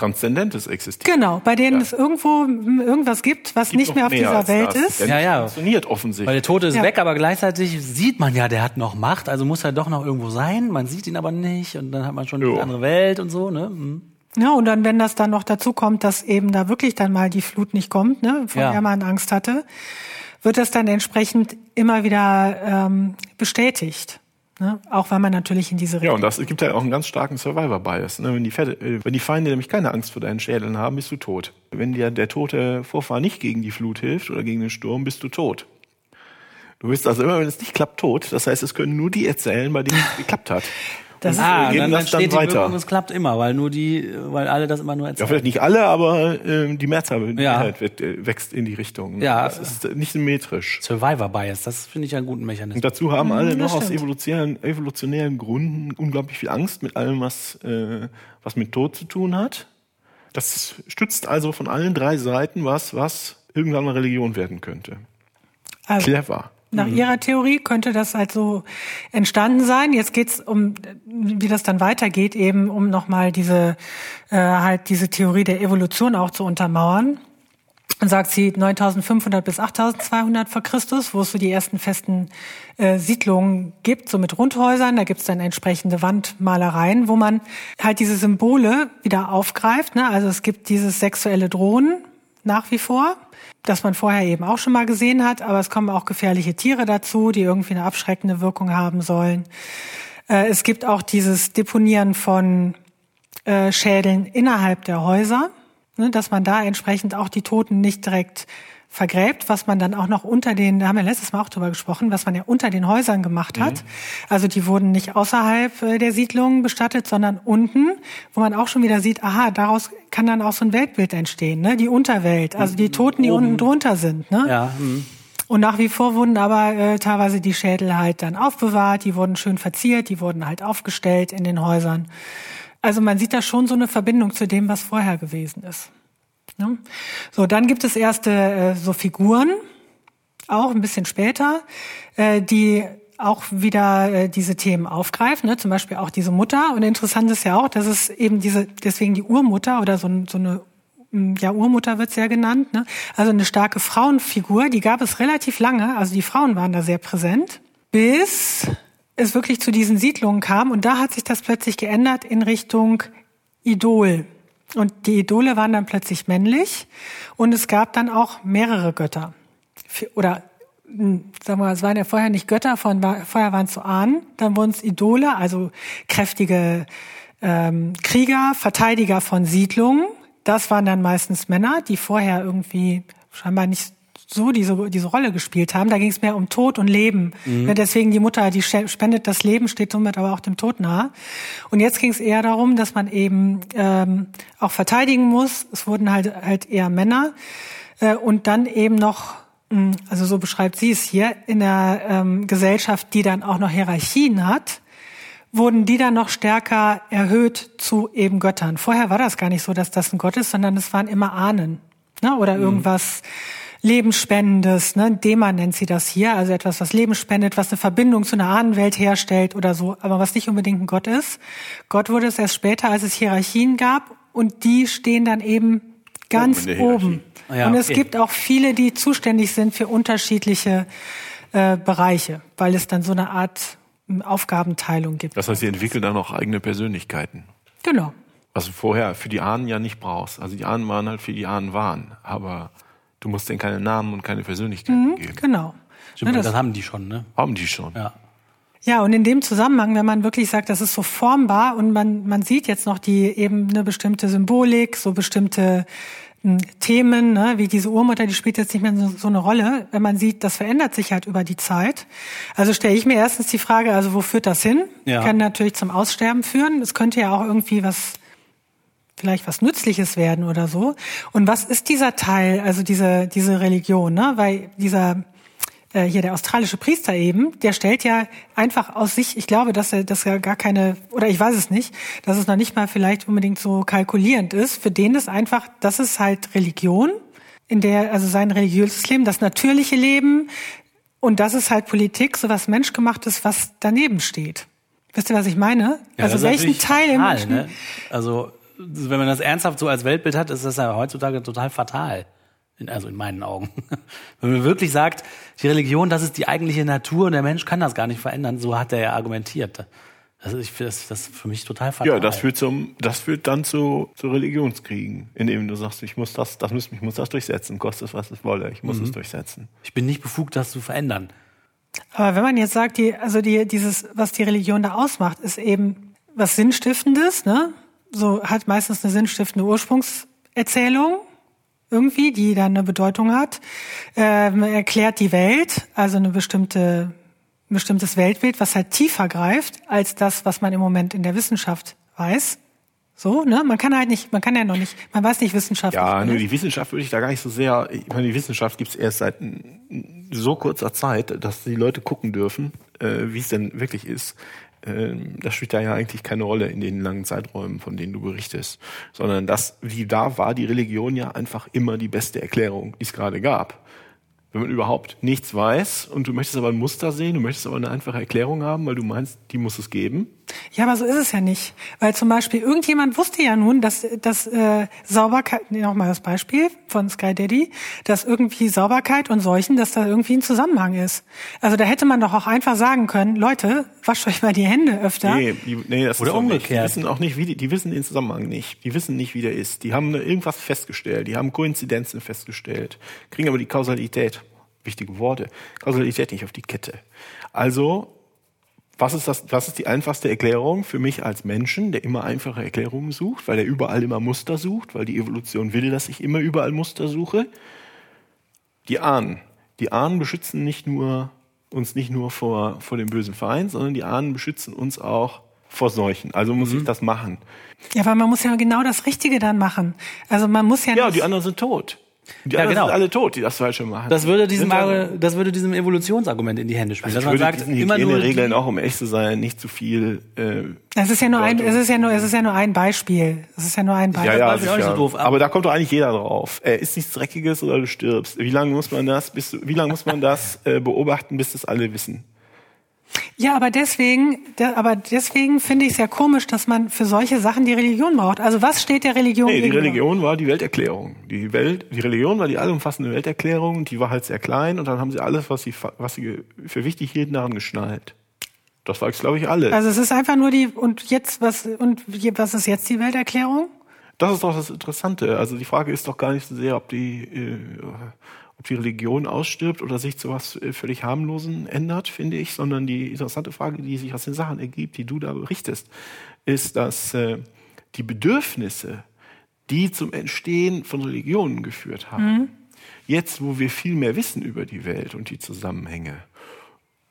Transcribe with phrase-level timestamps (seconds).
[0.00, 1.14] Transzendentes existiert.
[1.14, 1.82] Genau, bei denen ja.
[1.82, 5.00] es irgendwo irgendwas gibt, was gibt nicht mehr auf mehr dieser Welt das.
[5.00, 5.08] ist.
[5.08, 5.40] Ja, ja.
[5.40, 6.26] Funktioniert offensichtlich.
[6.26, 6.82] Weil der Tote ist ja.
[6.82, 10.04] weg, aber gleichzeitig sieht man ja, der hat noch Macht, also muss er doch noch
[10.04, 10.68] irgendwo sein.
[10.68, 12.54] Man sieht ihn aber nicht und dann hat man schon jo.
[12.54, 13.70] eine andere Welt und so, ne?
[13.70, 14.02] Mhm.
[14.36, 17.30] Ja, und dann, wenn das dann noch dazu kommt, dass eben da wirklich dann mal
[17.30, 18.70] die Flut nicht kommt, ne, von ja.
[18.70, 19.64] der man Angst hatte,
[20.42, 24.20] wird das dann entsprechend immer wieder ähm, bestätigt.
[24.60, 24.78] Ne?
[24.90, 26.08] Auch weil man natürlich in diese Richtung.
[26.08, 28.18] Ja, und das gibt ja auch einen ganz starken Survivor-Bias.
[28.18, 28.34] Ne?
[28.34, 31.16] Wenn, die äh, wenn die Feinde nämlich keine Angst vor deinen Schädeln haben, bist du
[31.16, 31.54] tot.
[31.70, 35.22] Wenn dir der tote Vorfahr nicht gegen die Flut hilft oder gegen den Sturm, bist
[35.22, 35.66] du tot.
[36.78, 38.30] Du bist also immer, wenn es nicht klappt, tot.
[38.32, 40.64] Das heißt, es können nur die erzählen, bei denen es geklappt hat.
[41.20, 42.68] Das ah, dann, dann steht dann weiter.
[42.68, 45.24] Die es klappt immer, weil nur die, weil alle das immer nur erzählen.
[45.24, 47.78] Ja, vielleicht nicht alle, aber ähm, die Mehrzahl die ja.
[47.78, 49.20] wird, äh, wächst in die Richtung.
[49.20, 49.44] Ja.
[49.44, 50.80] Das ist nicht symmetrisch.
[50.82, 52.76] Survivor Bias, das finde ich einen guten Mechanismus.
[52.76, 57.56] Und dazu haben alle noch aus evolutionären, evolutionären Gründen unglaublich viel Angst mit allem, was,
[57.56, 58.08] äh,
[58.42, 59.66] was mit Tod zu tun hat.
[60.32, 64.96] Das stützt also von allen drei Seiten was, was irgendwann eine Religion werden könnte.
[65.86, 66.06] Also.
[66.06, 66.50] Clever.
[66.72, 66.96] Nach mhm.
[66.96, 68.62] Ihrer Theorie könnte das also
[69.10, 69.92] entstanden sein.
[69.92, 73.76] Jetzt geht's um, wie das dann weitergeht, eben um nochmal diese
[74.30, 77.18] äh, halt diese Theorie der Evolution auch zu untermauern.
[78.00, 82.30] Und sagt sie 9500 bis 8200 vor Christus, wo es so die ersten festen
[82.78, 84.96] äh, Siedlungen gibt, so mit Rundhäusern.
[84.96, 87.42] Da gibt's dann entsprechende Wandmalereien, wo man
[87.78, 89.96] halt diese Symbole wieder aufgreift.
[89.96, 90.08] Ne?
[90.08, 92.04] Also es gibt dieses sexuelle Drohnen
[92.42, 93.16] nach wie vor
[93.62, 96.86] das man vorher eben auch schon mal gesehen hat, aber es kommen auch gefährliche Tiere
[96.86, 99.44] dazu, die irgendwie eine abschreckende Wirkung haben sollen.
[100.28, 102.74] Äh, es gibt auch dieses Deponieren von
[103.44, 105.50] äh, Schädeln innerhalb der Häuser,
[105.96, 108.46] ne, dass man da entsprechend auch die Toten nicht direkt
[108.92, 111.68] vergräbt, was man dann auch noch unter den, da haben wir letztes Mal auch drüber
[111.68, 113.74] gesprochen, was man ja unter den Häusern gemacht hat.
[113.74, 113.88] Mhm.
[114.28, 117.92] Also die wurden nicht außerhalb äh, der Siedlungen bestattet, sondern unten,
[118.34, 121.60] wo man auch schon wieder sieht, aha, daraus kann dann auch so ein Weltbild entstehen,
[121.60, 121.76] ne?
[121.76, 123.44] Die Unterwelt, also die Toten, die Oben.
[123.44, 124.44] unten drunter sind, ne?
[124.48, 124.72] Ja.
[124.76, 125.06] Mhm.
[125.46, 129.36] Und nach wie vor wurden aber äh, teilweise die Schädel halt dann aufbewahrt, die wurden
[129.36, 132.08] schön verziert, die wurden halt aufgestellt in den Häusern.
[132.82, 135.90] Also man sieht da schon so eine Verbindung zu dem, was vorher gewesen ist.
[136.60, 136.78] Ne?
[137.32, 139.50] So, dann gibt es erste äh, so Figuren,
[140.46, 141.62] auch ein bisschen später,
[142.16, 142.84] äh, die
[143.16, 145.56] auch wieder äh, diese Themen aufgreifen, ne?
[145.56, 146.74] zum Beispiel auch diese Mutter.
[146.74, 150.38] Und interessant ist ja auch, dass es eben diese, deswegen die Urmutter oder so, so
[150.38, 150.60] eine
[151.12, 152.84] ja, Urmutter wird's ja genannt, ne?
[153.16, 156.98] also eine starke Frauenfigur, die gab es relativ lange, also die Frauen waren da sehr
[156.98, 158.68] präsent, bis
[159.16, 163.02] es wirklich zu diesen Siedlungen kam und da hat sich das plötzlich geändert in Richtung
[163.64, 164.24] Idol.
[164.74, 166.86] Und die Idole waren dann plötzlich männlich
[167.36, 169.34] und es gab dann auch mehrere Götter.
[170.14, 170.42] Oder
[170.86, 174.22] hm, sagen wir mal, es waren ja vorher nicht Götter, vorher waren es so Ahnen,
[174.36, 175.70] dann wurden es Idole, also
[176.08, 176.86] kräftige
[177.42, 180.06] ähm, Krieger, Verteidiger von Siedlungen.
[180.44, 183.92] Das waren dann meistens Männer, die vorher irgendwie scheinbar nicht
[184.32, 185.90] so diese, diese Rolle gespielt haben.
[185.90, 187.32] Da ging es mehr um Tod und Leben.
[187.44, 187.68] Mhm.
[187.68, 191.10] Ja, deswegen die Mutter, die spendet das Leben, steht somit aber auch dem Tod nahe.
[191.70, 194.26] Und jetzt ging es eher darum, dass man eben ähm,
[194.58, 195.66] auch verteidigen muss.
[195.72, 197.32] Es wurden halt halt eher Männer
[198.00, 199.34] äh, und dann eben noch
[199.70, 203.70] hm, also so beschreibt sie es hier, in der ähm, Gesellschaft, die dann auch noch
[203.70, 204.80] Hierarchien hat,
[205.52, 208.76] wurden die dann noch stärker erhöht zu eben Göttern.
[208.76, 211.32] Vorher war das gar nicht so, dass das ein Gott ist, sondern es waren immer
[211.32, 211.80] Ahnen
[212.22, 212.36] ne?
[212.36, 212.62] oder mhm.
[213.82, 215.16] Lebensspendendes, ne?
[215.16, 218.48] Dema nennt sie das hier, also etwas, was Leben spendet, was eine Verbindung zu einer
[218.48, 221.40] Ahnenwelt herstellt oder so, aber was nicht unbedingt ein Gott ist.
[221.88, 225.80] Gott wurde es erst später, als es Hierarchien gab und die stehen dann eben
[226.28, 226.80] ganz oben.
[226.80, 227.24] oben.
[227.48, 227.94] Ja, und es okay.
[227.94, 230.86] gibt auch viele, die zuständig sind für unterschiedliche
[231.52, 233.78] äh, Bereiche, weil es dann so eine Art
[234.24, 235.36] Aufgabenteilung gibt.
[235.36, 237.44] Das heißt, sie entwickeln dann auch eigene Persönlichkeiten.
[237.82, 238.12] Genau.
[238.52, 240.40] Was du vorher für die Ahnen ja nicht brauchst.
[240.40, 242.70] Also die Ahnen waren halt für die Ahnen waren, aber
[243.20, 245.34] Du musst denen keine Namen und keine Persönlichkeit mhm, geben.
[245.36, 245.74] Genau.
[246.14, 247.24] Stimmt, ja, das, das, haben die schon, ne?
[247.36, 247.92] Haben die schon.
[247.94, 248.14] Ja.
[248.82, 252.26] Ja, und in dem Zusammenhang, wenn man wirklich sagt, das ist so formbar und man,
[252.26, 255.84] man sieht jetzt noch die eben eine bestimmte Symbolik, so bestimmte
[256.42, 259.86] hm, Themen, ne, wie diese Urmutter, die spielt jetzt nicht mehr so, so eine Rolle.
[259.90, 262.06] Wenn man sieht, das verändert sich halt über die Zeit.
[262.56, 264.84] Also stelle ich mir erstens die Frage, also wo führt das hin?
[265.04, 265.22] Ja.
[265.22, 266.80] Kann natürlich zum Aussterben führen.
[266.80, 268.14] Es könnte ja auch irgendwie was
[269.20, 270.96] vielleicht was Nützliches werden oder so.
[271.32, 274.32] Und was ist dieser Teil, also diese, diese Religion, ne?
[274.36, 275.24] Weil dieser,
[275.92, 279.92] äh, hier der australische Priester eben, der stellt ja einfach aus sich, ich glaube, dass
[279.92, 281.94] er, dass er gar keine, oder ich weiß es nicht,
[282.24, 284.82] dass es noch nicht mal vielleicht unbedingt so kalkulierend ist.
[284.82, 287.10] Für den ist einfach, das ist halt Religion,
[287.68, 290.48] in der, also sein religiöses Leben, das natürliche Leben,
[291.20, 294.66] und das ist halt Politik, so was menschgemachtes, was daneben steht.
[295.12, 295.98] Wisst ihr, was ich meine?
[296.16, 297.68] Ja, also welchen Teil im Menschen, ne?
[298.10, 298.52] Also,
[298.88, 302.26] wenn man das ernsthaft so als Weltbild hat, ist das ja heutzutage total fatal.
[302.78, 303.68] In, also in meinen Augen.
[304.40, 305.22] wenn man wirklich sagt,
[305.62, 308.58] die Religion, das ist die eigentliche Natur und der Mensch kann das gar nicht verändern,
[308.58, 309.86] so hat er ja argumentiert.
[310.42, 312.14] Das ist, ich finde das, das ist für mich total fatal.
[312.14, 316.32] Ja, das führt zum, das führt dann zu, zu Religionskriegen, indem du sagst, ich muss
[316.32, 319.04] das, das muss, ich muss das durchsetzen, kostet es was es wolle, ich muss Mhm.
[319.04, 319.68] es durchsetzen.
[319.82, 321.28] ich bin nicht befugt, das zu verändern.
[322.14, 325.58] Aber wenn man jetzt sagt, die, also die, dieses, was die Religion da ausmacht, ist
[325.58, 327.74] eben was Sinnstiftendes, ne?
[328.12, 331.20] So hat meistens eine sinnstiftende Ursprungserzählung
[331.90, 333.60] irgendwie, die dann eine Bedeutung hat.
[334.16, 337.12] Ähm, erklärt die Welt, also eine bestimmte,
[337.70, 341.34] ein bestimmtes Weltbild, was halt tiefer greift als das, was man im Moment in der
[341.34, 342.58] Wissenschaft weiß.
[343.14, 343.62] So, ne?
[343.66, 346.02] Man kann halt nicht, man kann ja noch nicht, man weiß nicht wissenschaftlich.
[346.02, 348.78] Ja, nur die Wissenschaft würde ich da gar nicht so sehr, ich meine, die Wissenschaft
[348.78, 349.34] gibt es erst seit
[350.30, 354.36] so kurzer Zeit, dass die Leute gucken dürfen, äh, wie es denn wirklich ist.
[354.86, 358.20] Ähm, das spielt da ja eigentlich keine Rolle in den langen Zeiträumen, von denen du
[358.20, 358.80] berichtest,
[359.12, 363.12] sondern das, wie da war die Religion ja einfach immer die beste Erklärung, die es
[363.12, 363.84] gerade gab.
[364.52, 367.76] Wenn man überhaupt nichts weiß und du möchtest aber ein Muster sehen, du möchtest aber
[367.76, 370.26] eine einfache Erklärung haben, weil du meinst, die muss es geben,
[370.72, 371.74] Ja, aber so ist es ja nicht.
[372.00, 376.68] Weil zum Beispiel irgendjemand wusste ja nun, dass, dass äh, Sauberkeit, nee, nochmal das Beispiel
[376.88, 377.70] von Sky Daddy,
[378.02, 381.24] dass irgendwie Sauberkeit und Seuchen, dass da irgendwie ein Zusammenhang ist.
[381.60, 385.00] Also da hätte man doch auch einfach sagen können, Leute, wascht euch mal die Hände
[385.00, 385.36] öfter.
[385.36, 386.52] Nee, die, nee das Oder ist doch nicht.
[386.52, 386.80] umgekehrt.
[386.90, 388.82] Die wissen auch nicht, wie die, die wissen den Zusammenhang nicht.
[388.84, 389.84] Die wissen nicht, wie der ist.
[389.84, 391.28] Die haben irgendwas festgestellt.
[391.28, 392.98] Die haben Koinzidenzen festgestellt.
[393.30, 394.39] Kriegen aber die Kausalität,
[394.84, 395.48] wichtige Worte,
[395.80, 396.94] Kausalität nicht auf die Kette.
[397.52, 398.16] Also,
[398.98, 402.62] was ist das, was ist die einfachste Erklärung für mich als Menschen, der immer einfache
[402.62, 406.38] Erklärungen sucht, weil er überall immer Muster sucht, weil die Evolution will, dass ich immer
[406.38, 407.46] überall Muster suche?
[408.88, 409.40] Die Ahnen.
[409.78, 411.30] Die Ahnen beschützen nicht nur,
[411.70, 415.88] uns nicht nur vor, vor dem bösen Feind, sondern die Ahnen beschützen uns auch vor
[415.88, 416.34] Seuchen.
[416.34, 416.78] Also muss Mhm.
[416.78, 417.38] ich das machen.
[417.94, 419.94] Ja, weil man muss ja genau das Richtige dann machen.
[420.28, 421.96] Also man muss ja, Ja, die anderen sind tot.
[422.44, 422.86] Die Ja, genau.
[422.86, 424.08] sind alle tot, die das Falsche machen.
[424.10, 427.10] Das würde diesem, alle- das würde diesem Evolutionsargument in die Hände spielen.
[427.10, 429.60] ich dass man würde sagt, immer nur Hygieneregeln die, auch, um echt zu sein, nicht
[429.60, 430.20] zu viel.
[430.36, 430.62] Äh,
[430.96, 433.44] es ist ja nur ein, es ist ja nur, es ist ja nur ein Beispiel.
[433.56, 434.32] Es ist ja nur ein Beispiel.
[434.32, 436.60] ja, ja, Beispiel auch nicht so doof, aber- aber da kommt doch eigentlich jeder drauf.
[436.64, 438.38] Äh, ist nichts Dreckiges oder du stirbst.
[438.38, 441.64] Wie lange muss man das, bis, wie lange muss man das äh, beobachten, bis das
[441.64, 442.24] alle wissen?
[443.40, 444.38] Ja, aber deswegen,
[444.76, 448.38] aber deswegen finde ich es ja komisch, dass man für solche Sachen die Religion braucht.
[448.38, 449.70] Also was steht der Religion Nee, die?
[449.70, 451.16] Religion war die Welterklärung.
[451.30, 454.98] Die Welt, die Religion war die allumfassende Welterklärung die war halt sehr klein und dann
[454.98, 458.14] haben sie alles, was sie, was sie für wichtig hielten, daran geschnallt.
[458.84, 459.72] Das war glaube ich, alles.
[459.72, 463.70] Also es ist einfach nur die und jetzt was und was ist jetzt die Welterklärung?
[464.18, 465.38] Das ist doch das Interessante.
[465.38, 467.56] Also die Frage ist doch gar nicht so sehr, ob die, äh,
[468.60, 472.86] ob die Religion ausstirbt oder sich zu was äh, völlig harmlosen ändert, finde ich, sondern
[472.86, 475.88] die interessante Frage, die sich aus den Sachen ergibt, die du da berichtest,
[476.44, 477.38] ist, dass äh,
[477.94, 479.02] die Bedürfnisse,
[479.70, 482.50] die zum Entstehen von Religionen geführt haben,
[483.06, 486.22] jetzt, wo wir viel mehr wissen über die Welt und die Zusammenhänge,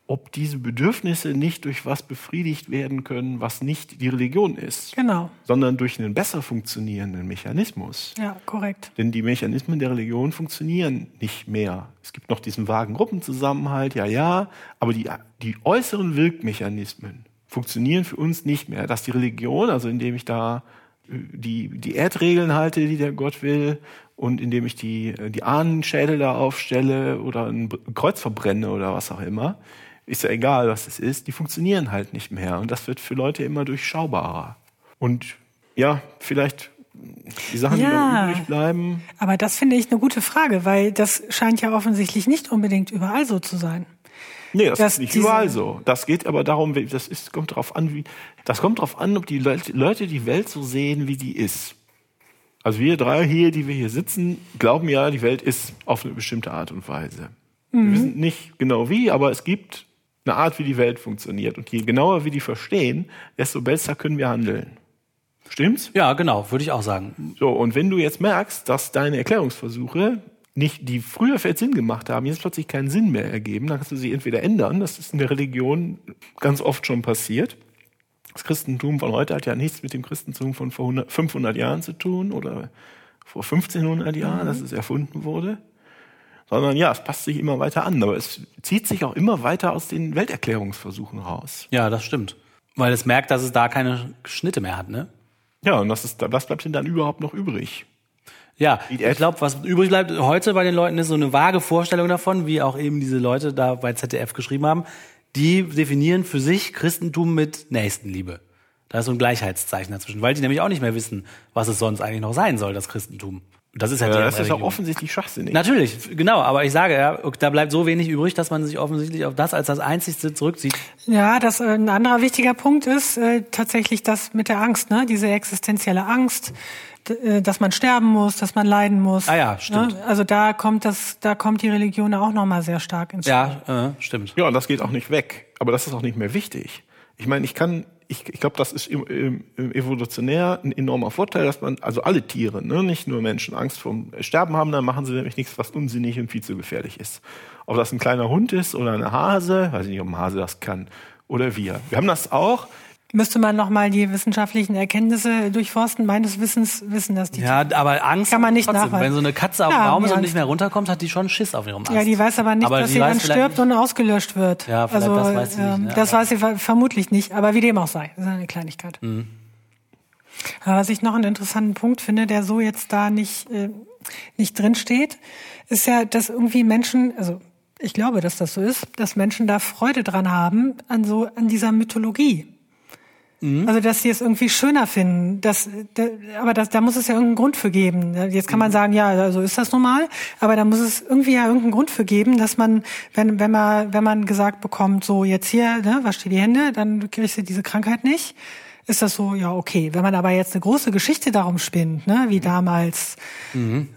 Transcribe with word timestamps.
ob 0.09 0.31
diese 0.31 0.57
Bedürfnisse 0.57 1.29
nicht 1.35 1.65
durch 1.65 1.85
was 1.85 2.01
befriedigt 2.01 2.71
werden 2.71 3.03
können, 3.03 3.41
was 3.41 3.61
nicht 3.61 4.01
die 4.01 4.07
Religion 4.07 4.55
ist 4.55 4.95
Genau. 4.95 5.29
sondern 5.43 5.77
durch 5.77 5.99
einen 5.99 6.15
besser 6.15 6.41
funktionierenden 6.41 7.27
Mechanismus. 7.27 8.15
Ja, 8.17 8.35
korrekt. 8.47 8.91
Denn 8.97 9.11
die 9.11 9.21
Mechanismen 9.21 9.77
der 9.77 9.91
Religion 9.91 10.31
funktionieren 10.31 11.11
nicht 11.21 11.47
mehr. 11.47 11.89
Es 12.01 12.11
gibt 12.11 12.31
noch 12.31 12.39
diesen 12.39 12.67
vagen 12.67 12.95
Gruppenzusammenhalt, 12.95 13.93
ja, 13.93 14.05
ja, 14.05 14.49
aber 14.79 14.93
die, 14.93 15.07
die 15.43 15.55
äußeren 15.63 16.15
Wirkmechanismen 16.15 17.25
funktionieren 17.45 18.03
für 18.03 18.15
uns 18.15 18.45
nicht 18.45 18.67
mehr. 18.67 18.87
Dass 18.87 19.03
die 19.03 19.11
Religion, 19.11 19.69
also 19.69 19.89
indem 19.89 20.15
ich 20.15 20.25
da 20.25 20.63
äh, 21.07 21.17
die, 21.33 21.69
die 21.69 21.93
Erdregeln 21.93 22.53
halte, 22.53 22.87
die 22.87 22.97
der 22.97 23.11
Gott 23.11 23.43
will, 23.43 23.77
und 24.15 24.41
indem 24.41 24.65
ich 24.65 24.73
die, 24.73 25.09
äh, 25.09 25.29
die 25.29 25.43
Ahnenschädel 25.43 26.17
da 26.17 26.33
aufstelle 26.33 27.19
oder 27.21 27.45
ein 27.45 27.69
Kreuz 27.93 28.19
verbrenne 28.19 28.71
oder 28.71 28.95
was 28.95 29.11
auch 29.11 29.21
immer, 29.21 29.59
ist 30.09 30.23
ja 30.23 30.29
egal, 30.29 30.67
was 30.67 30.87
es 30.87 30.99
ist, 30.99 31.27
die 31.27 31.31
funktionieren 31.31 31.91
halt 31.91 32.13
nicht 32.13 32.31
mehr. 32.31 32.59
Und 32.59 32.71
das 32.71 32.87
wird 32.87 32.99
für 32.99 33.13
Leute 33.13 33.43
immer 33.43 33.63
durchschaubarer. 33.65 34.55
Und 34.97 35.35
ja, 35.75 36.01
vielleicht 36.19 36.71
die 37.53 37.57
Sachen, 37.57 37.77
die 37.77 37.83
Ja. 37.83 38.25
noch 38.25 38.31
übrig 38.31 38.45
bleiben, 38.47 39.03
Aber 39.19 39.37
das 39.37 39.57
finde 39.57 39.75
ich 39.77 39.89
eine 39.89 39.99
gute 39.99 40.21
Frage, 40.21 40.65
weil 40.65 40.91
das 40.91 41.23
scheint 41.29 41.61
ja 41.61 41.71
offensichtlich 41.71 42.27
nicht 42.27 42.51
unbedingt 42.51 42.91
überall 42.91 43.25
so 43.25 43.39
zu 43.39 43.55
sein. 43.57 43.85
Nee, 44.51 44.65
das 44.65 44.79
Dass 44.79 44.93
ist 44.93 44.99
nicht 44.99 45.15
überall 45.15 45.47
so. 45.47 45.79
Das 45.85 46.07
geht 46.07 46.25
aber 46.25 46.43
darum, 46.43 46.73
das 46.89 47.07
ist, 47.07 47.31
kommt 47.31 47.51
darauf 47.51 47.75
an, 47.75 47.93
wie, 47.93 48.03
das 48.45 48.59
kommt 48.61 48.79
darauf 48.79 48.99
an, 48.99 49.15
ob 49.15 49.27
die 49.27 49.37
Leute, 49.37 49.71
Leute 49.73 50.07
die 50.07 50.25
Welt 50.25 50.49
so 50.49 50.63
sehen, 50.63 51.07
wie 51.07 51.17
die 51.17 51.35
ist. 51.37 51.75
Also 52.63 52.79
wir 52.79 52.97
drei 52.97 53.25
hier, 53.27 53.51
die 53.51 53.67
wir 53.67 53.75
hier 53.75 53.89
sitzen, 53.91 54.39
glauben 54.57 54.89
ja, 54.89 55.11
die 55.11 55.21
Welt 55.21 55.41
ist 55.43 55.73
auf 55.85 56.03
eine 56.03 56.15
bestimmte 56.15 56.51
Art 56.51 56.71
und 56.71 56.87
Weise. 56.89 57.29
Wir 57.71 57.91
wissen 57.91 58.17
nicht 58.19 58.57
genau 58.57 58.89
wie, 58.89 59.11
aber 59.11 59.29
es 59.29 59.43
gibt 59.43 59.85
eine 60.29 60.37
Art, 60.39 60.59
wie 60.59 60.63
die 60.63 60.77
Welt 60.77 60.99
funktioniert. 60.99 61.57
Und 61.57 61.69
je 61.69 61.81
genauer 61.81 62.23
wir 62.23 62.31
die 62.31 62.39
verstehen, 62.39 63.09
desto 63.37 63.61
besser 63.61 63.95
können 63.95 64.17
wir 64.17 64.29
handeln. 64.29 64.77
Stimmt's? 65.49 65.91
Ja, 65.93 66.13
genau, 66.13 66.51
würde 66.51 66.63
ich 66.63 66.71
auch 66.71 66.83
sagen. 66.83 67.35
So, 67.39 67.49
und 67.49 67.75
wenn 67.75 67.89
du 67.89 67.97
jetzt 67.97 68.21
merkst, 68.21 68.69
dass 68.69 68.91
deine 68.91 69.17
Erklärungsversuche 69.17 70.21
nicht, 70.53 70.87
die 70.87 70.99
früher 70.99 71.39
vielleicht 71.39 71.57
Sinn 71.57 71.73
gemacht 71.73 72.09
haben, 72.09 72.25
jetzt 72.25 72.41
plötzlich 72.41 72.67
keinen 72.67 72.89
Sinn 72.89 73.11
mehr 73.11 73.31
ergeben, 73.31 73.67
dann 73.67 73.77
kannst 73.77 73.91
du 73.91 73.95
sie 73.95 74.13
entweder 74.13 74.43
ändern, 74.43 74.79
das 74.79 74.99
ist 74.99 75.13
in 75.13 75.19
der 75.19 75.29
Religion 75.31 75.99
ganz 76.39 76.61
oft 76.61 76.85
schon 76.85 77.01
passiert. 77.01 77.57
Das 78.33 78.43
Christentum 78.43 78.99
von 78.99 79.11
heute 79.11 79.33
hat 79.33 79.45
ja 79.45 79.55
nichts 79.55 79.81
mit 79.81 79.93
dem 79.93 80.03
Christentum 80.03 80.53
von 80.53 80.69
vor 80.69 80.85
100, 80.85 81.11
500 81.11 81.57
Jahren 81.57 81.81
zu 81.81 81.93
tun 81.93 82.31
oder 82.31 82.69
vor 83.25 83.43
1500 83.43 84.15
Jahren, 84.15 84.45
dass 84.45 84.61
es 84.61 84.71
erfunden 84.71 85.23
wurde, 85.23 85.57
sondern 86.49 86.75
ja, 86.77 86.91
es 86.91 87.03
passt 87.03 87.25
sich 87.25 87.37
immer 87.37 87.59
weiter 87.59 87.85
an, 87.85 88.01
aber 88.01 88.15
es 88.15 88.41
zieht 88.61 88.87
sich 88.87 89.03
auch 89.03 89.15
immer 89.15 89.43
weiter 89.43 89.73
aus 89.73 89.87
den 89.87 90.15
Welterklärungsversuchen 90.15 91.19
raus. 91.19 91.67
Ja, 91.71 91.89
das 91.89 92.03
stimmt. 92.03 92.35
Weil 92.75 92.93
es 92.93 93.05
merkt, 93.05 93.31
dass 93.31 93.43
es 93.43 93.51
da 93.51 93.67
keine 93.67 94.13
Schnitte 94.23 94.61
mehr 94.61 94.77
hat, 94.77 94.89
ne? 94.89 95.07
Ja, 95.63 95.79
und 95.79 95.89
das 95.89 96.05
ist, 96.05 96.21
was 96.31 96.47
bleibt 96.47 96.63
denn 96.63 96.73
dann 96.73 96.85
überhaupt 96.85 97.19
noch 97.19 97.33
übrig? 97.33 97.85
Ja, 98.55 98.79
ich 98.89 98.99
glaube, 99.17 99.39
was 99.39 99.55
übrig 99.63 99.89
bleibt 99.89 100.11
heute 100.11 100.53
bei 100.53 100.63
den 100.65 100.75
Leuten 100.75 100.97
ist 100.97 101.07
so 101.07 101.13
eine 101.13 101.31
vage 101.31 101.61
Vorstellung 101.61 102.09
davon, 102.09 102.45
wie 102.45 102.61
auch 102.61 102.77
eben 102.77 102.99
diese 102.99 103.17
Leute 103.17 103.53
da 103.53 103.75
bei 103.75 103.93
ZDF 103.93 104.33
geschrieben 104.33 104.65
haben. 104.65 104.83
Die 105.35 105.63
definieren 105.63 106.25
für 106.25 106.39
sich 106.39 106.73
Christentum 106.73 107.33
mit 107.35 107.67
Nächstenliebe. 107.71 108.41
Da 108.89 108.99
ist 108.99 109.05
so 109.05 109.11
ein 109.11 109.17
Gleichheitszeichen 109.17 109.93
dazwischen, 109.93 110.21
weil 110.21 110.33
die 110.33 110.41
nämlich 110.41 110.59
auch 110.59 110.67
nicht 110.67 110.81
mehr 110.81 110.95
wissen, 110.95 111.25
was 111.53 111.67
es 111.67 111.79
sonst 111.79 112.01
eigentlich 112.01 112.21
noch 112.21 112.33
sein 112.33 112.57
soll, 112.57 112.73
das 112.73 112.89
Christentum. 112.89 113.41
Das 113.75 113.91
ist 113.91 114.01
halt 114.01 114.13
Ja, 114.13 114.19
die 114.19 114.25
das 114.25 114.33
ist 114.35 114.39
auch 114.39 114.45
Religion. 114.45 114.63
offensichtlich 114.63 115.11
schwachsinnig. 115.13 115.53
Natürlich, 115.53 116.17
genau, 116.17 116.41
aber 116.41 116.63
ich 116.65 116.71
sage, 116.71 116.95
ja, 116.95 117.19
da 117.37 117.49
bleibt 117.51 117.71
so 117.71 117.85
wenig 117.85 118.09
übrig, 118.09 118.33
dass 118.33 118.49
man 118.49 118.65
sich 118.65 118.79
offensichtlich 118.79 119.25
auf 119.25 119.35
das 119.35 119.53
als 119.53 119.67
das 119.67 119.79
Einzigste 119.79 120.33
zurückzieht. 120.33 120.73
Ja, 121.05 121.39
das 121.39 121.59
äh, 121.59 121.65
ein 121.75 121.87
anderer 121.87 122.21
wichtiger 122.21 122.55
Punkt 122.55 122.87
ist 122.87 123.17
äh, 123.17 123.43
tatsächlich 123.51 124.01
das 124.01 124.33
mit 124.33 124.49
der 124.49 124.59
Angst, 124.59 124.89
ne? 124.89 125.05
Diese 125.07 125.27
existenzielle 125.29 126.03
Angst, 126.03 126.51
äh, 127.23 127.43
dass 127.43 127.59
man 127.59 127.71
sterben 127.71 128.07
muss, 128.07 128.37
dass 128.37 128.55
man 128.55 128.65
leiden 128.65 129.01
muss. 129.01 129.29
Ah 129.29 129.37
ja, 129.37 129.59
stimmt. 129.59 129.93
Ne? 129.93 130.03
Also 130.05 130.23
da 130.23 130.53
kommt 130.53 130.83
das, 130.83 131.17
da 131.19 131.35
kommt 131.35 131.61
die 131.61 131.69
Religion 131.69 132.13
auch 132.15 132.31
noch 132.33 132.45
mal 132.47 132.63
sehr 132.63 132.79
stark 132.79 133.13
ins 133.13 133.25
Spiel. 133.25 133.33
Ja, 133.67 133.89
äh, 133.89 134.01
stimmt. 134.01 134.33
Ja, 134.35 134.47
und 134.47 134.53
das 134.55 134.67
geht 134.67 134.81
auch 134.81 134.91
nicht 134.91 135.11
weg. 135.11 135.45
Aber 135.59 135.71
das 135.71 135.85
ist 135.85 135.93
auch 135.93 136.01
nicht 136.01 136.17
mehr 136.17 136.33
wichtig. 136.33 136.83
Ich 137.17 137.27
meine, 137.27 137.45
ich 137.45 137.53
kann, 137.53 137.85
ich, 138.11 138.27
ich 138.27 138.39
glaube, 138.39 138.57
das 138.57 138.73
ist 138.73 138.87
im, 138.87 139.05
im, 139.05 139.43
im 139.55 139.71
evolutionär 139.71 140.59
ein 140.63 140.71
enormer 140.71 141.11
Vorteil, 141.11 141.45
dass 141.45 141.61
man, 141.61 141.77
also 141.81 142.01
alle 142.01 142.23
Tiere, 142.23 142.65
ne, 142.65 142.83
nicht 142.83 143.07
nur 143.07 143.21
Menschen, 143.21 143.53
Angst 143.53 143.77
vorm 143.79 144.11
Sterben 144.19 144.57
haben, 144.57 144.71
dann 144.71 144.83
machen 144.83 145.05
sie 145.05 145.13
nämlich 145.13 145.37
nichts, 145.37 145.59
was 145.59 145.69
unsinnig 145.69 146.19
und 146.19 146.31
viel 146.31 146.41
zu 146.41 146.57
gefährlich 146.57 146.99
ist. 146.99 147.21
Ob 147.67 147.77
das 147.77 147.91
ein 147.91 147.99
kleiner 147.99 148.27
Hund 148.27 148.51
ist 148.51 148.73
oder 148.73 148.93
eine 148.93 149.11
Hase, 149.11 149.69
weiß 149.71 149.85
ich 149.85 149.91
nicht, 149.91 150.01
ob 150.01 150.07
ein 150.07 150.17
Hase 150.17 150.39
das 150.39 150.59
kann. 150.59 150.87
Oder 151.27 151.55
wir. 151.55 151.79
Wir 151.89 151.99
haben 151.99 152.07
das 152.07 152.31
auch. 152.31 152.67
Müsste 153.11 153.39
man 153.39 153.55
noch 153.55 153.69
mal 153.71 153.89
die 153.89 154.11
wissenschaftlichen 154.11 154.75
Erkenntnisse 154.75 155.49
durchforsten. 155.49 156.05
Meines 156.05 156.39
Wissens 156.39 156.83
wissen 156.89 157.15
das 157.15 157.31
die. 157.31 157.41
Ja, 157.41 157.65
aber 157.73 158.05
Angst 158.05 158.29
Kann 158.31 158.39
man 158.41 158.53
nicht 158.53 158.65
trotzdem. 158.65 158.83
nachweisen. 158.83 159.03
Wenn 159.03 159.13
so 159.13 159.17
eine 159.19 159.33
Katze 159.33 159.65
auf 159.65 159.73
Ja, 159.73 159.85
dem 159.87 159.89
Baum 159.93 160.05
ist 160.05 160.11
und 160.11 160.21
nicht 160.21 160.35
mehr 160.35 160.43
runterkommt, 160.43 160.89
hat 160.89 161.01
die 161.01 161.09
schon 161.09 161.27
Schiss 161.27 161.55
auf 161.55 161.65
ihrem 161.65 161.81
Ast. 161.81 161.91
Ja, 161.91 162.03
die 162.03 162.19
weiß 162.19 162.37
aber 162.37 162.53
nicht, 162.53 162.67
Aber 162.67 162.81
dass 162.81 162.91
sie 162.91 162.99
dann 162.99 163.19
stirbt 163.19 163.57
und 163.57 163.71
ausgelöscht 163.71 164.35
wird. 164.35 164.67
Ja, 164.67 164.87
vielleicht 164.87 165.07
also, 165.09 165.15
das 165.15 165.35
weiß 165.35 165.55
sie 165.55 165.61
nicht, 165.61 165.79
ne? 165.79 165.93
Das 165.95 166.13
weiß 166.13 166.29
sie 166.29 166.37
ver- 166.37 166.57
vermutlich 166.59 167.09
nicht, 167.09 167.31
aber 167.31 167.55
wie 167.55 167.61
dem 167.61 167.79
auch 167.79 167.87
sei. 167.87 168.11
Das 168.15 168.25
ist 168.27 168.31
eine 168.31 168.45
Kleinigkeit. 168.45 168.99
Mhm. 169.01 169.27
Aber 170.63 170.75
was 170.77 170.89
ich 170.89 171.01
noch 171.01 171.15
einen 171.15 171.23
interessanten 171.23 171.73
Punkt 171.73 172.01
finde, 172.01 172.27
der 172.27 172.43
so 172.43 172.59
jetzt 172.59 172.93
da 172.93 173.09
nicht, 173.09 173.49
äh, 173.51 173.69
nicht 174.37 174.57
drin 174.57 174.75
steht, 174.75 175.17
ist 175.67 175.87
ja, 175.87 176.05
dass 176.05 176.29
irgendwie 176.29 176.63
Menschen, 176.63 177.13
also 177.17 177.41
ich 177.79 177.93
glaube, 177.93 178.21
dass 178.21 178.37
das 178.37 178.53
so 178.53 178.61
ist, 178.61 178.85
dass 178.97 179.15
Menschen 179.15 179.47
da 179.47 179.57
Freude 179.57 180.03
dran 180.03 180.31
haben 180.31 180.75
an 180.87 181.03
so, 181.03 181.27
an 181.35 181.47
dieser 181.47 181.71
Mythologie. 181.71 182.53
Mhm. 183.41 183.67
Also, 183.67 183.79
dass 183.79 184.01
sie 184.01 184.09
es 184.09 184.19
irgendwie 184.21 184.49
schöner 184.49 184.85
finden. 184.85 185.39
Das, 185.41 185.69
da, 185.93 186.03
aber 186.41 186.53
das, 186.53 186.69
da 186.69 186.81
muss 186.81 186.95
es 186.97 187.07
ja 187.07 187.13
irgendeinen 187.13 187.35
Grund 187.37 187.55
für 187.57 187.71
geben. 187.71 188.13
Jetzt 188.31 188.47
kann 188.47 188.57
Mhm. 188.57 188.65
man 188.65 188.71
sagen, 188.71 188.93
ja, 188.93 189.31
so 189.31 189.41
ist 189.41 189.57
das 189.57 189.71
normal. 189.71 190.09
Aber 190.39 190.55
da 190.55 190.65
muss 190.65 190.79
es 190.79 191.01
irgendwie 191.01 191.33
ja 191.35 191.45
irgendeinen 191.45 191.71
Grund 191.71 191.89
für 191.89 192.03
geben, 192.05 192.37
dass 192.37 192.57
man, 192.57 192.83
wenn, 193.13 193.39
wenn 193.39 193.51
man, 193.51 193.93
wenn 193.93 194.03
man 194.03 194.25
gesagt 194.25 194.61
bekommt, 194.61 195.03
so 195.05 195.23
jetzt 195.23 195.47
hier, 195.47 195.77
ne, 195.77 195.99
wasch 196.03 196.17
dir 196.19 196.29
die 196.29 196.39
Hände, 196.39 196.71
dann 196.73 197.09
kriegst 197.11 197.37
du 197.37 197.43
diese 197.43 197.63
Krankheit 197.63 198.03
nicht. 198.03 198.35
Ist 198.87 199.03
das 199.03 199.13
so, 199.13 199.35
ja, 199.35 199.51
okay. 199.53 199.91
Wenn 199.93 200.01
man 200.01 200.15
aber 200.15 200.31
jetzt 200.31 200.55
eine 200.55 200.61
große 200.61 200.89
Geschichte 200.89 201.31
darum 201.31 201.59
spinnt, 201.59 202.07
ne, 202.07 202.25
wie 202.29 202.39
damals, 202.39 203.17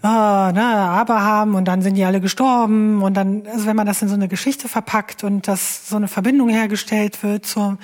ah, 0.03 0.51
ne, 0.53 0.63
Abraham 0.63 1.55
und 1.55 1.65
dann 1.67 1.81
sind 1.81 1.95
die 1.95 2.03
alle 2.05 2.21
gestorben 2.21 3.01
und 3.01 3.15
dann, 3.15 3.41
also 3.51 3.65
wenn 3.65 3.75
man 3.75 3.87
das 3.87 4.03
in 4.03 4.07
so 4.07 4.13
eine 4.13 4.27
Geschichte 4.27 4.67
verpackt 4.69 5.23
und 5.23 5.47
dass 5.47 5.89
so 5.89 5.95
eine 5.95 6.07
Verbindung 6.07 6.49
hergestellt 6.49 7.23
wird 7.23 7.43
zu, 7.47 7.79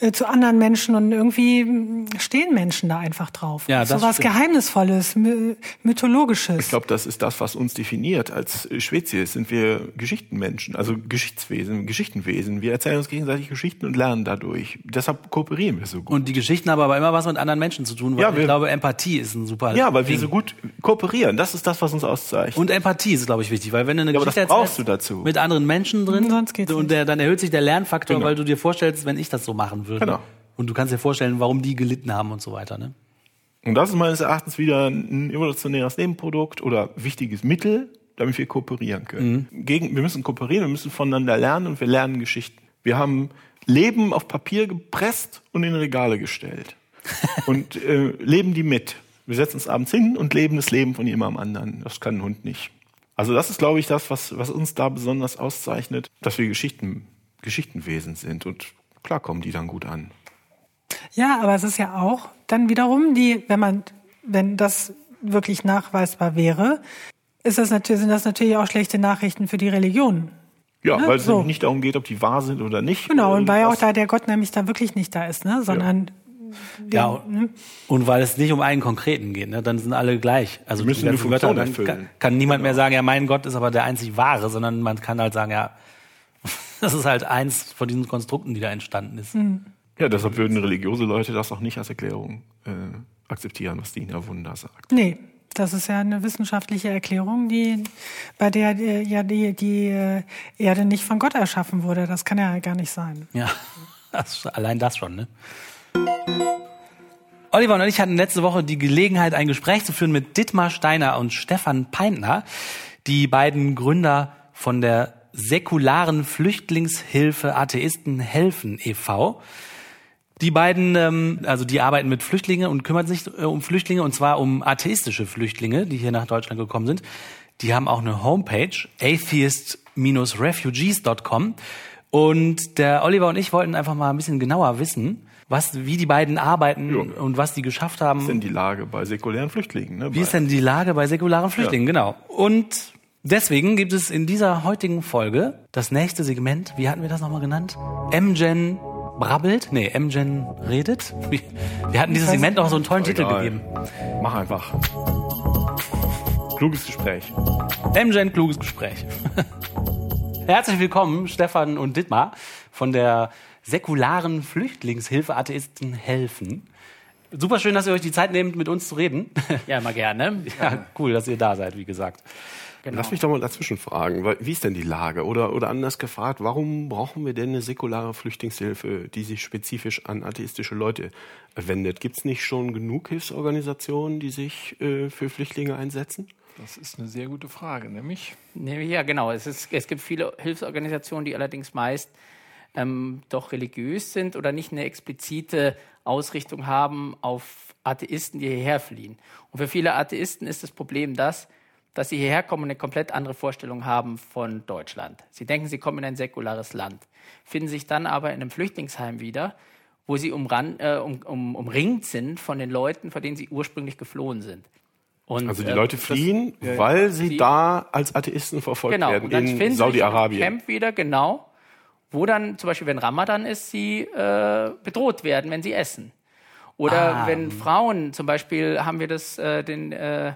äh, 0.00 0.12
zu 0.12 0.26
anderen 0.28 0.58
Menschen 0.58 0.94
und 0.94 1.12
irgendwie 1.12 1.64
mm, 1.64 2.06
stehen 2.18 2.54
Menschen 2.54 2.88
da 2.88 2.98
einfach 2.98 3.30
drauf. 3.30 3.64
Ja, 3.68 3.84
so 3.84 3.94
das 3.94 4.02
was 4.02 4.16
stimmt. 4.16 4.34
Geheimnisvolles, 4.34 5.16
my 5.16 5.56
mythologisches. 5.82 6.58
Ich 6.58 6.68
glaube, 6.70 6.86
das 6.86 7.06
ist 7.06 7.22
das, 7.22 7.40
was 7.40 7.54
uns 7.56 7.74
definiert. 7.74 8.30
Als 8.30 8.68
Spezies 8.78 9.32
sind 9.32 9.50
wir 9.50 9.88
Geschichtenmenschen, 9.96 10.76
also 10.76 10.96
Geschichtswesen, 11.08 11.86
Geschichtenwesen. 11.86 12.62
Wir 12.62 12.72
erzählen 12.72 12.96
uns 12.98 13.08
gegenseitig 13.08 13.48
Geschichten 13.48 13.86
und 13.86 13.96
lernen 13.96 14.24
dadurch. 14.24 14.78
Deshalb 14.84 15.30
kooperieren 15.30 15.78
wir 15.80 15.86
so 15.86 16.02
gut. 16.02 16.14
Und 16.14 16.28
die 16.28 16.32
Geschichten 16.32 16.70
haben 16.70 16.80
aber 16.80 16.96
immer 16.96 17.12
was 17.12 17.26
mit 17.26 17.36
anderen 17.36 17.58
Menschen 17.58 17.84
zu 17.84 17.94
tun, 17.94 18.16
weil 18.16 18.22
Ja, 18.22 18.30
ich 18.30 18.36
wir- 18.36 18.44
glaube, 18.44 18.70
Empathie 18.70 19.18
ist 19.18 19.34
ein 19.34 19.46
super 19.46 19.74
ja, 19.74 19.92
weil 19.92 20.04
wir 20.06 20.12
Ding. 20.12 20.20
so 20.20 20.28
gut 20.28 20.54
kooperieren. 20.82 21.36
Das 21.36 21.54
ist 21.54 21.66
das, 21.66 21.80
was 21.82 21.92
uns 21.92 22.04
auszeichnet. 22.04 22.56
Und 22.56 22.70
Empathie 22.70 23.14
ist, 23.14 23.26
glaube 23.26 23.42
ich, 23.42 23.50
wichtig, 23.50 23.72
weil 23.72 23.86
wenn 23.86 23.96
du 23.96 24.02
eine 24.02 24.12
Ja, 24.12 24.18
aber 24.18 24.26
Geschichte 24.26 24.40
das 24.42 24.48
brauchst 24.48 24.78
erzählst 24.78 24.88
du 25.10 25.14
dazu. 25.14 25.22
mit 25.24 25.38
anderen 25.38 25.66
Menschen 25.66 26.06
drin, 26.06 26.28
Sonst 26.30 26.54
geht's 26.54 26.72
und 26.72 26.90
der, 26.90 27.04
dann 27.04 27.20
erhöht 27.20 27.40
sich 27.40 27.50
der 27.50 27.60
Lernfaktor, 27.60 28.16
Genau. 28.16 28.26
weil 28.26 28.34
du 28.34 28.44
dir 28.44 28.56
vorstellst, 28.56 29.04
wenn 29.04 29.18
ich 29.18 29.28
das 29.28 29.44
so 29.44 29.54
machen 29.54 29.86
würde. 29.86 29.89
Genau. 29.98 30.20
Und 30.56 30.68
du 30.68 30.74
kannst 30.74 30.92
dir 30.92 30.98
vorstellen, 30.98 31.40
warum 31.40 31.62
die 31.62 31.74
gelitten 31.74 32.12
haben 32.12 32.32
und 32.32 32.42
so 32.42 32.52
weiter. 32.52 32.78
Ne? 32.78 32.92
Und 33.64 33.74
das 33.74 33.90
ist 33.90 33.96
meines 33.96 34.20
Erachtens 34.20 34.58
wieder 34.58 34.88
ein 34.88 35.30
evolutionäres 35.30 35.96
Nebenprodukt 35.96 36.62
oder 36.62 36.90
wichtiges 36.96 37.44
Mittel, 37.44 37.88
damit 38.16 38.36
wir 38.38 38.46
kooperieren 38.46 39.04
können. 39.04 39.48
Gegen, 39.52 39.94
wir 39.94 40.02
müssen 40.02 40.22
kooperieren, 40.22 40.64
wir 40.64 40.70
müssen 40.70 40.90
voneinander 40.90 41.36
lernen 41.36 41.66
und 41.66 41.80
wir 41.80 41.86
lernen 41.86 42.18
Geschichten. 42.18 42.58
Wir 42.82 42.98
haben 42.98 43.30
Leben 43.66 44.12
auf 44.12 44.28
Papier 44.28 44.66
gepresst 44.66 45.42
und 45.52 45.64
in 45.64 45.74
Regale 45.74 46.18
gestellt. 46.18 46.76
und 47.46 47.82
äh, 47.82 48.10
leben 48.18 48.54
die 48.54 48.62
mit. 48.62 48.96
Wir 49.26 49.36
setzen 49.36 49.56
uns 49.56 49.68
abends 49.68 49.90
hin 49.90 50.16
und 50.16 50.34
leben 50.34 50.56
das 50.56 50.70
Leben 50.70 50.94
von 50.94 51.06
jemandem 51.06 51.40
anderen. 51.40 51.80
Das 51.84 52.00
kann 52.00 52.16
ein 52.16 52.22
Hund 52.22 52.44
nicht. 52.44 52.70
Also 53.16 53.34
das 53.34 53.50
ist, 53.50 53.58
glaube 53.58 53.78
ich, 53.78 53.86
das, 53.86 54.10
was, 54.10 54.36
was 54.36 54.50
uns 54.50 54.74
da 54.74 54.88
besonders 54.88 55.36
auszeichnet, 55.36 56.10
dass 56.20 56.38
wir 56.38 56.48
Geschichten, 56.48 57.06
Geschichtenwesen 57.42 58.16
sind. 58.16 58.46
Und 58.46 58.66
klar 59.02 59.20
kommen 59.20 59.40
die 59.40 59.50
dann 59.50 59.66
gut 59.66 59.84
an. 59.86 60.10
Ja, 61.12 61.38
aber 61.42 61.54
es 61.54 61.62
ist 61.64 61.78
ja 61.78 62.00
auch 62.00 62.28
dann 62.46 62.68
wiederum 62.68 63.14
die, 63.14 63.44
wenn 63.48 63.60
man, 63.60 63.82
wenn 64.22 64.56
das 64.56 64.92
wirklich 65.22 65.64
nachweisbar 65.64 66.34
wäre, 66.36 66.80
ist 67.42 67.58
das 67.58 67.70
natürlich, 67.70 68.00
sind 68.00 68.10
das 68.10 68.24
natürlich 68.24 68.56
auch 68.56 68.66
schlechte 68.66 68.98
Nachrichten 68.98 69.48
für 69.48 69.56
die 69.56 69.68
Religion. 69.68 70.30
Ja, 70.82 70.96
Ne? 70.96 71.06
weil 71.08 71.16
es 71.18 71.24
So. 71.24 71.32
nämlich 71.32 71.46
nicht 71.48 71.62
darum 71.62 71.80
geht, 71.80 71.96
ob 71.96 72.04
die 72.04 72.20
wahr 72.22 72.40
sind 72.42 72.62
oder 72.62 72.80
nicht. 72.82 73.08
Genau, 73.08 73.34
und 73.36 73.46
weil 73.48 73.64
auch 73.66 73.76
da 73.76 73.92
der 73.92 74.06
Gott 74.06 74.28
nämlich 74.28 74.50
da 74.50 74.66
wirklich 74.66 74.94
nicht 74.94 75.14
da 75.14 75.26
ist, 75.26 75.44
ne? 75.44 75.62
Sondern 75.62 76.10
Ja, 76.92 77.22
und 77.86 78.06
weil 78.06 78.22
es 78.22 78.36
nicht 78.38 78.50
um 78.52 78.60
einen 78.60 78.80
konkreten 78.80 79.32
geht, 79.34 79.50
ne? 79.50 79.62
dann 79.62 79.78
sind 79.78 79.92
alle 79.92 80.18
gleich. 80.18 80.60
Also 80.66 80.82
Die 80.82 80.88
müssen 80.88 81.02
die 81.12 81.16
erfüllen. 81.16 81.86
kann, 81.86 82.08
kann 82.18 82.36
niemand 82.38 82.62
mehr 82.62 82.74
sagen, 82.74 82.94
ja, 82.94 83.02
mein 83.02 83.26
Gott 83.26 83.46
ist 83.46 83.54
aber 83.54 83.70
der 83.70 83.84
einzig 83.84 84.16
wahre, 84.16 84.48
sondern 84.50 84.80
man 84.80 85.00
kann 85.00 85.20
halt 85.20 85.32
sagen, 85.34 85.52
ja, 85.52 85.70
das 86.80 86.94
ist 86.94 87.04
halt 87.04 87.24
eins 87.24 87.72
von 87.72 87.88
diesen 87.88 88.08
Konstrukten, 88.08 88.54
die 88.54 88.60
da 88.60 88.70
entstanden 88.70 89.18
ist. 89.18 89.34
Ja, 89.98 90.08
deshalb 90.08 90.36
würden 90.36 90.56
religiöse 90.56 91.04
Leute 91.04 91.32
das 91.32 91.52
auch 91.52 91.60
nicht 91.60 91.76
als 91.78 91.90
Erklärung 91.90 92.42
äh, 92.64 92.70
akzeptieren, 93.28 93.78
was 93.80 93.92
Dina 93.92 94.26
Wunder 94.26 94.56
sagt. 94.56 94.92
Nee, 94.92 95.18
das 95.54 95.74
ist 95.74 95.88
ja 95.88 96.00
eine 96.00 96.22
wissenschaftliche 96.22 96.88
Erklärung, 96.88 97.48
die 97.48 97.84
bei 98.38 98.50
der 98.50 98.78
äh, 98.78 99.02
ja 99.02 99.22
die, 99.22 99.52
die 99.54 99.88
äh, 99.88 100.22
Erde 100.58 100.84
nicht 100.84 101.04
von 101.04 101.18
Gott 101.18 101.34
erschaffen 101.34 101.82
wurde. 101.82 102.06
Das 102.06 102.24
kann 102.24 102.38
ja 102.38 102.58
gar 102.60 102.74
nicht 102.74 102.90
sein. 102.90 103.28
Ja, 103.32 103.50
das, 104.12 104.46
allein 104.46 104.78
das 104.78 104.96
schon, 104.96 105.16
ne? 105.16 105.28
Oliver 107.52 107.74
und 107.74 107.82
ich 107.82 108.00
hatten 108.00 108.16
letzte 108.16 108.44
Woche 108.44 108.62
die 108.62 108.78
Gelegenheit, 108.78 109.34
ein 109.34 109.48
Gespräch 109.48 109.84
zu 109.84 109.92
führen 109.92 110.12
mit 110.12 110.36
Dittmar 110.36 110.70
Steiner 110.70 111.18
und 111.18 111.32
Stefan 111.32 111.90
Peintner, 111.90 112.44
die 113.08 113.26
beiden 113.26 113.74
Gründer 113.74 114.32
von 114.52 114.80
der 114.80 115.19
säkularen 115.32 116.24
Flüchtlingshilfe 116.24 117.54
Atheisten 117.56 118.20
helfen 118.20 118.78
e.V. 118.82 119.40
Die 120.40 120.50
beiden, 120.50 120.96
ähm, 120.96 121.40
also 121.44 121.64
die 121.64 121.80
arbeiten 121.80 122.08
mit 122.08 122.22
Flüchtlingen 122.22 122.68
und 122.70 122.82
kümmern 122.82 123.06
sich 123.06 123.26
äh, 123.26 123.44
um 123.44 123.60
Flüchtlinge 123.62 124.02
und 124.02 124.14
zwar 124.14 124.40
um 124.40 124.62
atheistische 124.62 125.26
Flüchtlinge, 125.26 125.86
die 125.86 125.98
hier 125.98 126.12
nach 126.12 126.26
Deutschland 126.26 126.58
gekommen 126.58 126.86
sind. 126.86 127.02
Die 127.60 127.74
haben 127.74 127.88
auch 127.88 128.00
eine 128.00 128.24
Homepage, 128.24 128.70
atheist-refugees.com. 129.02 131.54
Und 132.10 132.78
der 132.78 133.04
Oliver 133.04 133.28
und 133.28 133.36
ich 133.36 133.52
wollten 133.52 133.74
einfach 133.74 133.94
mal 133.94 134.10
ein 134.10 134.16
bisschen 134.16 134.40
genauer 134.40 134.78
wissen, 134.78 135.26
was, 135.48 135.84
wie 135.84 135.96
die 135.96 136.06
beiden 136.06 136.38
arbeiten 136.38 136.94
Ja. 136.94 137.00
und 137.20 137.36
was 137.36 137.54
die 137.54 137.62
geschafft 137.62 138.00
haben. 138.00 138.20
Was 138.20 138.24
ist 138.24 138.28
denn 138.30 138.40
die 138.40 138.48
Lage 138.48 138.86
bei 138.86 139.04
säkulären 139.04 139.50
Flüchtlingen? 139.50 139.98
Ne? 139.98 140.14
Wie 140.14 140.20
ist 140.20 140.32
denn 140.32 140.48
die 140.48 140.60
Lage 140.60 140.94
bei 140.94 141.06
säkularen 141.06 141.50
Flüchtlingen? 141.50 141.86
Genau. 141.86 142.14
Und 142.28 142.92
Deswegen 143.22 143.76
gibt 143.76 143.92
es 143.92 144.10
in 144.10 144.24
dieser 144.26 144.64
heutigen 144.64 145.02
Folge 145.02 145.58
das 145.72 145.92
nächste 145.92 146.24
Segment, 146.24 146.72
wie 146.78 146.88
hatten 146.88 147.02
wir 147.02 147.10
das 147.10 147.20
nochmal 147.20 147.42
genannt? 147.42 147.76
MGen 148.12 148.78
brabbelt? 149.18 149.68
Nee, 149.72 149.90
MGen 149.92 150.46
redet? 150.66 151.14
Wir 151.90 152.00
hatten 152.00 152.14
dieses 152.14 152.30
Segment 152.30 152.56
noch 152.56 152.70
so 152.70 152.76
einen 152.76 152.84
tollen 152.84 153.04
Titel 153.04 153.20
Egal. 153.20 153.44
gegeben. 153.44 153.60
Mach 154.22 154.34
einfach. 154.34 154.72
Kluges 156.56 156.86
Gespräch. 156.86 157.30
MGen 157.94 158.32
kluges 158.32 158.58
Gespräch. 158.58 159.04
Herzlich 160.46 160.78
willkommen, 160.78 161.28
Stefan 161.28 161.76
und 161.76 161.98
Dittmar 161.98 162.32
von 162.72 162.90
der 162.92 163.30
säkularen 163.62 164.42
Flüchtlingshilfe 164.42 165.36
Atheisten 165.36 165.92
helfen. 165.92 166.66
Super 167.32 167.58
schön, 167.58 167.74
dass 167.74 167.86
ihr 167.86 167.92
euch 167.92 168.00
die 168.00 168.12
Zeit 168.12 168.32
nehmt, 168.32 168.56
mit 168.56 168.70
uns 168.70 168.88
zu 168.88 168.94
reden. 168.94 169.30
Ja, 169.66 169.76
immer 169.76 169.92
gerne. 169.92 170.42
Ja, 170.58 170.86
cool, 170.98 171.12
dass 171.12 171.28
ihr 171.28 171.36
da 171.36 171.54
seid, 171.54 171.76
wie 171.76 171.84
gesagt. 171.84 172.22
Lass 172.84 173.10
mich 173.10 173.20
doch 173.20 173.28
mal 173.28 173.40
dazwischen 173.40 173.76
fragen. 173.76 174.36
Wie 174.40 174.52
ist 174.52 174.64
denn 174.64 174.74
die 174.74 174.82
Lage? 174.82 175.24
Oder, 175.24 175.52
oder 175.52 175.68
anders 175.68 175.98
gefragt, 175.98 176.40
warum 176.40 176.88
brauchen 176.88 177.26
wir 177.26 177.34
denn 177.34 177.50
eine 177.50 177.62
säkulare 177.62 178.14
Flüchtlingshilfe, 178.14 179.08
die 179.08 179.24
sich 179.24 179.42
spezifisch 179.42 180.06
an 180.06 180.22
atheistische 180.22 180.74
Leute 180.74 181.10
wendet? 181.54 182.00
Gibt 182.00 182.18
es 182.18 182.24
nicht 182.24 182.44
schon 182.44 182.72
genug 182.72 183.08
Hilfsorganisationen, 183.08 184.20
die 184.20 184.30
sich 184.30 184.80
äh, 184.80 185.10
für 185.10 185.28
Flüchtlinge 185.28 185.76
einsetzen? 185.76 186.28
Das 186.58 186.76
ist 186.76 186.98
eine 186.98 187.08
sehr 187.08 187.26
gute 187.26 187.48
Frage, 187.48 187.88
nämlich 187.88 188.34
Ja, 188.54 189.02
genau. 189.02 189.30
Es, 189.30 189.46
ist, 189.46 189.72
es 189.72 189.86
gibt 189.86 190.00
viele 190.00 190.32
Hilfsorganisationen, 190.38 191.24
die 191.24 191.34
allerdings 191.34 191.74
meist 191.74 192.10
ähm, 192.74 193.22
doch 193.28 193.52
religiös 193.52 194.12
sind 194.12 194.36
oder 194.36 194.52
nicht 194.52 194.72
eine 194.72 194.84
explizite 194.84 195.76
Ausrichtung 196.04 196.66
haben 196.66 197.16
auf 197.20 197.74
Atheisten, 197.84 198.40
die 198.40 198.48
hierher 198.48 198.80
fliehen. 198.80 199.18
Und 199.50 199.58
für 199.58 199.68
viele 199.68 199.94
Atheisten 199.94 200.46
ist 200.46 200.62
das 200.62 200.70
Problem 200.70 201.14
das, 201.14 201.48
dass 201.94 202.08
sie 202.08 202.16
hierher 202.18 202.42
kommen 202.42 202.62
und 202.64 202.68
eine 202.70 202.76
komplett 202.76 203.12
andere 203.12 203.34
Vorstellung 203.34 203.84
haben 203.84 204.16
von 204.18 204.64
Deutschland. 204.66 205.22
Sie 205.30 205.44
denken, 205.44 205.66
sie 205.66 205.78
kommen 205.78 205.98
in 205.98 206.04
ein 206.04 206.16
säkulares 206.16 206.72
Land, 206.72 207.02
finden 207.44 207.68
sich 207.68 207.86
dann 207.86 208.06
aber 208.06 208.28
in 208.30 208.40
einem 208.40 208.50
Flüchtlingsheim 208.50 209.20
wieder, 209.20 209.54
wo 210.06 210.16
sie 210.16 210.32
umran, 210.32 210.76
äh, 210.78 210.96
um, 210.96 211.20
um, 211.24 211.54
umringt 211.56 212.04
sind 212.04 212.38
von 212.40 212.58
den 212.58 212.70
Leuten, 212.70 213.10
vor 213.10 213.20
denen 213.20 213.36
sie 213.36 213.48
ursprünglich 213.48 213.98
geflohen 213.98 214.42
sind. 214.42 214.66
Und, 215.26 215.48
Also 215.48 215.62
die 215.62 215.70
äh, 215.70 215.74
Leute 215.74 215.96
das- 215.96 216.04
fliehen, 216.06 216.56
weil 216.60 217.10
sie 217.10 217.28
Sie- 217.28 217.36
da 217.36 217.86
als 217.92 218.14
Atheisten 218.14 218.62
verfolgt 218.62 218.94
Genau, 218.96 219.10
werden 219.12 219.24
und 219.24 219.32
dann 219.32 219.46
in 219.46 219.74
Saudi-Arabien. 219.74 220.40
Camp 220.42 220.68
wieder, 220.68 220.90
genau, 220.92 221.46
wo 222.10 222.26
dann 222.26 222.58
zum 222.58 222.66
Beispiel, 222.68 222.88
wenn 222.88 222.98
Ramadan 222.98 223.46
ist, 223.46 223.70
sie 223.70 224.00
äh, 224.02 224.70
bedroht 224.82 225.22
werden, 225.22 225.50
wenn 225.52 225.62
sie 225.62 225.72
essen. 225.72 226.10
Oder 226.76 227.14
Ah. 227.14 227.26
wenn 227.28 227.50
Frauen, 227.52 228.12
zum 228.12 228.26
Beispiel 228.26 228.80
haben 228.84 228.98
wir 228.98 229.06
das, 229.06 229.38
äh, 229.38 229.62
den, 229.62 229.92
äh, 229.92 230.32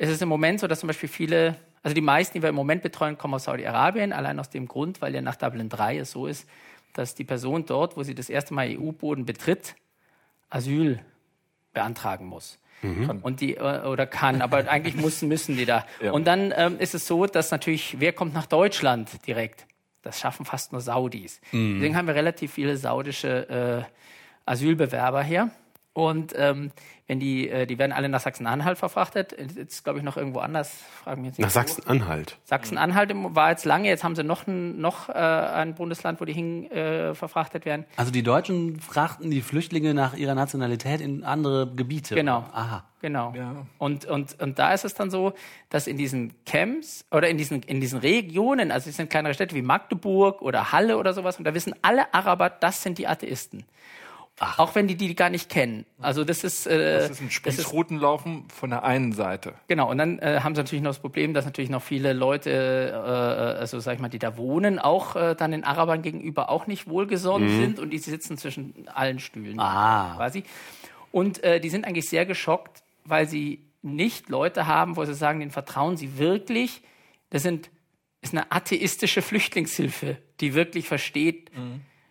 es 0.00 0.08
ist 0.08 0.22
im 0.22 0.30
Moment 0.30 0.60
so, 0.60 0.66
dass 0.66 0.80
zum 0.80 0.86
Beispiel 0.86 1.10
viele, 1.10 1.56
also 1.82 1.94
die 1.94 2.00
meisten, 2.00 2.38
die 2.38 2.42
wir 2.42 2.48
im 2.48 2.54
Moment 2.54 2.82
betreuen, 2.82 3.18
kommen 3.18 3.34
aus 3.34 3.44
Saudi-Arabien, 3.44 4.14
allein 4.14 4.40
aus 4.40 4.48
dem 4.48 4.66
Grund, 4.66 5.02
weil 5.02 5.14
ja 5.14 5.20
nach 5.20 5.36
Dublin 5.36 5.68
3 5.68 5.98
es 5.98 6.12
so 6.12 6.26
ist, 6.26 6.48
dass 6.94 7.14
die 7.14 7.24
Person 7.24 7.66
dort, 7.66 7.98
wo 7.98 8.02
sie 8.02 8.14
das 8.14 8.30
erste 8.30 8.54
Mal 8.54 8.68
EU-Boden 8.78 9.26
betritt, 9.26 9.74
Asyl 10.48 11.00
beantragen 11.74 12.26
muss. 12.26 12.58
Und 13.22 13.42
die 13.42 13.58
äh, 13.58 13.86
oder 13.86 14.06
kann, 14.06 14.40
aber 14.40 14.66
eigentlich 14.70 14.96
müssen 14.96 15.28
müssen 15.28 15.58
die 15.58 15.66
da. 15.66 15.84
Und 16.12 16.26
dann 16.26 16.54
ähm, 16.56 16.78
ist 16.78 16.94
es 16.94 17.06
so, 17.06 17.26
dass 17.26 17.50
natürlich 17.50 18.00
wer 18.00 18.14
kommt 18.14 18.32
nach 18.32 18.46
Deutschland 18.46 19.26
direkt? 19.26 19.66
Das 20.00 20.18
schaffen 20.18 20.46
fast 20.46 20.72
nur 20.72 20.80
Saudis. 20.80 21.42
Deswegen 21.52 21.94
haben 21.94 22.06
wir 22.06 22.14
relativ 22.14 22.54
viele 22.54 22.78
saudische 22.78 23.86
äh, 23.86 24.50
Asylbewerber 24.50 25.22
hier. 25.22 25.50
Und 25.92 26.32
ähm, 26.36 26.70
wenn 27.08 27.18
die, 27.18 27.48
äh, 27.48 27.66
die 27.66 27.78
werden 27.78 27.90
alle 27.90 28.08
nach 28.08 28.20
Sachsen-Anhalt 28.20 28.78
verfrachtet. 28.78 29.34
Jetzt 29.56 29.82
glaube 29.82 29.98
ich 29.98 30.04
noch 30.04 30.16
irgendwo 30.16 30.38
anders. 30.38 30.72
Fragen 31.02 31.22
mich 31.22 31.30
jetzt 31.30 31.38
nicht. 31.38 31.46
Nach. 31.46 31.50
Sachsen-Anhalt. 31.50 32.38
Sachsen-Anhalt 32.44 33.10
war 33.14 33.50
jetzt 33.50 33.64
lange. 33.64 33.88
Jetzt 33.88 34.04
haben 34.04 34.14
sie 34.14 34.22
noch 34.22 34.46
ein, 34.46 34.80
noch 34.80 35.08
äh, 35.08 35.12
ein 35.12 35.74
Bundesland, 35.74 36.20
wo 36.20 36.24
die 36.24 36.32
hin 36.32 36.70
äh, 36.70 37.14
verfrachtet 37.16 37.64
werden. 37.64 37.84
Also 37.96 38.12
die 38.12 38.22
Deutschen 38.22 38.78
frachten 38.78 39.32
die 39.32 39.40
Flüchtlinge 39.40 39.92
nach 39.92 40.14
ihrer 40.14 40.36
Nationalität 40.36 41.00
in 41.00 41.24
andere 41.24 41.66
Gebiete. 41.74 42.14
Genau. 42.14 42.44
Aha. 42.52 42.84
Genau. 43.00 43.32
Ja. 43.34 43.66
Und, 43.78 44.04
und, 44.04 44.40
und 44.40 44.58
da 44.60 44.72
ist 44.72 44.84
es 44.84 44.94
dann 44.94 45.10
so, 45.10 45.32
dass 45.70 45.88
in 45.88 45.96
diesen 45.96 46.34
Camps 46.44 47.04
oder 47.10 47.28
in 47.28 47.38
diesen, 47.38 47.62
in 47.62 47.80
diesen 47.80 47.98
Regionen, 47.98 48.70
also 48.70 48.88
es 48.90 48.96
sind 48.96 49.10
kleinere 49.10 49.34
Städte 49.34 49.56
wie 49.56 49.62
Magdeburg 49.62 50.42
oder 50.42 50.70
Halle 50.70 50.98
oder 50.98 51.12
sowas, 51.12 51.38
und 51.38 51.44
da 51.44 51.54
wissen 51.54 51.74
alle 51.82 52.12
Araber, 52.14 52.50
das 52.50 52.82
sind 52.82 52.98
die 52.98 53.08
Atheisten. 53.08 53.64
Auch 54.56 54.74
wenn 54.74 54.88
die 54.88 54.94
die 54.96 55.14
gar 55.14 55.28
nicht 55.28 55.50
kennen. 55.50 55.84
Also 56.00 56.24
das 56.24 56.44
ist, 56.44 56.66
äh, 56.66 56.98
das 57.00 57.10
ist 57.10 57.20
ein 57.20 57.30
Spießrutenlaufen 57.30 58.44
von 58.48 58.70
der 58.70 58.84
einen 58.84 59.12
Seite. 59.12 59.52
Genau, 59.68 59.90
und 59.90 59.98
dann 59.98 60.18
äh, 60.18 60.40
haben 60.42 60.54
sie 60.54 60.62
natürlich 60.62 60.82
noch 60.82 60.90
das 60.90 60.98
Problem, 60.98 61.34
dass 61.34 61.44
natürlich 61.44 61.68
noch 61.68 61.82
viele 61.82 62.14
Leute, 62.14 62.50
äh, 62.50 63.58
also 63.60 63.78
sag 63.80 63.94
ich 63.96 64.00
mal, 64.00 64.08
die 64.08 64.18
da 64.18 64.38
wohnen, 64.38 64.78
auch 64.78 65.14
äh, 65.14 65.34
dann 65.34 65.50
den 65.50 65.62
Arabern 65.62 66.00
gegenüber 66.00 66.48
auch 66.48 66.66
nicht 66.66 66.88
wohlgesonnen 66.88 67.50
sind 67.60 67.78
und 67.78 67.90
die 67.90 67.98
sitzen 67.98 68.38
zwischen 68.38 68.88
allen 68.88 69.18
Stühlen 69.18 69.60
Ah. 69.60 70.14
quasi. 70.16 70.44
Und 71.12 71.42
äh, 71.44 71.60
die 71.60 71.68
sind 71.68 71.84
eigentlich 71.84 72.08
sehr 72.08 72.24
geschockt, 72.24 72.82
weil 73.04 73.28
sie 73.28 73.60
nicht 73.82 74.30
Leute 74.30 74.66
haben, 74.66 74.96
wo 74.96 75.04
sie 75.04 75.14
sagen, 75.14 75.40
denen 75.40 75.50
vertrauen 75.50 75.98
sie 75.98 76.16
wirklich. 76.18 76.80
Das 77.28 77.42
sind, 77.42 77.68
ist 78.22 78.32
eine 78.32 78.50
atheistische 78.52 79.20
Flüchtlingshilfe, 79.20 80.16
die 80.40 80.54
wirklich 80.54 80.88
versteht, 80.88 81.50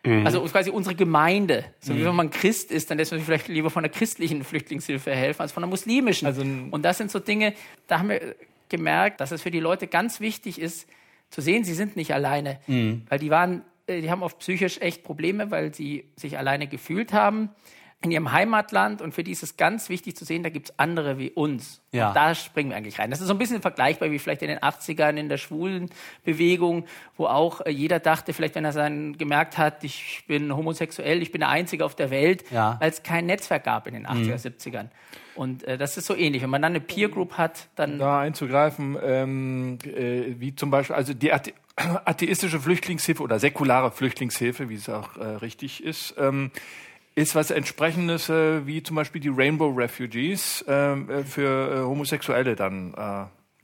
also 0.05 0.41
quasi 0.43 0.69
unsere 0.69 0.95
Gemeinde. 0.95 1.65
So 1.79 1.95
wie 1.95 2.05
wenn 2.05 2.15
man 2.15 2.29
Christ 2.29 2.71
ist, 2.71 2.89
dann 2.89 2.97
lässt 2.97 3.11
man 3.11 3.19
sich 3.19 3.25
vielleicht 3.25 3.47
lieber 3.47 3.69
von 3.69 3.83
der 3.83 3.91
christlichen 3.91 4.43
Flüchtlingshilfe 4.43 5.11
helfen 5.11 5.41
als 5.41 5.51
von 5.51 5.61
der 5.61 5.69
muslimischen. 5.69 6.25
Also 6.25 6.41
und 6.41 6.81
das 6.83 6.97
sind 6.97 7.11
so 7.11 7.19
Dinge, 7.19 7.53
da 7.87 7.99
haben 7.99 8.09
wir 8.09 8.35
gemerkt, 8.69 9.19
dass 9.19 9.31
es 9.31 9.41
für 9.41 9.51
die 9.51 9.59
Leute 9.59 9.87
ganz 9.87 10.19
wichtig 10.19 10.59
ist, 10.59 10.87
zu 11.29 11.41
sehen, 11.41 11.63
sie 11.63 11.73
sind 11.73 11.95
nicht 11.95 12.13
alleine. 12.13 12.59
Weil 13.09 13.19
die 13.19 13.29
waren, 13.29 13.63
äh, 13.87 14.01
die 14.01 14.09
haben 14.09 14.23
oft 14.23 14.39
psychisch 14.39 14.79
echt 14.81 15.03
Probleme, 15.03 15.51
weil 15.51 15.73
sie 15.73 16.05
sich 16.15 16.37
alleine 16.37 16.67
gefühlt 16.67 17.13
haben 17.13 17.49
in 18.01 18.11
ihrem 18.11 18.31
Heimatland 18.31 19.01
und 19.01 19.13
für 19.13 19.23
die 19.25 19.31
ist 19.31 19.43
es 19.43 19.57
ganz 19.57 19.89
wichtig 19.89 20.15
zu 20.15 20.23
sehen, 20.23 20.41
da 20.41 20.49
gibt 20.49 20.69
es 20.69 20.79
andere 20.79 21.17
wie 21.17 21.31
uns. 21.31 21.81
Ja. 21.91 22.09
Und 22.09 22.15
da 22.15 22.33
springen 22.33 22.69
wir 22.69 22.77
eigentlich 22.77 22.97
rein. 22.97 23.11
Das 23.11 23.19
ist 23.19 23.27
so 23.27 23.33
ein 23.33 23.37
bisschen 23.37 23.61
vergleichbar 23.61 24.09
wie 24.09 24.19
vielleicht 24.19 24.41
in 24.41 24.47
den 24.47 24.59
80ern 24.59 25.17
in 25.17 25.27
der 25.27 25.37
schwulen 25.37 25.89
Bewegung, 26.23 26.85
wo 27.17 27.25
auch 27.25 27.59
äh, 27.65 27.71
jeder 27.71 27.99
dachte, 27.99 28.31
vielleicht 28.31 28.55
wenn 28.55 28.63
er 28.63 28.71
sein 28.71 29.17
gemerkt 29.17 29.57
hat, 29.57 29.83
ich 29.83 30.23
bin 30.27 30.55
homosexuell, 30.55 31.21
ich 31.21 31.33
bin 31.33 31.39
der 31.41 31.49
Einzige 31.49 31.83
auf 31.83 31.93
der 31.93 32.09
Welt, 32.09 32.45
Ja. 32.51 32.77
weil 32.79 32.89
es 32.89 33.03
kein 33.03 33.25
Netzwerk 33.25 33.65
gab 33.65 33.85
in 33.85 33.93
den 33.95 34.07
80er, 34.07 34.35
70ern. 34.39 34.87
Und 35.35 35.65
äh, 35.65 35.77
das 35.77 35.97
ist 35.97 36.05
so 36.05 36.15
ähnlich. 36.15 36.41
Wenn 36.41 36.49
man 36.49 36.61
dann 36.61 36.71
eine 36.71 36.81
Peer 36.81 37.09
Group 37.09 37.33
hat, 37.37 37.67
dann 37.75 37.99
Da 37.99 38.21
einzugreifen, 38.21 38.97
ähm, 39.03 39.77
äh, 39.83 40.35
wie 40.39 40.55
zum 40.55 40.71
Beispiel, 40.71 40.95
also 40.95 41.13
die 41.13 41.33
Athe 41.33 41.51
atheistische 42.05 42.59
Flüchtlingshilfe 42.61 43.23
oder 43.23 43.39
säkulare 43.39 43.91
Flüchtlingshilfe, 43.91 44.69
wie 44.69 44.75
es 44.75 44.87
auch 44.89 45.17
äh, 45.17 45.23
richtig 45.25 45.83
ist, 45.83 46.13
ähm, 46.17 46.51
ist 47.20 47.36
was 47.36 47.51
entsprechendes 47.51 48.30
äh, 48.30 48.65
wie 48.65 48.82
zum 48.84 48.95
Beispiel 48.95 49.22
die 49.22 49.30
Rainbow 49.30 49.67
Refugees 49.70 50.63
ähm, 50.67 51.09
äh, 51.09 51.24
für 51.24 51.72
äh, 51.72 51.80
Homosexuelle 51.84 52.55
dann 52.55 52.93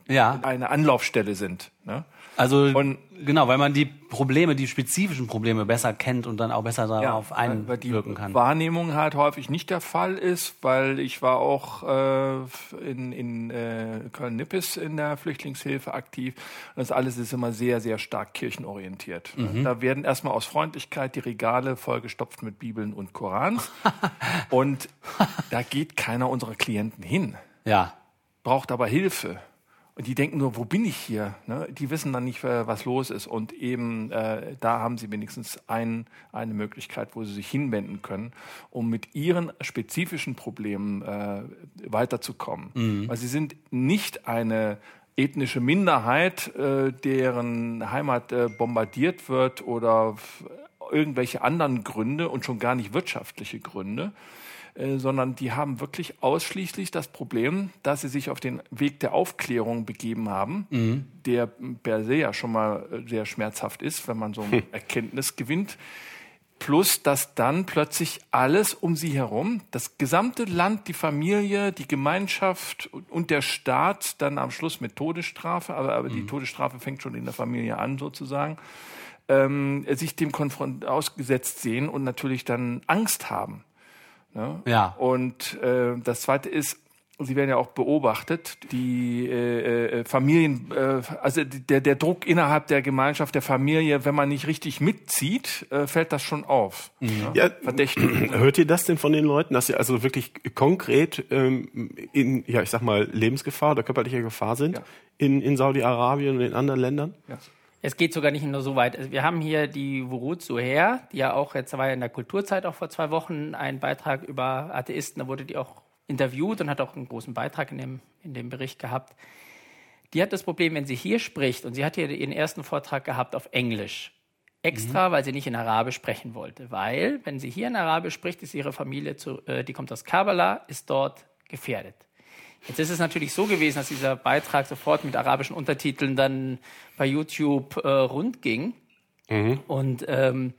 äh, 0.07 0.13
Ja. 0.13 0.39
eine 0.43 0.69
Anlaufstelle 0.69 1.35
sind. 1.35 1.71
Ne? 1.85 2.03
Also 2.37 2.63
Und- 2.65 2.97
genau, 3.25 3.47
weil 3.47 3.57
man 3.57 3.73
die 3.73 3.85
Probleme, 3.85 4.55
die 4.55 4.67
spezifischen 4.67 5.27
Probleme 5.27 5.65
besser 5.65 5.93
kennt 5.93 6.27
und 6.27 6.37
dann 6.37 6.51
auch 6.51 6.63
besser 6.63 6.87
darauf 6.87 7.29
die 7.29 7.33
einwirken 7.35 8.13
kann. 8.13 8.33
Wahrnehmung 8.33 8.93
halt 8.93 9.15
häufig 9.15 9.49
nicht 9.49 9.69
der 9.69 9.79
Fall 9.81 10.15
ist, 10.17 10.55
weil 10.61 10.99
ich 10.99 11.21
war 11.21 11.37
auch 11.37 11.83
äh, 11.83 12.89
in, 12.89 13.11
in 13.11 13.49
äh, 13.51 14.01
Köln-Nippes 14.11 14.77
in 14.77 14.97
der 14.97 15.17
Flüchtlingshilfe 15.17 15.93
aktiv. 15.93 16.35
Und 16.75 16.81
das 16.81 16.91
alles 16.91 17.17
ist 17.17 17.31
immer 17.33 17.51
sehr, 17.53 17.79
sehr 17.81 17.97
stark 17.99 18.33
kirchenorientiert. 18.33 19.31
Da 19.63 19.81
werden 19.81 20.03
erstmal 20.03 20.33
aus 20.33 20.45
Freundlichkeit 20.45 21.15
die 21.15 21.21
Regale 21.21 21.75
vollgestopft 21.75 22.43
mit 22.43 22.59
Bibeln 22.59 22.93
und 22.93 23.13
Korans. 23.13 23.71
und 24.49 24.89
da 25.51 25.61
geht 25.61 25.95
keiner 25.97 26.29
unserer 26.29 26.55
Klienten 26.55 27.03
hin 27.03 27.35
Ja. 27.65 27.93
braucht 28.43 28.71
aber 28.71 28.87
Hilfe. 28.87 29.39
Und 29.97 30.07
die 30.07 30.15
denken 30.15 30.37
nur, 30.37 30.57
wo 30.57 30.65
bin 30.65 30.83
ich 30.83 30.97
hier? 30.97 31.35
Ne? 31.47 31.67
Die 31.71 31.89
wissen 31.89 32.11
dann 32.11 32.25
nicht, 32.25 32.43
äh, 32.43 32.67
was 32.67 32.83
los 32.83 33.09
ist. 33.09 33.27
Und 33.27 33.53
eben 33.53 34.11
äh, 34.11 34.55
da 34.59 34.79
haben 34.79 34.97
sie 34.97 35.09
wenigstens 35.09 35.57
ein, 35.67 36.05
eine 36.33 36.53
Möglichkeit, 36.53 37.15
wo 37.15 37.23
sie 37.23 37.33
sich 37.33 37.47
hinwenden 37.47 38.01
können, 38.01 38.33
um 38.71 38.89
mit 38.89 39.15
ihren 39.15 39.53
spezifischen 39.61 40.35
Problemen 40.35 41.01
äh, 41.01 41.43
weiterzukommen. 41.87 42.71
Weil 43.07 43.17
sie 43.17 43.27
sind 43.27 43.55
nicht 43.71 44.27
eine 44.27 44.79
ethnische 45.17 45.61
Minderheit, 45.61 46.53
äh, 46.55 46.91
deren 46.91 47.89
Heimat 47.89 48.33
äh, 48.33 48.49
bombardiert 48.49 49.29
wird 49.29 49.65
oder 49.65 50.17
irgendwelche 50.91 51.41
anderen 51.41 51.83
Gründe 51.83 52.29
und 52.29 52.45
schon 52.45 52.59
gar 52.59 52.75
nicht 52.75 52.93
wirtschaftliche 52.93 53.59
Gründe, 53.59 54.11
äh, 54.75 54.97
sondern 54.97 55.35
die 55.35 55.53
haben 55.53 55.79
wirklich 55.79 56.21
ausschließlich 56.21 56.91
das 56.91 57.07
Problem, 57.07 57.69
dass 57.81 58.01
sie 58.01 58.09
sich 58.09 58.29
auf 58.29 58.41
den 58.41 58.61
Weg 58.71 58.99
der 58.99 59.13
Aufklärung 59.13 59.85
begeben 59.85 60.29
haben, 60.29 60.67
der 61.25 61.47
per 61.47 62.03
se 62.03 62.15
ja 62.15 62.33
schon 62.33 62.51
mal 62.51 62.85
äh, 62.91 63.09
sehr 63.09 63.25
schmerzhaft 63.25 63.81
ist, 63.81 64.05
wenn 64.07 64.17
man 64.17 64.33
so 64.33 64.41
eine 64.41 64.63
Erkenntnis 64.73 65.37
gewinnt. 65.37 65.77
Plus, 66.59 67.03
dass 67.03 67.35
dann 67.35 67.65
plötzlich 67.65 68.21
alles 68.31 68.73
um 68.73 68.95
sie 68.95 69.11
herum, 69.11 69.61
das 69.71 69.97
gesamte 69.97 70.45
Land, 70.45 70.87
die 70.87 70.93
Familie, 70.93 71.71
die 71.71 71.87
Gemeinschaft 71.87 72.89
und 73.09 73.29
der 73.29 73.41
Staat 73.41 74.21
dann 74.21 74.37
am 74.37 74.51
Schluss 74.51 74.81
mit 74.81 74.95
Todesstrafe, 74.95 75.73
aber, 75.73 75.93
aber 75.95 76.09
die 76.09 76.25
Todesstrafe 76.25 76.79
fängt 76.79 77.01
schon 77.01 77.13
in 77.13 77.25
der 77.25 77.33
Familie 77.33 77.77
an 77.77 77.97
sozusagen, 77.97 78.57
ähm, 79.27 79.85
sich 79.95 80.15
dem 80.15 80.31
konfront 80.31 80.85
ausgesetzt 80.85 81.61
sehen 81.61 81.89
und 81.89 82.03
natürlich 82.03 82.45
dann 82.45 82.81
Angst 82.87 83.29
haben. 83.29 83.63
Ne? 84.35 84.61
Ja. 84.67 84.95
Und 84.99 85.59
äh, 85.63 85.95
das 86.03 86.21
Zweite 86.21 86.49
ist, 86.49 86.77
Sie 87.17 87.37
werden 87.37 87.49
ja 87.49 87.55
auch 87.55 87.67
beobachtet, 87.67 88.57
die 88.73 89.25
äh, 89.29 90.01
äh, 90.01 90.03
Familien, 90.03 90.69
äh, 90.75 91.01
also 91.21 91.45
der, 91.45 91.79
der 91.79 91.95
Druck 91.95 92.27
innerhalb 92.27 92.67
der 92.67 92.81
Gemeinschaft, 92.81 93.33
der 93.35 93.41
Familie, 93.41 94.03
wenn 94.03 94.13
man 94.15 94.27
nicht 94.27 94.47
richtig 94.47 94.81
mitzieht, 94.81 95.65
äh, 95.69 95.87
fällt 95.87 96.11
das 96.11 96.23
schon 96.23 96.43
auf. 96.43 96.91
Ja, 97.33 97.49
Verdächtig. 97.61 98.03
hört 98.33 98.57
ihr 98.57 98.67
das 98.67 98.83
denn 98.83 98.97
von 98.97 99.13
den 99.13 99.23
Leuten, 99.23 99.53
dass 99.53 99.67
sie 99.67 99.75
also 99.75 100.03
wirklich 100.03 100.33
konkret 100.55 101.23
ähm, 101.31 101.69
in, 102.11 102.43
ja, 102.47 102.61
ich 102.61 102.69
sag 102.69 102.81
mal, 102.81 103.07
Lebensgefahr 103.09 103.71
oder 103.71 103.83
körperlicher 103.83 104.21
Gefahr 104.21 104.57
sind 104.57 104.75
Ja. 104.75 104.83
in, 105.17 105.41
in 105.41 105.55
Saudi-Arabien 105.55 106.35
und 106.35 106.41
in 106.41 106.53
anderen 106.53 106.81
Ländern? 106.81 107.13
Es 107.85 107.97
geht 107.97 108.13
sogar 108.13 108.31
nicht 108.31 108.43
nur 108.43 108.61
so 108.61 108.75
weit. 108.75 108.97
Also 108.97 109.11
Wir 109.11 109.21
haben 109.21 109.41
hier 109.41 109.67
die 109.67 110.09
Wurut 110.09 110.41
Suher, 110.41 111.07
die 111.11 111.17
ja 111.17 111.33
auch, 111.33 111.53
jetzt 111.53 111.77
war 111.77 111.85
ja 111.85 111.93
in 111.93 111.99
der 111.99 112.09
Kulturzeit 112.09 112.65
auch 112.65 112.73
vor 112.73 112.89
zwei 112.89 113.11
Wochen 113.11 113.53
ein 113.53 113.79
Beitrag 113.79 114.23
über 114.23 114.73
Atheisten, 114.73 115.19
da 115.19 115.27
wurde 115.27 115.45
die 115.45 115.55
auch 115.55 115.83
interviewt 116.07 116.61
und 116.61 116.69
hat 116.71 116.81
auch 116.81 116.95
einen 116.95 117.07
großen 117.07 117.35
Beitrag 117.35 117.71
in 117.71 117.77
dem, 117.77 117.99
in 118.23 118.33
dem 118.33 118.49
Bericht 118.49 118.79
gehabt. 118.79 119.15
Die 120.15 120.21
hat 120.23 120.33
das 120.33 120.41
Problem, 120.41 120.73
wenn 120.73 120.87
sie 120.87 120.95
hier 120.95 121.19
spricht, 121.19 121.63
und 121.63 121.75
sie 121.75 121.85
hat 121.85 121.93
hier 121.93 122.09
ihren 122.09 122.31
ersten 122.31 122.63
Vortrag 122.63 123.05
gehabt 123.05 123.35
auf 123.35 123.49
Englisch, 123.51 124.13
extra, 124.63 125.11
weil 125.11 125.23
sie 125.23 125.31
nicht 125.31 125.45
in 125.45 125.55
Arabisch 125.55 125.95
sprechen 125.95 126.33
wollte. 126.33 126.71
Weil, 126.71 127.19
wenn 127.23 127.37
sie 127.37 127.51
hier 127.51 127.67
in 127.67 127.75
Arabisch 127.75 128.15
spricht, 128.15 128.41
ist 128.41 128.55
ihre 128.55 128.73
Familie, 128.73 129.15
zu, 129.15 129.45
äh, 129.45 129.63
die 129.63 129.73
kommt 129.73 129.91
aus 129.91 130.03
Kabbalah, 130.03 130.65
ist 130.67 130.89
dort 130.89 131.27
gefährdet. 131.49 132.07
Jetzt 132.67 132.79
ist 132.79 132.89
es 132.89 132.99
natürlich 132.99 133.31
so 133.33 133.45
gewesen, 133.45 133.77
dass 133.77 133.89
dieser 133.89 134.15
Beitrag 134.15 134.65
sofort 134.67 135.03
mit 135.05 135.15
arabischen 135.15 135.55
Untertiteln 135.55 136.15
dann 136.15 136.57
bei 136.97 137.05
YouTube 137.05 137.77
äh, 137.83 137.87
rund 137.87 138.41
ging. 138.41 138.73
Und, 139.67 140.05
ähm, 140.07 140.53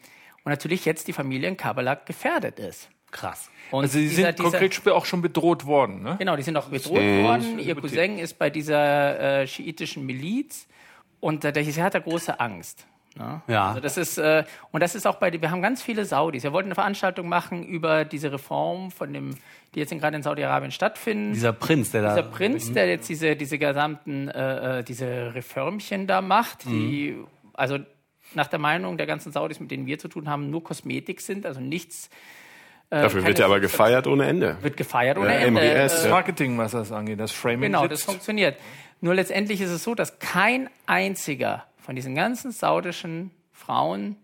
und 0.44 0.50
natürlich 0.50 0.84
jetzt 0.84 1.06
die 1.08 1.12
Familie 1.12 1.48
in 1.48 1.56
Kabbalah 1.56 1.94
gefährdet 1.94 2.58
ist. 2.58 2.88
Krass. 3.12 3.48
Und 3.70 3.84
Also 3.84 3.98
sie 3.98 4.08
dieser- 4.08 4.22
sind 4.26 4.38
dieser- 4.40 4.50
konkret 4.50 4.88
auch 4.88 5.04
schon 5.06 5.22
bedroht 5.22 5.64
worden. 5.66 6.02
Ne? 6.02 6.16
Genau, 6.18 6.36
die 6.36 6.42
sind 6.42 6.56
auch 6.56 6.68
bedroht 6.68 6.96
worden. 7.00 7.58
Ihr 7.58 7.74
Cousin 7.76 8.18
ist 8.18 8.38
bei 8.38 8.50
dieser 8.50 9.42
äh, 9.42 9.46
schiitischen 9.46 10.04
Miliz 10.04 10.66
und 11.20 11.44
äh, 11.44 11.52
der 11.52 11.62
der 11.62 11.84
hat 11.84 11.94
da 11.94 11.98
große 12.00 12.38
Angst. 12.40 12.86
Ne? 13.16 13.40
Ja. 13.46 13.68
Also 13.68 13.80
das 13.80 13.96
ist 13.96 14.18
äh, 14.18 14.44
und 14.72 14.82
das 14.82 14.94
ist 14.94 15.06
auch 15.06 15.16
bei 15.16 15.32
wir 15.40 15.50
haben 15.50 15.62
ganz 15.62 15.82
viele 15.82 16.04
Saudis. 16.04 16.42
Wir 16.42 16.52
wollten 16.52 16.68
eine 16.68 16.74
Veranstaltung 16.74 17.28
machen 17.28 17.64
über 17.64 18.04
diese 18.04 18.30
Reform 18.32 18.90
von 18.90 19.12
dem, 19.12 19.36
die 19.76 19.80
jetzt 19.80 19.92
in- 19.92 19.98
gerade 20.00 20.16
in 20.16 20.22
Saudi-Arabien 20.22 20.72
stattfinden. 20.72 21.34
Dieser 21.34 21.52
Prinz, 21.52 21.90
der 21.92 22.02
da. 22.02 22.08
Dieser 22.16 22.22
Prinz, 22.28 22.72
der 22.72 22.88
jetzt 22.88 23.08
diese, 23.08 23.36
diese 23.36 23.58
gesamten 23.58 24.28
äh, 24.28 24.78
äh, 24.78 24.82
diese 24.82 25.34
Reformchen 25.34 26.06
da 26.08 26.22
macht, 26.22 26.64
die 26.64 27.16
also 27.52 27.78
nach 28.34 28.46
der 28.48 28.58
Meinung 28.58 28.96
der 28.96 29.06
ganzen 29.06 29.30
Saudis, 29.32 29.60
mit 29.60 29.70
denen 29.70 29.86
wir 29.86 29.98
zu 29.98 30.08
tun 30.08 30.28
haben, 30.28 30.50
nur 30.50 30.64
Kosmetik 30.64 31.20
sind, 31.20 31.46
also 31.46 31.60
nichts 31.60 32.10
Dafür 32.88 33.20
keine 33.20 33.26
wird 33.28 33.38
er 33.40 33.46
aber 33.46 33.60
gefeiert 33.60 34.06
ohne 34.06 34.26
Ende. 34.26 34.56
wird 34.62 34.76
gefeiert 34.76 35.18
ohne 35.18 35.34
Ja, 35.34 35.40
Ende. 35.46 35.60
MBS, 35.60 35.92
Das 35.92 36.04
Äh, 36.06 36.08
Marketing, 36.10 36.56
was 36.58 36.72
das 36.72 36.92
angeht, 36.92 37.18
das 37.20 37.32
Framing 37.32 37.60
Genau, 37.62 37.86
das 37.86 37.98
sitzt. 38.00 38.10
funktioniert. 38.10 38.56
Nur 39.00 39.14
letztendlich 39.14 39.60
ist 39.60 39.70
es 39.70 39.82
so, 39.84 39.94
dass 39.94 40.18
kein 40.20 40.70
einziger 40.86 41.64
von 41.78 41.96
diesen 41.96 42.14
ganzen 42.14 42.50
saudischen 42.52 43.30
Frauen, 43.52 44.16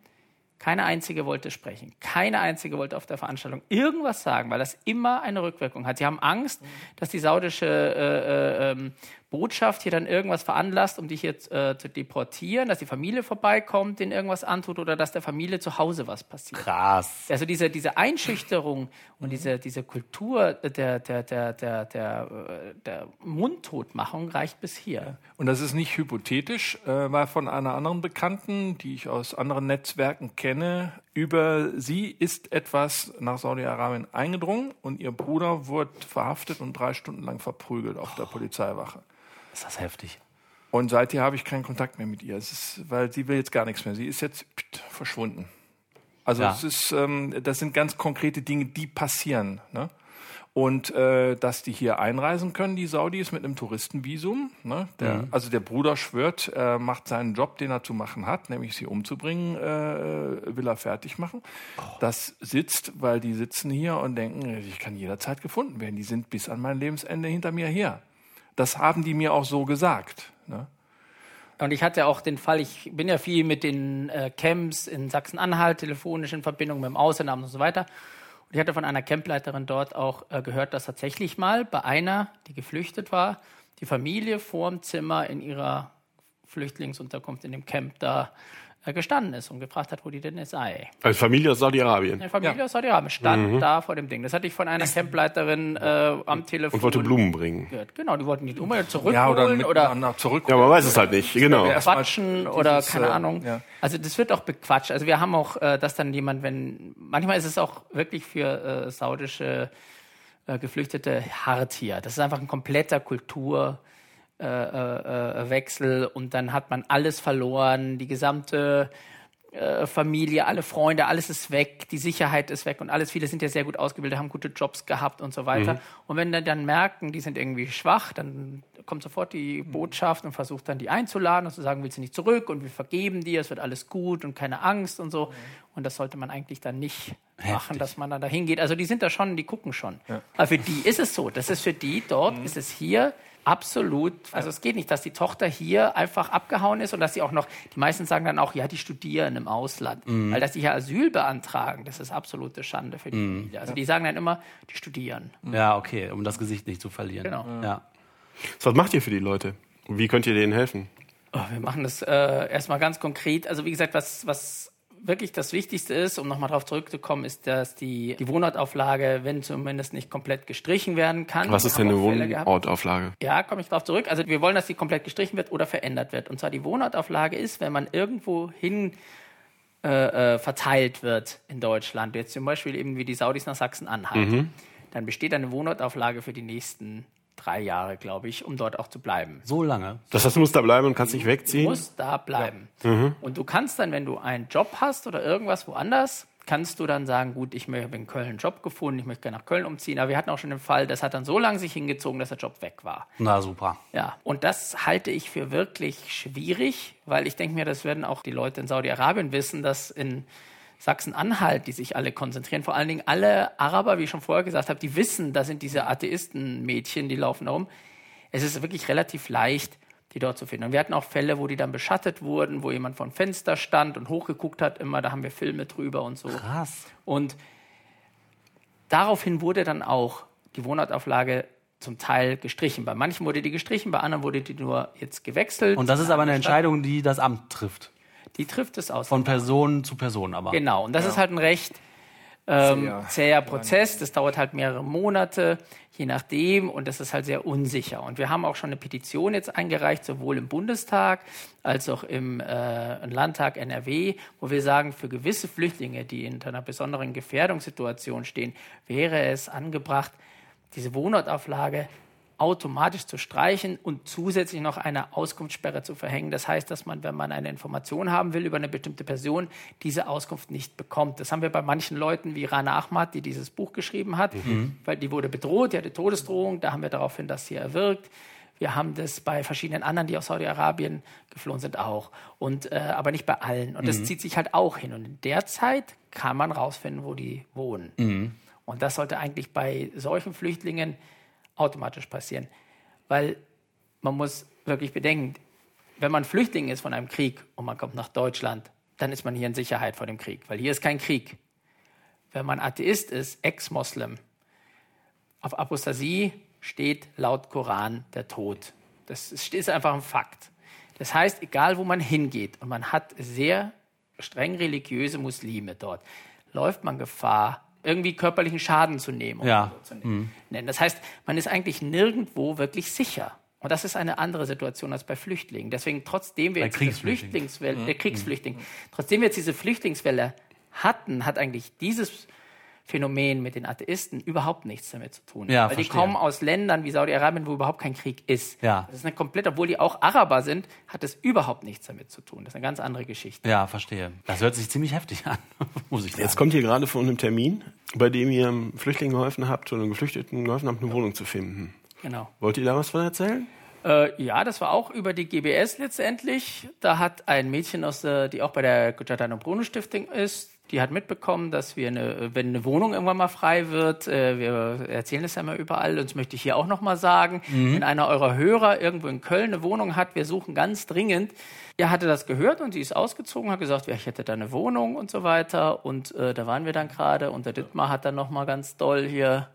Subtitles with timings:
[0.63, 1.93] keine einzige wollte sprechen.
[1.99, 5.99] Keine einzige wollte auf der Veranstaltung irgendwas sagen, weil das immer eine Rückwirkung hat.
[5.99, 6.63] Sie haben Angst,
[6.95, 8.93] dass die saudische äh, äh, ähm,
[9.33, 13.99] Botschaft hier dann irgendwas veranlasst, um dich jetzt äh, zu deportieren, dass die Familie vorbeikommt,
[13.99, 16.61] denen irgendwas antut oder dass der Familie zu Hause was passiert.
[16.61, 17.27] Krass.
[17.31, 23.09] Also diese, diese Einschüchterung und diese, diese Kultur der, der, der, der, der, äh, der
[23.21, 25.17] Mundtotmachung reicht bis hier.
[25.39, 29.67] Und das ist nicht hypothetisch, äh, weil von einer anderen Bekannten, die ich aus anderen
[29.67, 36.75] Netzwerken kenne, über sie ist etwas nach Saudi-Arabien eingedrungen und ihr Bruder wurde verhaftet und
[36.75, 39.03] drei Stunden lang verprügelt auf der Polizeiwache.
[39.53, 40.19] Ist das heftig.
[40.71, 42.37] Und seither habe ich keinen Kontakt mehr mit ihr.
[42.37, 43.95] Ist, weil sie will jetzt gar nichts mehr.
[43.95, 44.47] Sie ist jetzt
[44.89, 45.47] verschwunden.
[46.25, 46.57] Also Ja.
[46.63, 49.61] ist, ähm, das sind ganz konkrete Dinge, die passieren.
[49.73, 49.91] Ne?
[50.55, 54.51] Und äh, dass die hier einreisen können, die Saudis, mit einem Touristenvisum.
[54.65, 54.87] Ne?
[55.01, 58.75] Der, Also der Bruder schwört, er macht seinen Job, den er zu machen hat, nämlich
[58.77, 61.43] sie umzubringen, äh, will er fertig machen.
[62.01, 65.97] Das sitzt, weil die sitzen hier und denken, ich kann jederzeit gefunden werden.
[65.97, 68.03] Die sind bis an mein Lebensende hinter mir her.
[68.57, 70.31] Das haben die mir auch so gesagt.
[70.47, 70.67] Ne?
[71.59, 75.11] Und ich hatte auch den Fall, ich bin ja viel mit den äh, Camps in
[75.11, 77.83] Sachsen-Anhalt, telefonisch in Verbindung mit dem Ausländeramt und so weiter.
[77.83, 82.29] Und ich hatte von einer Campleiterin dort auch äh, gehört, dass tatsächlich mal bei einer,
[82.49, 83.41] die geflüchtet war,
[83.79, 85.93] die Familie vorm Zimmer in ihrer
[86.47, 88.33] Flüchtlingsunterkunft in dem Camp da
[88.91, 90.91] gestanden ist und gefragt hat, wo die denn jetzt sei.
[91.03, 92.21] Als Familie aus Saudi-Arabien.
[92.21, 94.25] Eine Familie aus Saudi-Arabien stand da vor dem Ding.
[94.25, 97.69] Das hatte ich von einer Campleiterin äh, am Telefon Und wollte Blumen bringen.
[97.71, 97.95] gehört.
[97.95, 100.49] Genau, die wollten die unbedingt zurückholen Ja, oder oder, miteinander zurück.
[100.49, 101.33] Ja, man weiß es halt nicht.
[101.35, 101.69] Genau.
[101.71, 103.43] Quatschen oder dieses, keine äh, Ahnung.
[103.45, 103.61] ja.
[103.81, 104.91] Also das wird auch bequatscht.
[104.91, 108.87] Also wir haben auch, äh, dass dann jemand, wenn manchmal ist es auch wirklich für
[108.87, 109.71] äh, saudische
[110.47, 112.01] äh, Geflüchtete hart hier.
[112.01, 113.79] Das ist einfach ein kompletter Kulturwechsel
[114.43, 118.91] äh, äh, Wechsel und dann hat man alles verloren, die gesamte
[119.53, 123.11] äh, Familie, alle Freunde, alles ist weg, die Sicherheit ist weg und alles.
[123.11, 125.81] Viele sind ja sehr gut ausgebildet, haben gute Jobs gehabt und so weiter.
[126.07, 130.33] Und wenn dann, dann merken, die sind irgendwie schwach, dann kommt sofort die Botschaft und
[130.33, 133.43] versucht dann die einzuladen und zu sagen, willst du nicht zurück und wir vergeben dir,
[133.43, 135.33] es wird alles gut und keine Angst und so.
[135.75, 137.15] Und das sollte man eigentlich dann nicht
[137.47, 138.59] machen, dass man dann da hingeht.
[138.59, 140.01] Also die sind da schon, die gucken schon.
[140.37, 141.29] Aber für die ist es so.
[141.31, 143.13] Das ist für die, dort ist es hier
[143.45, 147.23] absolut, also es geht nicht, dass die Tochter hier einfach abgehauen ist und dass sie
[147.23, 150.03] auch noch, die meisten sagen dann auch, ja, die studieren im Ausland.
[150.07, 153.61] Weil dass die hier Asyl beantragen, das ist absolute Schande für die Familie.
[153.61, 155.31] Also die sagen dann immer, die studieren.
[155.51, 157.25] Ja, okay, um das Gesicht nicht zu verlieren.
[157.25, 157.45] Genau.
[157.63, 157.83] Ja.
[158.59, 159.55] So, Was macht ihr für die Leute?
[159.89, 160.89] Und Wie könnt ihr denen helfen?
[161.33, 163.47] Oh, wir machen das äh, erstmal ganz konkret.
[163.47, 164.72] Also wie gesagt, was, was
[165.05, 169.93] wirklich das Wichtigste ist, um nochmal darauf zurückzukommen, ist, dass die, die Wohnortauflage, wenn zumindest
[169.93, 171.51] nicht komplett gestrichen werden kann.
[171.51, 171.99] Was ist denn eine.
[171.99, 173.13] Wohnortauflage?
[173.23, 174.07] Ja, komme ich darauf zurück.
[174.09, 176.31] Also wir wollen, dass die komplett gestrichen wird oder verändert wird.
[176.31, 178.93] Und zwar die Wohnortauflage ist, wenn man irgendwo hin
[179.85, 184.29] äh, äh, verteilt wird in Deutschland, jetzt zum Beispiel eben wie die Saudis nach Sachsen-Anhalt,
[184.29, 184.51] Mhm.
[184.93, 187.05] dann besteht eine Wohnortauflage für die nächsten
[187.43, 189.41] drei Jahre, glaube ich, um dort auch zu bleiben.
[189.45, 189.99] So lange.
[190.11, 191.65] Das heißt, du musst da bleiben und kannst nicht Du wegziehen?
[191.65, 192.69] musst da bleiben.
[193.21, 197.07] Und du kannst dann, wenn du einen Job hast oder irgendwas woanders, kannst du dann
[197.07, 199.99] sagen, gut, ich habe in Köln einen Job gefunden, ich möchte gerne nach Köln umziehen.
[200.01, 202.31] Aber wir hatten auch schon den Fall, das hat dann so lange sich hingezogen, dass
[202.31, 203.07] der Job weg war.
[203.19, 203.77] Na super.
[203.93, 208.23] Ja, und das halte ich für wirklich schwierig, weil ich denke mir, das werden auch
[208.23, 210.25] die Leute in Saudi-Arabien wissen, dass in
[210.83, 214.69] Sachsen-Anhalt, die sich alle konzentrieren, vor allen Dingen alle Araber, wie ich schon vorher gesagt
[214.69, 217.69] habe, die wissen, da sind diese Atheisten-Mädchen, die laufen da rum.
[218.33, 219.79] Es ist wirklich relativ leicht,
[220.13, 220.65] die dort zu finden.
[220.65, 223.97] Und wir hatten auch Fälle, wo die dann beschattet wurden, wo jemand vom Fenster stand
[223.97, 226.29] und hochgeguckt hat, immer, da haben wir Filme drüber und so.
[226.31, 226.87] Krass.
[227.05, 227.37] Und
[228.89, 230.25] daraufhin wurde dann auch
[230.57, 231.45] die Wohnortauflage
[231.79, 232.85] zum Teil gestrichen.
[232.85, 235.79] Bei manchen wurde die gestrichen, bei anderen wurde die nur jetzt gewechselt.
[235.79, 237.93] Und das ist aber eine Entscheidung, die das Amt trifft.
[238.37, 239.09] Die trifft es aus.
[239.09, 240.53] Von Person zu Person aber.
[240.53, 241.75] Genau, und das ist halt ein recht
[242.47, 243.99] ähm, Sehr zäher Prozess.
[243.99, 245.59] Das dauert halt mehrere Monate,
[245.97, 248.03] je nachdem, und das ist halt sehr unsicher.
[248.03, 251.21] Und wir haben auch schon eine Petition jetzt eingereicht, sowohl im Bundestag
[251.63, 256.63] als auch im äh, Landtag NRW, wo wir sagen, für gewisse Flüchtlinge, die in einer
[256.63, 258.55] besonderen Gefährdungssituation stehen,
[258.89, 260.11] wäre es angebracht,
[260.75, 261.89] diese Wohnortauflage
[262.43, 266.33] automatisch zu streichen und zusätzlich noch eine Auskunftssperre zu verhängen.
[266.33, 269.47] Das heißt, dass man, wenn man eine Information haben will über eine bestimmte Person,
[269.85, 271.21] diese Auskunft nicht bekommt.
[271.21, 274.35] Das haben wir bei manchen Leuten wie Rana Ahmad, die dieses Buch geschrieben hat,
[274.85, 278.11] weil die wurde bedroht, die hatte Todesdrohung, da haben wir daraufhin, dass sie erwirkt.
[278.59, 282.11] Wir haben das bei verschiedenen anderen, die aus Saudi-Arabien geflohen sind, auch.
[282.41, 283.77] Und, äh, aber nicht bei allen.
[283.77, 284.93] Und das zieht sich halt auch hin.
[284.93, 287.93] Und in der Zeit kann man rausfinden, wo die wohnen.
[288.65, 290.97] Und das sollte eigentlich bei solchen Flüchtlingen
[291.57, 292.49] automatisch passieren.
[293.09, 293.37] Weil
[294.01, 295.35] man muss wirklich bedenken,
[295.99, 299.35] wenn man Flüchtling ist von einem Krieg und man kommt nach Deutschland, dann ist man
[299.35, 301.37] hier in Sicherheit vor dem Krieg, weil hier ist kein Krieg.
[302.33, 304.17] Wenn man Atheist ist, Ex-Moslem,
[305.41, 308.73] auf Apostasie steht laut Koran der Tod.
[309.07, 310.51] Das ist einfach ein Fakt.
[310.99, 313.73] Das heißt, egal wo man hingeht und man hat sehr
[314.19, 316.03] streng religiöse Muslime dort,
[316.53, 319.41] läuft man Gefahr, irgendwie körperlichen Schaden zu nehmen.
[319.41, 319.73] um Ja.
[319.83, 320.01] so zu
[320.51, 320.67] nennen.
[320.67, 323.37] Das heißt, man ist eigentlich nirgendwo wirklich sicher.
[323.59, 325.71] Und das ist eine andere Situation als bei Flüchtlingen.
[325.71, 327.21] Deswegen, trotzdem wir Bei jetzt diese.
[327.21, 328.59] Flüchtlingswelle, äh, Kriegsflüchtling,
[328.91, 330.35] trotzdem wir jetzt diese Flüchtlingswelle
[330.73, 332.27] hatten, hat eigentlich dieses
[332.93, 335.49] Phänomen mit den Atheisten überhaupt nichts damit zu tun.
[335.49, 336.01] Ja, Weil die verstehe.
[336.01, 338.61] kommen aus Ländern wie Saudi-Arabien, wo überhaupt kein Krieg ist.
[338.63, 338.85] Ja.
[338.91, 342.21] Das ist eine komplett, obwohl die auch Araber sind, hat es überhaupt nichts damit zu
[342.21, 342.45] tun.
[342.45, 343.49] Das ist eine ganz andere Geschichte.
[343.49, 344.13] Ja, verstehe.
[344.27, 345.39] Das hört sich ziemlich heftig an,
[345.91, 346.23] muss ich sagen.
[346.23, 347.65] Jetzt kommt ihr gerade von einem Termin,
[347.95, 351.25] bei dem ihr einem Flüchtling geholfen habt oder einem Geflüchteten geholfen habt, eine Wohnung zu
[351.25, 351.75] finden.
[352.03, 352.29] Genau.
[352.41, 353.47] Wollt ihr da was von erzählen?
[353.85, 356.69] Äh, ja, das war auch über die GBS letztendlich.
[356.81, 360.81] Da hat ein Mädchen, aus der, die auch bei der Giordano Bruno Stiftung ist, die
[360.81, 365.23] hat mitbekommen, dass wir eine, wenn eine Wohnung irgendwann mal frei wird, äh, wir erzählen
[365.23, 367.43] das ja immer überall, und das möchte ich hier auch nochmal sagen,
[367.75, 371.33] wenn einer eurer Hörer irgendwo in Köln eine Wohnung hat, wir suchen ganz dringend.
[371.77, 374.51] Er hatte das gehört und sie ist ausgezogen, hat gesagt, ja, ich hätte da eine
[374.53, 375.85] Wohnung und so weiter.
[375.85, 379.05] Und äh, da waren wir dann gerade und der Dittmar hat dann nochmal ganz doll
[379.05, 379.49] hier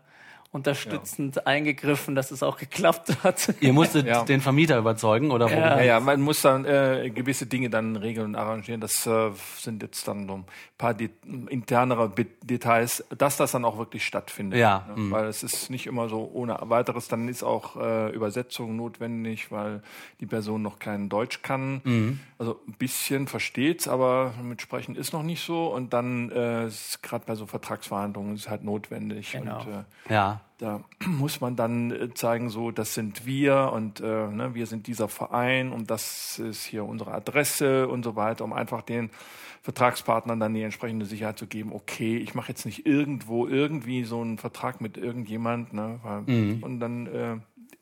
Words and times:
unterstützend 0.50 1.46
eingegriffen, 1.46 2.14
dass 2.14 2.30
es 2.30 2.42
auch 2.42 2.56
geklappt 2.56 3.22
hat. 3.22 3.54
Ihr 3.60 3.72
musstet 3.72 4.06
Ja. 4.06 4.24
den 4.24 4.40
Vermieter 4.40 4.78
überzeugen 4.78 5.30
oder 5.30 5.46
worum? 5.50 5.62
Ja, 5.62 5.80
ja, 5.80 6.00
man 6.00 6.20
muss 6.20 6.40
dann 6.42 6.64
äh, 6.64 7.10
gewisse 7.14 7.46
Dinge 7.46 7.68
dann 7.70 7.96
regeln 7.96 8.28
und 8.28 8.34
arrangieren. 8.34 8.80
Das 8.80 9.06
äh, 9.06 9.30
sind 9.58 9.82
jetzt 9.82 10.08
dann 10.08 10.26
so 10.26 10.34
ein 10.36 10.44
paar 10.78 10.94
de 10.94 11.10
internere 11.48 12.08
Be 12.08 12.26
Details, 12.42 13.04
dass 13.16 13.36
das 13.36 13.52
dann 13.52 13.64
auch 13.64 13.76
wirklich 13.78 14.04
stattfindet. 14.06 14.58
Ja, 14.58 14.86
Ne? 14.88 15.00
mhm. 15.02 15.10
Weil 15.10 15.26
es 15.26 15.42
ist 15.42 15.70
nicht 15.70 15.86
immer 15.86 16.08
so 16.08 16.30
ohne 16.32 16.56
weiteres. 16.62 17.08
Dann 17.08 17.28
ist 17.28 17.42
auch 17.42 17.76
äh, 17.76 18.10
Übersetzung 18.12 18.76
notwendig, 18.76 19.50
weil 19.52 19.82
die 20.20 20.26
Person 20.26 20.62
noch 20.62 20.78
kein 20.78 21.08
Deutsch 21.08 21.42
kann. 21.42 21.80
Mhm. 21.84 22.20
Also 22.38 22.60
ein 22.68 22.74
bisschen 22.74 23.26
versteht's, 23.26 23.88
aber 23.88 24.32
mit 24.42 24.62
Sprechen 24.62 24.94
ist 24.94 25.12
noch 25.12 25.24
nicht 25.24 25.44
so. 25.44 25.66
Und 25.74 25.92
dann 25.92 26.30
äh, 26.30 26.66
ist 26.68 27.02
gerade 27.02 27.24
bei 27.26 27.34
so 27.34 27.46
Vertragsverhandlungen 27.46 28.36
ist 28.36 28.48
halt 28.48 28.62
notwendig. 28.62 29.32
Genau. 29.32 29.60
Und, 29.60 29.66
äh, 29.68 29.84
Ja. 30.14 30.40
da 30.58 30.84
muss 31.06 31.40
man 31.40 31.56
dann 31.56 31.90
äh, 31.90 32.14
zeigen, 32.14 32.48
so, 32.48 32.70
das 32.70 32.94
sind 32.94 33.26
wir 33.26 33.72
und 33.72 34.00
äh, 34.00 34.28
ne, 34.28 34.54
wir 34.54 34.66
sind 34.66 34.86
dieser 34.86 35.08
Verein 35.08 35.72
und 35.72 35.90
das 35.90 36.38
ist 36.38 36.64
hier 36.64 36.84
unsere 36.84 37.12
Adresse 37.12 37.88
und 37.88 38.04
so 38.04 38.14
weiter, 38.14 38.44
um 38.44 38.52
einfach 38.52 38.82
den 38.82 39.10
Vertragspartnern 39.62 40.38
dann 40.38 40.54
die 40.54 40.62
entsprechende 40.62 41.06
Sicherheit 41.06 41.38
zu 41.38 41.48
geben, 41.48 41.72
okay, 41.72 42.16
ich 42.18 42.34
mache 42.36 42.50
jetzt 42.50 42.64
nicht 42.64 42.86
irgendwo 42.86 43.48
irgendwie 43.48 44.04
so 44.04 44.20
einen 44.20 44.38
Vertrag 44.38 44.80
mit 44.80 44.96
irgendjemand, 44.96 45.72
ne, 45.72 45.98
weil, 46.04 46.22
und 46.62 46.78
dann 46.78 47.06
äh, 47.08 47.36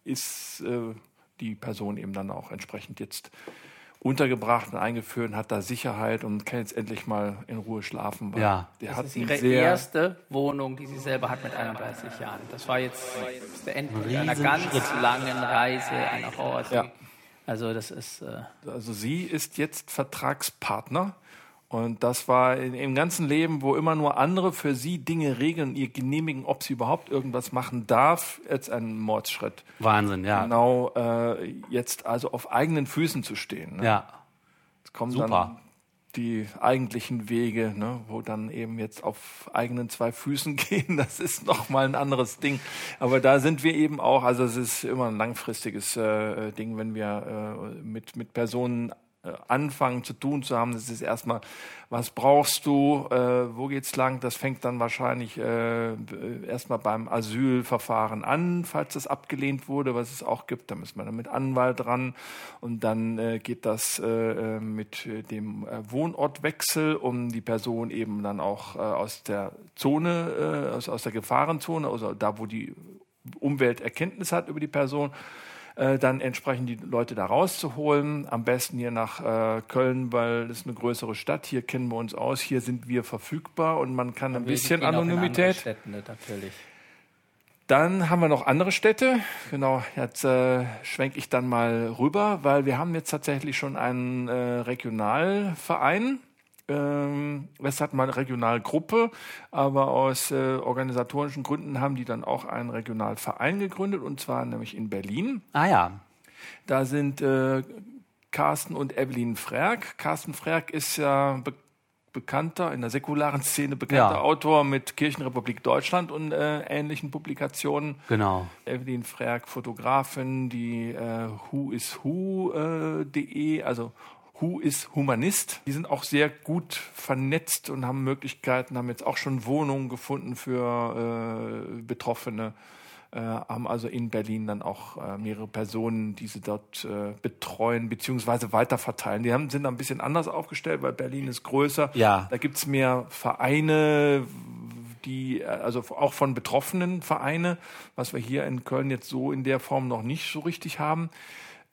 ist 0.04 0.62
äh, 0.62 0.94
die 1.40 1.54
Person 1.54 1.98
eben 1.98 2.14
dann 2.14 2.30
auch 2.30 2.50
entsprechend 2.50 2.98
jetzt 3.00 3.30
untergebracht 4.06 4.72
und 4.72 4.78
eingeführt 4.78 5.30
und 5.30 5.36
hat 5.36 5.50
da 5.50 5.60
Sicherheit 5.62 6.22
und 6.24 6.46
kann 6.46 6.60
jetzt 6.60 6.76
endlich 6.76 7.06
mal 7.06 7.36
in 7.48 7.58
Ruhe 7.58 7.82
schlafen. 7.82 8.32
Weil 8.32 8.40
Ja. 8.40 8.68
der 8.80 8.88
Das 8.90 8.98
hat 8.98 9.06
ist 9.06 9.16
ihre 9.16 9.36
sehr 9.36 9.62
erste 9.62 10.16
Wohnung, 10.28 10.76
die 10.76 10.86
sie 10.86 10.98
selber 10.98 11.28
hat 11.28 11.42
mit 11.42 11.54
31 11.54 12.20
Jahren. 12.20 12.40
Das 12.52 12.68
war 12.68 12.78
jetzt 12.78 13.04
der 13.66 13.76
Endpunkt 13.76 14.06
einer 14.14 14.34
ganz 14.36 14.64
langen 15.02 15.36
Reise, 15.38 15.90
einer 15.90 16.36
Horror. 16.36 16.62
Ja. 16.70 16.84
Also 17.46 17.72
das 17.74 17.90
ist 17.90 18.22
äh, 18.22 18.42
Also 18.68 18.92
sie 18.92 19.22
ist 19.22 19.58
jetzt 19.58 19.90
Vertragspartner 19.90 21.14
und 21.68 22.04
das 22.04 22.28
war 22.28 22.56
im 22.56 22.94
ganzen 22.94 23.26
Leben, 23.28 23.60
wo 23.60 23.74
immer 23.74 23.96
nur 23.96 24.18
andere 24.18 24.52
für 24.52 24.74
sie 24.76 24.98
Dinge 24.98 25.40
regeln, 25.40 25.74
ihr 25.74 25.88
genehmigen, 25.88 26.44
ob 26.44 26.62
sie 26.62 26.74
überhaupt 26.74 27.08
irgendwas 27.08 27.50
machen 27.50 27.88
darf, 27.88 28.40
jetzt 28.48 28.70
ein 28.70 28.98
Mordsschritt. 28.98 29.64
Wahnsinn, 29.80 30.24
ja. 30.24 30.44
Genau, 30.44 30.92
äh, 30.94 31.54
jetzt 31.68 32.06
also 32.06 32.30
auf 32.30 32.52
eigenen 32.52 32.86
Füßen 32.86 33.24
zu 33.24 33.34
stehen. 33.34 33.78
Ne? 33.78 33.84
Ja. 33.84 34.06
Jetzt 34.84 34.94
kommen 34.94 35.10
super. 35.10 35.28
dann 35.28 35.58
die 36.16 36.46
eigentlichen 36.60 37.28
Wege, 37.28 37.74
ne, 37.76 38.00
wo 38.08 38.22
dann 38.22 38.50
eben 38.50 38.78
jetzt 38.78 39.04
auf 39.04 39.50
eigenen 39.52 39.88
zwei 39.88 40.12
Füßen 40.12 40.56
gehen, 40.56 40.96
das 40.96 41.20
ist 41.20 41.46
noch 41.46 41.68
mal 41.68 41.84
ein 41.84 41.94
anderes 41.94 42.38
Ding. 42.38 42.60
Aber 43.00 43.20
da 43.20 43.38
sind 43.38 43.64
wir 43.64 43.74
eben 43.74 44.00
auch, 44.00 44.22
also 44.22 44.44
es 44.44 44.56
ist 44.56 44.84
immer 44.84 45.08
ein 45.08 45.18
langfristiges 45.18 45.96
äh, 45.96 46.52
Ding, 46.52 46.76
wenn 46.76 46.94
wir 46.94 47.58
äh, 47.76 47.82
mit, 47.82 48.16
mit 48.16 48.32
Personen 48.32 48.92
anfangen 49.48 50.04
zu 50.04 50.12
tun 50.12 50.42
zu 50.42 50.56
haben. 50.56 50.72
Das 50.72 50.88
ist 50.88 51.02
erstmal, 51.02 51.40
was 51.88 52.10
brauchst 52.10 52.66
du, 52.66 53.06
äh, 53.10 53.56
wo 53.56 53.68
geht's 53.68 53.94
lang? 53.94 54.20
Das 54.20 54.36
fängt 54.36 54.64
dann 54.64 54.80
wahrscheinlich 54.80 55.38
äh, 55.38 55.94
erstmal 56.46 56.78
beim 56.78 57.08
Asylverfahren 57.08 58.24
an, 58.24 58.64
falls 58.64 58.94
das 58.94 59.06
abgelehnt 59.06 59.68
wurde, 59.68 59.94
was 59.94 60.12
es 60.12 60.22
auch 60.22 60.46
gibt. 60.46 60.70
Da 60.70 60.74
müssen 60.74 60.98
wir 60.98 61.04
dann 61.04 61.14
mit 61.14 61.28
Anwalt 61.28 61.80
dran 61.80 62.14
und 62.60 62.80
dann 62.80 63.18
äh, 63.18 63.38
geht 63.38 63.66
das 63.66 63.98
äh, 63.98 64.06
äh 64.06 64.60
mit 64.60 65.08
dem 65.30 65.66
äh, 65.66 65.90
Wohnortwechsel, 65.90 66.96
um 66.96 67.30
die 67.30 67.40
Person 67.40 67.90
eben 67.90 68.22
dann 68.22 68.40
auch 68.40 68.76
äh, 68.76 68.78
aus 68.78 69.22
der 69.22 69.52
Zone, 69.76 70.70
äh, 70.72 70.74
aus, 70.74 70.88
aus 70.88 71.02
der 71.02 71.12
Gefahrenzone, 71.12 71.88
also 71.88 72.14
da, 72.14 72.38
wo 72.38 72.46
die 72.46 72.74
Umwelt 73.40 73.80
Erkenntnis 73.80 74.32
hat 74.32 74.48
über 74.48 74.60
die 74.60 74.68
Person, 74.68 75.12
äh, 75.76 75.98
dann 75.98 76.20
entsprechend 76.20 76.68
die 76.68 76.76
Leute 76.76 77.14
da 77.14 77.26
rauszuholen. 77.26 78.26
Am 78.28 78.44
besten 78.44 78.78
hier 78.78 78.90
nach 78.90 79.20
äh, 79.58 79.62
Köln, 79.68 80.12
weil 80.12 80.48
das 80.48 80.60
ist 80.60 80.66
eine 80.66 80.74
größere 80.74 81.14
Stadt. 81.14 81.46
Hier 81.46 81.62
kennen 81.62 81.88
wir 81.88 81.96
uns 81.96 82.14
aus, 82.14 82.40
hier 82.40 82.60
sind 82.60 82.88
wir 82.88 83.04
verfügbar 83.04 83.78
und 83.78 83.94
man 83.94 84.14
kann 84.14 84.34
ein 84.34 84.46
Wir 84.46 84.52
bisschen 84.52 84.82
Anonymität. 84.82 85.56
Städte, 85.56 85.88
ne, 85.88 86.02
natürlich. 86.06 86.52
Dann 87.66 88.10
haben 88.10 88.20
wir 88.20 88.28
noch 88.28 88.46
andere 88.46 88.70
Städte. 88.70 89.18
Genau, 89.50 89.82
jetzt 89.96 90.24
äh, 90.24 90.64
schwenke 90.82 91.18
ich 91.18 91.28
dann 91.28 91.48
mal 91.48 91.94
rüber, 91.98 92.38
weil 92.42 92.64
wir 92.64 92.78
haben 92.78 92.94
jetzt 92.94 93.10
tatsächlich 93.10 93.58
schon 93.58 93.76
einen 93.76 94.28
äh, 94.28 94.32
Regionalverein. 94.32 96.20
Ähm, 96.68 97.48
es 97.62 97.80
hat 97.80 97.94
mal 97.94 98.02
eine 98.04 98.16
Regionalgruppe, 98.16 99.10
aber 99.52 99.86
aus 99.88 100.32
äh, 100.32 100.56
organisatorischen 100.56 101.44
Gründen 101.44 101.80
haben 101.80 101.94
die 101.94 102.04
dann 102.04 102.24
auch 102.24 102.44
einen 102.44 102.70
Regionalverein 102.70 103.60
gegründet 103.60 104.02
und 104.02 104.18
zwar 104.20 104.44
nämlich 104.44 104.76
in 104.76 104.90
Berlin. 104.90 105.42
Ah 105.52 105.66
ja. 105.66 105.92
Da 106.66 106.84
sind 106.84 107.20
äh, 107.22 107.62
Carsten 108.32 108.74
und 108.76 108.98
Evelyn 108.98 109.36
Frerk. 109.36 109.96
Carsten 109.98 110.34
Frerk 110.34 110.70
ist 110.70 110.96
ja 110.96 111.40
be 111.44 111.52
bekannter, 112.12 112.72
in 112.72 112.80
der 112.80 112.88
säkularen 112.88 113.42
Szene 113.42 113.76
bekannter 113.76 114.14
Ja. 114.14 114.20
Autor 114.22 114.64
mit 114.64 114.96
Kirchenrepublik 114.96 115.62
Deutschland 115.62 116.10
und 116.10 116.32
äh, 116.32 116.60
ähnlichen 116.62 117.10
Publikationen. 117.10 117.96
Genau. 118.08 118.46
Evelyn 118.64 119.02
Frerk, 119.02 119.46
Fotografin, 119.46 120.48
die 120.48 120.92
äh, 120.92 121.28
whoiswho.de, 121.50 123.62
also 123.62 123.92
Who 124.40 124.60
is 124.60 124.88
Humanist. 124.94 125.62
Die 125.66 125.72
sind 125.72 125.88
auch 125.88 126.02
sehr 126.02 126.28
gut 126.28 126.74
vernetzt 126.74 127.70
und 127.70 127.86
haben 127.86 128.04
Möglichkeiten, 128.04 128.76
haben 128.76 128.88
jetzt 128.88 129.06
auch 129.06 129.16
schon 129.16 129.46
Wohnungen 129.46 129.88
gefunden 129.88 130.36
für 130.36 131.64
äh, 131.78 131.82
Betroffene, 131.82 132.52
äh, 133.12 133.20
haben 133.20 133.66
also 133.66 133.88
in 133.88 134.10
Berlin 134.10 134.46
dann 134.46 134.60
auch 134.60 134.98
äh, 134.98 135.16
mehrere 135.16 135.46
Personen, 135.46 136.16
die 136.16 136.26
sie 136.26 136.42
dort 136.42 136.84
äh, 136.84 137.14
betreuen 137.22 137.88
beziehungsweise 137.88 138.52
weiterverteilen. 138.52 139.22
Die 139.22 139.32
haben, 139.32 139.48
sind 139.48 139.64
ein 139.64 139.78
bisschen 139.78 140.02
anders 140.02 140.28
aufgestellt, 140.28 140.82
weil 140.82 140.92
Berlin 140.92 141.28
ist 141.28 141.42
größer. 141.42 141.90
Ja. 141.94 142.26
Da 142.30 142.36
gibt's 142.36 142.66
mehr 142.66 143.06
Vereine, 143.08 144.26
die, 145.06 145.40
äh, 145.40 145.46
also 145.46 145.80
auch 145.96 146.12
von 146.12 146.34
betroffenen 146.34 147.00
Vereine, 147.00 147.56
was 147.94 148.12
wir 148.12 148.20
hier 148.20 148.44
in 148.44 148.64
Köln 148.64 148.90
jetzt 148.90 149.08
so 149.08 149.32
in 149.32 149.44
der 149.44 149.60
Form 149.60 149.88
noch 149.88 150.02
nicht 150.02 150.30
so 150.30 150.40
richtig 150.40 150.78
haben. 150.78 151.08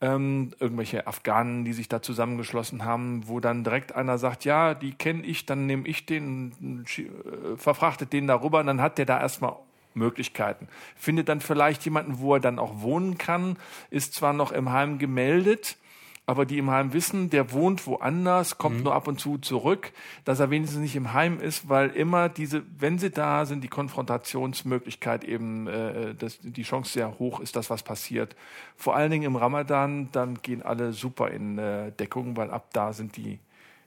Ähm, 0.04 0.52
irgendwelche 0.60 1.08
Afghanen, 1.08 1.64
die 1.64 1.72
sich 1.72 1.88
da 1.88 2.02
zusammengeschlossen 2.02 2.84
haben, 2.84 3.26
wo 3.26 3.40
dann 3.40 3.64
direkt 3.64 3.96
einer 3.96 4.18
sagt, 4.18 4.44
ja, 4.44 4.74
die 4.74 4.92
kenne 4.92 5.26
ich, 5.26 5.46
dann 5.46 5.66
nehme 5.66 5.88
ich 5.88 6.06
den, 6.06 6.84
äh, 6.98 7.56
verfrachtet 7.56 8.12
den 8.12 8.28
darüber 8.28 8.60
und 8.60 8.68
dann 8.68 8.82
hat 8.82 8.98
der 8.98 9.06
da 9.06 9.22
erstmal 9.22 9.56
Möglichkeiten. 9.94 10.68
Findet 10.98 11.30
dann 11.30 11.40
vielleicht 11.40 11.86
jemanden, 11.86 12.20
wo 12.20 12.34
er 12.34 12.42
dann 12.42 12.60
auch 12.60 12.82
wohnen 12.82 13.18
kann, 13.18 13.56
ist 13.92 14.14
zwar 14.14 14.34
noch 14.34 14.52
im 14.52 14.74
Heim 14.74 15.00
gemeldet, 15.00 15.78
aber 16.26 16.46
die 16.46 16.58
im 16.58 16.72
Heim 16.72 16.94
wissen, 16.94 17.30
der 17.30 17.52
wohnt 17.52 17.86
woanders, 17.86 18.58
kommt 18.58 18.84
nur 18.84 18.96
ab 18.96 19.08
und 19.08 19.20
zu 19.20 19.38
zurück, 19.38 19.92
dass 20.24 20.40
er 20.40 20.50
wenigstens 20.50 20.80
nicht 20.80 20.96
im 20.96 21.14
Heim 21.14 21.42
ist, 21.42 21.68
weil 21.68 21.90
immer 21.90 22.30
diese, 22.30 22.64
wenn 22.80 22.98
sie 22.98 23.10
da 23.10 23.46
sind, 23.46 23.62
die 23.62 23.68
Konfrontationsmöglichkeit 23.68 25.26
eben, 25.26 25.68
äh, 25.68 26.16
dass 26.16 26.40
die 26.42 26.64
Chance 26.64 26.94
sehr 26.94 27.20
hoch 27.20 27.42
ist, 27.42 27.58
dass 27.58 27.70
was 27.70 27.84
passiert. 27.84 28.38
Vor 28.78 28.96
allen 28.96 29.12
Dingen 29.12 29.26
im 29.26 29.36
Ramadan, 29.36 30.10
dann 30.14 30.42
gehen 30.42 30.62
alle 30.62 30.94
super 30.94 31.30
in 31.30 31.58
äh, 31.58 31.92
Deckung, 31.92 32.38
weil 32.38 32.52
ab 32.52 32.70
da 32.72 32.94
sind 32.94 33.18
die 33.18 33.40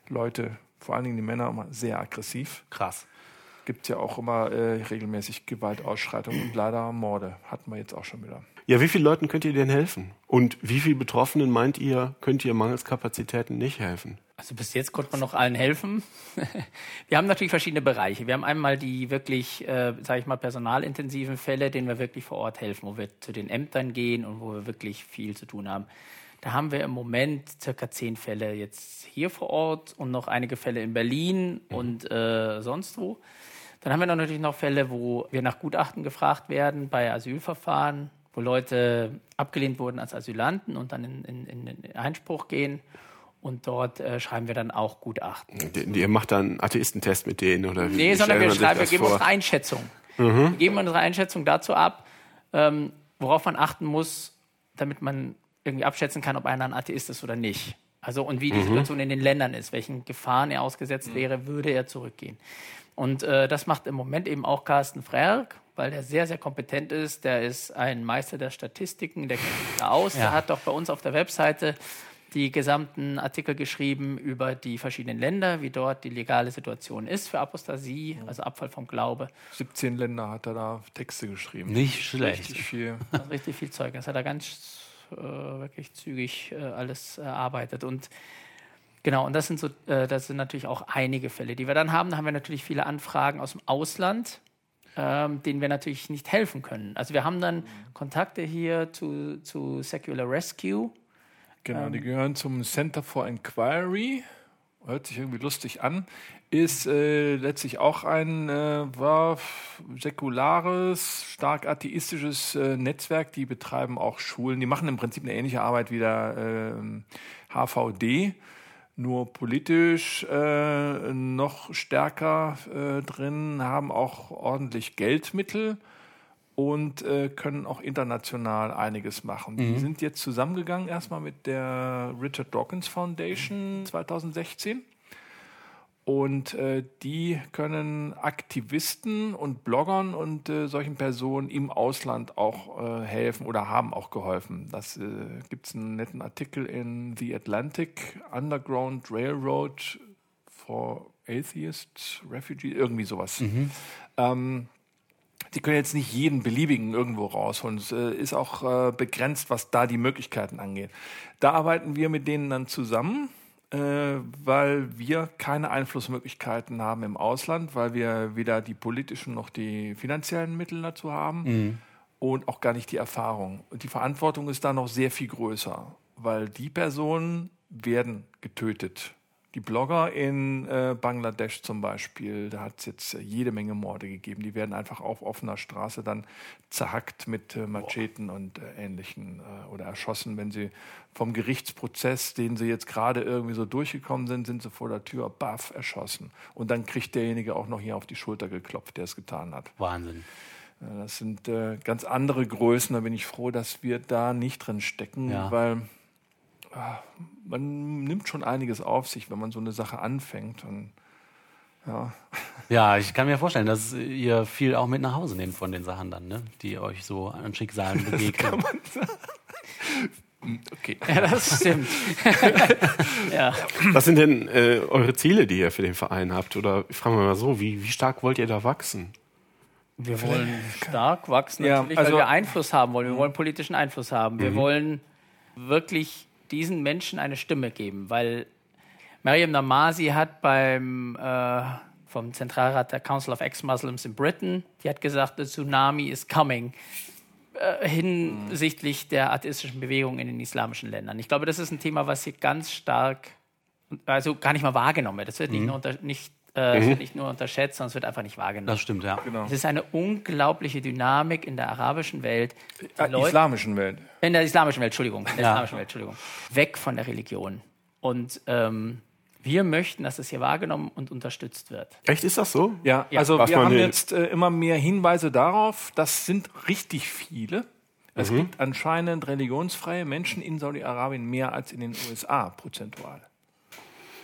Leute, 0.09 0.57
vor 0.79 0.95
allen 0.95 1.05
Dingen 1.05 1.17
die 1.17 1.23
Männer, 1.23 1.49
immer 1.49 1.67
sehr 1.71 1.99
aggressiv. 1.99 2.65
Krass. 2.69 3.07
Gibt 3.65 3.89
ja 3.89 3.97
auch 3.97 4.19
immer 4.19 4.53
äh, 4.53 4.83
regelmäßig 4.83 5.47
Gewaltausschreitungen 5.47 6.43
und 6.43 6.55
leider 6.55 6.93
Morde. 6.93 7.37
Hatten 7.45 7.71
wir 7.71 7.79
jetzt 7.79 7.95
auch 7.95 8.05
schon 8.05 8.23
wieder. 8.23 8.43
Ja, 8.69 8.81
wie 8.81 8.89
vielen 8.89 9.05
Leuten 9.05 9.29
könnt 9.29 9.45
ihr 9.45 9.53
denn 9.53 9.71
helfen? 9.71 10.11
Und 10.27 10.59
wie 10.61 10.81
viel 10.81 10.97
Betroffenen 10.97 11.51
meint 11.51 11.79
ihr, 11.79 12.17
könnt 12.21 12.45
ihr 12.45 12.53
mangels 12.53 12.85
Kapazitäten 12.85 13.59
nicht 13.59 13.79
helfen? 13.79 14.19
Also 14.37 14.57
bis 14.57 14.75
jetzt 14.75 14.91
konnte 14.91 15.13
man 15.13 15.21
noch 15.21 15.35
allen 15.35 15.55
helfen. 15.55 16.03
wir 17.09 17.17
haben 17.17 17.29
natürlich 17.29 17.51
verschiedene 17.51 17.81
Bereiche. 17.81 18.27
Wir 18.27 18.35
haben 18.35 18.43
einmal 18.43 18.77
die 18.77 19.09
wirklich, 19.09 19.67
äh, 19.69 19.95
sage 20.03 20.19
ich 20.19 20.27
mal, 20.27 20.37
personalintensiven 20.37 21.37
Fälle, 21.37 21.71
denen 21.71 21.87
wir 21.87 22.01
wirklich 22.01 22.25
vor 22.25 22.39
Ort 22.39 22.61
helfen, 22.61 22.89
wo 22.89 22.97
wir 22.99 23.09
zu 23.21 23.31
den 23.31 23.51
Ämtern 23.51 23.93
gehen 23.93 24.25
und 24.25 24.41
wo 24.41 24.53
wir 24.53 24.67
wirklich 24.67 25.05
viel 25.05 25.37
zu 25.37 25.47
tun 25.47 25.69
haben. 25.69 25.87
Da 26.41 26.53
haben 26.53 26.73
wir 26.73 26.83
im 26.83 26.91
Moment 26.91 27.49
circa 27.63 27.89
zehn 27.89 28.17
Fälle 28.17 28.53
jetzt 28.53 29.05
hier 29.05 29.31
vor 29.31 29.51
Ort 29.51 29.95
und 29.97 30.11
noch 30.11 30.27
einige 30.27 30.57
Fälle 30.57 30.83
in 30.83 30.93
Berlin 30.93 31.61
und 31.69 32.11
äh, 32.11 32.61
sonst 32.63 32.99
wo. 32.99 33.21
Dann 33.81 33.93
haben 33.93 34.01
wir 34.01 34.07
noch 34.07 34.17
natürlich 34.17 34.43
noch 34.43 34.57
Fälle, 34.57 34.91
wo 34.91 35.29
wir 35.31 35.41
nach 35.41 35.61
Gutachten 35.61 36.03
gefragt 36.03 36.49
werden 36.49 36.89
bei 36.89 37.13
Asylverfahren, 37.13 38.11
wo 38.37 38.41
Leute 38.41 39.19
abgelehnt 39.37 39.81
wurden 39.81 39.99
als 39.99 40.15
Asylanten 40.15 40.77
und 40.77 40.93
dann 40.93 41.03
in, 41.05 41.25
in, 41.25 41.67
in 41.67 41.97
Einspruch 41.97 42.47
gehen. 42.47 42.79
Und 43.43 43.67
dort 43.67 44.01
äh, 44.01 44.19
schreiben 44.21 44.47
wir 44.49 44.55
dann 44.55 44.71
auch 44.71 45.01
Gutachten. 45.01 45.73
Die- 45.73 46.01
Ihr 46.01 46.09
macht 46.09 46.33
dann 46.33 46.47
einen 46.51 46.61
Atheistentest 46.61 47.27
mit 47.27 47.41
denen 47.41 47.65
oder 47.67 47.91
wie? 47.91 47.97
Nee, 47.97 48.15
sondern 48.15 48.41
wir 48.41 48.51
schreiben, 48.51 48.81
wir 48.81 48.87
geben 48.87 48.99
vor? 49.05 49.09
Mhm. 49.09 49.15
unsere 49.15 49.29
Einschätzung. 49.29 49.83
Wir 50.19 50.51
geben 50.59 50.79
unsere 50.79 50.99
Einschätzung 50.99 51.45
dazu 51.45 51.75
ab, 51.75 52.07
ähm, 52.55 52.93
worauf 53.19 53.45
man 53.45 53.55
achten 53.57 53.85
muss, 53.85 54.35
damit 54.75 55.03
man 55.03 55.35
irgendwie 55.65 55.85
abschätzen 55.85 56.23
kann, 56.23 56.37
ob 56.37 56.47
einer 56.47 56.65
ein 56.65 56.73
Atheist 56.73 57.11
ist 57.11 57.23
oder 57.23 57.37
nicht. 57.37 57.77
Also 58.01 58.23
und 58.23 58.41
wie 58.41 58.51
die 58.51 58.59
Mhm. 58.59 58.63
Situation 58.65 59.01
in 59.01 59.09
den 59.11 59.21
Ländern 59.21 59.53
ist, 59.55 59.73
welchen 59.73 60.05
Gefahren 60.05 60.51
er 60.51 60.63
ausgesetzt 60.63 61.15
wäre, 61.15 61.47
würde 61.47 61.71
er 61.71 61.87
zurückgehen. 61.87 62.39
Und 62.97 63.23
äh, 63.23 63.47
das 63.47 63.67
macht 63.67 63.87
im 63.87 63.95
Moment 63.95 64.27
eben 64.27 64.45
auch 64.45 64.65
Carsten 64.65 65.03
Frerk, 65.03 65.61
weil 65.77 65.91
der 65.91 66.03
sehr, 66.03 66.27
sehr 66.27 66.39
kompetent 66.39 66.91
ist. 66.91 67.25
Der 67.25 67.43
ist 67.43 67.71
ein 67.71 68.03
Meister 68.03 68.39
der 68.39 68.51
Statistiken, 68.51 69.29
der 69.29 69.37
kennt 69.37 69.69
sich 69.69 69.79
da 69.79 69.91
aus. 69.91 70.15
Der 70.15 70.33
hat 70.33 70.51
doch 70.51 70.59
bei 70.61 70.73
uns 70.73 70.91
auf 70.91 71.03
der 71.03 71.13
Webseite 71.13 71.77
die 72.35 72.51
gesamten 72.51 73.19
Artikel 73.19 73.55
geschrieben 73.55 74.19
über 74.19 74.55
die 74.55 74.79
verschiedenen 74.79 75.19
Länder, 75.19 75.63
wie 75.63 75.71
dort 75.71 76.05
die 76.05 76.11
legale 76.11 76.51
Situation 76.51 77.07
ist 77.07 77.29
für 77.29 77.39
Apostasie, 77.39 78.19
also 78.27 78.43
Abfall 78.43 78.69
vom 78.69 78.87
Glaube. 78.87 79.29
17 79.53 79.97
Länder 79.97 80.31
hat 80.31 80.47
er 80.47 80.55
da 80.55 80.83
Texte 80.93 81.29
geschrieben. 81.29 81.73
Nicht 81.73 82.03
schlecht. 82.03 82.41
Richtig 82.41 82.63
viel. 82.63 82.97
Also 83.13 83.31
richtig 83.31 83.57
viel 83.57 83.71
Zeug. 83.71 83.95
Das 83.95 84.09
hat 84.09 84.17
er 84.17 84.23
ganz 84.23 84.81
äh, 85.13 85.17
wirklich 85.17 85.93
zügig 85.93 86.53
äh, 86.53 86.57
alles 86.57 87.19
erarbeitet. 87.19 87.85
Und 87.85 88.11
genau, 89.07 89.25
und 89.25 89.35
das 89.35 89.47
sind 89.47 89.61
so, 89.61 89.69
äh, 89.87 90.09
das 90.09 90.27
sind 90.27 90.37
natürlich 90.37 90.67
auch 90.67 90.83
einige 90.89 91.31
Fälle, 91.31 91.55
die 91.55 91.69
wir 91.69 91.75
dann 91.75 91.93
haben. 91.93 92.11
Da 92.11 92.17
haben 92.17 92.25
wir 92.25 92.33
natürlich 92.33 92.65
viele 92.65 92.87
Anfragen 92.87 93.41
aus 93.41 93.53
dem 93.53 93.61
Ausland, 93.65 94.41
ähm, 94.97 95.45
denen 95.45 95.61
wir 95.61 95.69
natürlich 95.69 96.11
nicht 96.11 96.33
helfen 96.33 96.61
können. 96.61 96.97
Also 96.97 97.15
wir 97.15 97.23
haben 97.23 97.41
dann 97.41 97.63
Kontakte 97.95 98.43
hier 98.43 98.93
zu, 98.93 99.41
zu 99.43 99.81
Secular 99.83 100.29
Rescue. 100.29 100.91
Genau, 101.63 101.89
die 101.89 102.01
gehören 102.01 102.35
zum 102.35 102.65
Center 102.65 103.05
for 103.05 103.29
Inquiry. 103.29 104.25
Hört 104.85 105.07
sich 105.07 105.19
irgendwie 105.19 105.39
lustig 105.39 105.85
an. 105.85 106.07
Ist 106.51 106.87
äh, 106.89 107.37
letztlich 107.37 107.79
auch 107.79 108.03
ein 108.03 108.49
äh, 108.49 108.87
war 108.99 109.39
säkulares, 110.01 111.25
stark 111.29 111.67
atheistisches 111.67 112.57
äh, 112.57 112.77
Netzwerk. 112.77 113.33
Die 113.33 113.47
betreiben 113.47 113.99
auch 113.99 114.19
Schulen. 114.19 114.59
Die 114.59 114.67
machen 114.67 114.89
im 114.89 114.97
Prinzip 114.97 115.23
eine 115.23 115.35
ähnliche 115.35 115.61
Arbeit 115.61 115.93
wie 115.93 116.01
der 116.01 116.35
ähm, 116.39 117.05
HVD, 117.53 118.35
nur 118.97 119.33
politisch 119.33 120.25
äh, 120.31 121.13
noch 121.13 121.73
stärker 121.75 122.57
äh, 122.73 123.03
drin, 123.03 123.63
haben 123.63 123.93
auch 123.93 124.31
ordentlich 124.31 124.97
Geldmittel 124.97 125.77
und 126.55 127.03
äh, 127.03 127.29
können 127.29 127.67
auch 127.67 127.83
international 127.83 128.73
einiges 128.73 129.23
machen. 129.23 129.59
Die 129.59 129.79
sind 129.79 130.01
jetzt 130.01 130.23
zusammengegangen 130.23 130.89
erstmal 130.89 131.21
mit 131.21 131.47
der 131.47 132.15
Richard 132.21 132.55
Dawkins 132.55 132.89
Foundation 132.89 133.85
2016. 133.85 134.83
Und 136.07 136.55
äh, 136.55 136.85
die 137.03 137.43
können 137.51 138.15
Aktivisten 138.15 139.35
und 139.35 139.65
Bloggern 139.65 140.15
und 140.15 140.49
äh, 140.49 140.69
solchen 140.69 140.95
Personen 140.95 141.49
im 141.49 141.69
Ausland 141.69 142.39
auch 142.39 142.81
äh, 142.81 143.05
helfen 143.05 143.45
oder 143.45 143.69
haben 143.69 143.93
auch 143.93 144.11
geholfen. 144.11 144.69
Das 144.71 144.97
äh, 144.99 145.03
gibt 145.51 145.67
es 145.67 145.75
einen 145.75 145.97
netten 145.97 146.23
Artikel 146.23 146.67
in 146.67 147.17
The 147.17 147.35
Atlantic 147.35 148.21
Underground 148.31 149.11
Railroad 149.11 149.99
for 150.49 151.11
Atheists, 151.27 152.23
Refugees, 152.31 152.73
irgendwie 152.77 153.05
sowas. 153.05 153.41
Ähm, 154.17 154.69
die 155.55 155.61
können 155.61 155.77
jetzt 155.77 155.95
nicht 155.95 156.13
jeden 156.13 156.45
beliebigen 156.45 156.95
irgendwo 156.95 157.27
rausholen. 157.27 157.79
Es 157.79 157.91
äh, 157.91 158.13
ist 158.13 158.33
auch 158.33 158.63
äh, 158.63 158.93
begrenzt, 158.93 159.51
was 159.51 159.73
da 159.73 159.89
die 159.89 159.99
Möglichkeiten 159.99 160.61
angeht. 160.61 160.91
Da 161.41 161.51
arbeiten 161.51 161.97
wir 161.97 162.11
mit 162.11 162.29
denen 162.29 162.49
dann 162.49 162.69
zusammen. 162.69 163.29
Äh, 163.71 164.21
weil 164.45 164.99
wir 164.99 165.29
keine 165.39 165.71
Einflussmöglichkeiten 165.71 166.81
haben 166.81 167.03
im 167.03 167.17
Ausland, 167.17 167.75
weil 167.75 167.95
wir 167.95 168.37
weder 168.37 168.63
die 168.63 168.75
politischen 168.75 169.35
noch 169.35 169.51
die 169.51 169.95
finanziellen 169.95 170.57
Mittel 170.57 170.83
dazu 170.83 171.13
haben 171.13 171.79
und 172.19 172.49
auch 172.49 172.61
gar 172.61 172.73
nicht 172.73 172.93
die 172.93 172.97
Erfahrung. 172.97 173.65
Und 173.71 173.83
die 173.83 173.89
Verantwortung 173.89 174.49
ist 174.49 174.65
da 174.65 174.73
noch 174.73 174.89
sehr 174.89 175.11
viel 175.11 175.29
größer, 175.29 175.95
weil 176.17 176.49
die 176.49 176.71
Personen 176.71 177.51
werden 177.69 178.25
getötet. 178.41 179.15
Die 179.57 179.61
Blogger 179.61 180.13
in 180.13 180.69
äh, 180.69 180.95
Bangladesch 181.01 181.63
zum 181.63 181.81
Beispiel, 181.81 182.51
da 182.51 182.61
hat 182.61 182.75
es 182.79 182.85
jetzt 182.85 183.15
äh, 183.15 183.21
jede 183.21 183.53
Menge 183.53 183.73
Morde 183.73 184.07
gegeben. 184.07 184.43
Die 184.43 184.55
werden 184.55 184.75
einfach 184.75 185.01
auf 185.01 185.23
offener 185.23 185.57
Straße 185.57 186.03
dann 186.03 186.27
zerhackt 186.69 187.27
mit 187.27 187.57
äh, 187.57 187.67
Macheten 187.67 188.29
und 188.29 188.59
äh, 188.59 188.85
Ähnlichen 188.85 189.41
äh, 189.41 189.73
oder 189.73 189.87
erschossen. 189.87 190.37
Wenn 190.37 190.51
sie 190.51 190.71
vom 191.15 191.33
Gerichtsprozess, 191.33 192.35
den 192.35 192.59
sie 192.59 192.67
jetzt 192.67 192.87
gerade 192.87 193.23
irgendwie 193.23 193.55
so 193.55 193.65
durchgekommen 193.65 194.27
sind, 194.27 194.47
sind 194.47 194.63
sie 194.63 194.69
vor 194.71 194.91
der 194.91 195.05
Tür, 195.07 195.31
baff, 195.31 195.73
erschossen. 195.75 196.33
Und 196.55 196.71
dann 196.71 196.85
kriegt 196.85 197.15
derjenige 197.15 197.57
auch 197.57 197.67
noch 197.67 197.81
hier 197.81 197.97
auf 197.97 198.05
die 198.05 198.15
Schulter 198.17 198.49
geklopft, 198.49 198.99
der 198.99 199.05
es 199.05 199.17
getan 199.17 199.55
hat. 199.55 199.71
Wahnsinn. 199.79 200.23
Ja, 200.83 201.05
Das 201.05 201.17
sind 201.17 201.49
äh, 201.49 201.79
ganz 201.83 202.05
andere 202.05 202.47
Größen. 202.47 202.93
Da 202.93 203.01
bin 203.01 203.15
ich 203.15 203.25
froh, 203.25 203.51
dass 203.51 203.83
wir 203.83 204.01
da 204.01 204.35
nicht 204.35 204.59
drin 204.59 204.83
stecken, 204.83 205.31
Ja. 205.31 205.51
weil 205.51 205.81
man 207.47 208.05
nimmt 208.05 208.29
schon 208.29 208.45
einiges 208.45 208.81
auf 208.81 209.09
sich, 209.09 209.31
wenn 209.31 209.39
man 209.39 209.51
so 209.53 209.59
eine 209.61 209.73
Sache 209.73 209.99
anfängt. 209.99 210.65
Und, 210.65 210.91
ja. 211.87 212.13
Ja, 212.69 212.97
ich 212.99 213.15
kann 213.15 213.27
mir 213.27 213.39
vorstellen, 213.39 213.67
dass 213.67 213.93
ihr 213.93 214.45
viel 214.47 214.75
auch 214.75 214.87
mit 214.87 215.01
nach 215.01 215.15
Hause 215.15 215.37
nehmt 215.37 215.55
von 215.55 215.71
den 215.73 215.85
Sachen 215.85 216.11
dann, 216.11 216.27
ne? 216.29 216.43
die 216.63 216.79
euch 216.79 217.05
so 217.05 217.29
an 217.29 217.55
Schicksalen 217.55 218.05
begegnen. 218.11 218.63
Okay. 220.73 220.97
Ja, 221.09 221.23
das 221.23 221.57
stimmt. 221.61 221.89
ja. 223.33 223.53
Was 223.93 224.05
sind 224.05 224.17
denn 224.17 224.47
äh, 224.49 224.81
eure 224.89 225.15
Ziele, 225.15 225.47
die 225.47 225.59
ihr 225.59 225.73
für 225.73 225.83
den 225.83 225.95
Verein 225.95 226.33
habt? 226.33 226.57
Oder 226.57 226.85
ich 226.89 226.97
frage 226.97 227.17
mal 227.17 227.35
so, 227.35 227.59
wie, 227.59 227.83
wie 227.83 227.89
stark 227.89 228.23
wollt 228.23 228.39
ihr 228.39 228.47
da 228.47 228.63
wachsen? 228.63 229.11
Wir 229.97 230.21
wollen 230.23 230.61
stark 230.77 231.29
wachsen, 231.29 231.65
Ja, 231.65 231.79
natürlich, 231.79 231.99
also- 231.99 232.13
weil 232.13 232.19
wir 232.19 232.29
Einfluss 232.29 232.73
haben 232.73 232.93
wollen. 232.93 233.09
Wir 233.09 233.17
wollen 233.17 233.33
politischen 233.33 233.75
Einfluss 233.75 234.13
haben. 234.13 234.39
Wir 234.39 234.55
wollen 234.55 235.01
wirklich 235.57 236.26
diesen 236.51 236.83
Menschen 236.83 237.19
eine 237.19 237.37
Stimme 237.37 237.71
geben, 237.71 238.11
weil 238.11 238.47
Mariam 239.23 239.51
Namasi 239.51 240.07
hat 240.07 240.41
beim 240.41 241.17
äh, 241.17 241.63
vom 242.07 242.33
Zentralrat 242.33 242.93
der 242.93 243.01
Council 243.01 243.33
of 243.33 243.41
Ex-Muslims 243.41 244.05
in 244.05 244.15
Britain, 244.15 244.65
die 244.83 244.89
hat 244.89 245.01
gesagt, 245.01 245.35
the 245.37 245.45
tsunami 245.45 246.09
is 246.09 246.27
coming 246.29 246.73
äh, 247.55 247.89
hinsichtlich 247.89 249.09
der 249.09 249.33
atheistischen 249.33 249.81
Bewegung 249.81 250.19
in 250.19 250.27
den 250.27 250.41
islamischen 250.41 250.91
Ländern. 250.91 251.19
Ich 251.19 251.29
glaube, 251.29 251.47
das 251.47 251.59
ist 251.59 251.71
ein 251.71 251.81
Thema, 251.81 252.07
was 252.07 252.25
hier 252.25 252.35
ganz 252.35 252.71
stark, 252.71 253.31
also 254.05 254.35
gar 254.35 254.53
nicht 254.53 254.63
mal 254.63 254.75
wahrgenommen 254.75 255.19
wird. 255.19 255.29
Das 255.29 255.39
wird 255.39 255.51
nicht, 255.51 255.65
nur, 255.65 255.75
unter, 255.75 255.95
nicht, 256.03 256.33
äh, 256.57 256.79
es 256.79 256.87
wird 256.87 256.99
nicht 257.01 257.15
nur 257.15 257.29
unterschätzt, 257.29 257.77
sondern 257.77 257.89
es 257.89 257.95
wird 257.95 258.05
einfach 258.05 258.23
nicht 258.23 258.39
wahrgenommen. 258.39 258.67
Das 258.67 258.81
stimmt, 258.81 259.05
ja. 259.05 259.19
Es 259.47 259.53
ist 259.53 259.65
eine 259.67 259.83
unglaubliche 259.83 260.81
Dynamik 260.81 261.47
in 261.47 261.57
der 261.57 261.69
arabischen 261.69 262.23
Welt. 262.23 262.55
Die 262.81 262.87
Äh, 263.01 263.09
Leute- 263.09 263.29
islamischen 263.29 263.77
Welt. 263.77 263.99
in 264.23 264.33
der 264.33 264.43
islamischen 264.43 264.81
Welt, 264.81 264.93
Entschuldigung. 264.93 265.27
In 265.27 265.37
der 265.37 265.45
Ja. 265.45 265.51
islamischen 265.53 265.77
Welt, 265.79 265.85
Entschuldigung. 265.85 266.17
Weg 266.51 266.79
von 266.79 266.97
der 266.97 267.07
Religion. 267.07 267.61
Und 268.01 268.41
ähm, 268.47 269.03
wir 269.43 269.63
möchten, 269.65 270.03
dass 270.03 270.19
es 270.19 270.29
hier 270.31 270.41
wahrgenommen 270.41 270.91
und 270.95 271.11
unterstützt 271.13 271.71
wird. 271.71 271.89
Echt, 272.05 272.25
ist 272.25 272.37
das 272.39 272.51
so? 272.53 272.75
Ja, 272.83 273.07
Ja. 273.11 273.21
also 273.21 273.39
Was 273.39 273.51
wir 273.51 273.59
haben 273.59 273.71
will. 273.71 273.79
jetzt 273.81 274.11
äh, 274.13 274.25
immer 274.27 274.51
mehr 274.51 274.77
Hinweise 274.77 275.31
darauf, 275.31 275.93
das 275.95 276.27
sind 276.27 276.51
richtig 276.69 277.09
viele. 277.09 277.65
Es 278.19 278.31
gibt 278.31 278.59
anscheinend 278.61 279.27
religionsfreie 279.29 280.07
Menschen 280.07 280.43
in 280.43 280.59
Saudi-Arabien 280.59 281.23
mehr 281.27 281.53
als 281.53 281.71
in 281.71 281.81
den 281.81 281.95
USA 282.09 282.49
prozentual. 282.49 283.21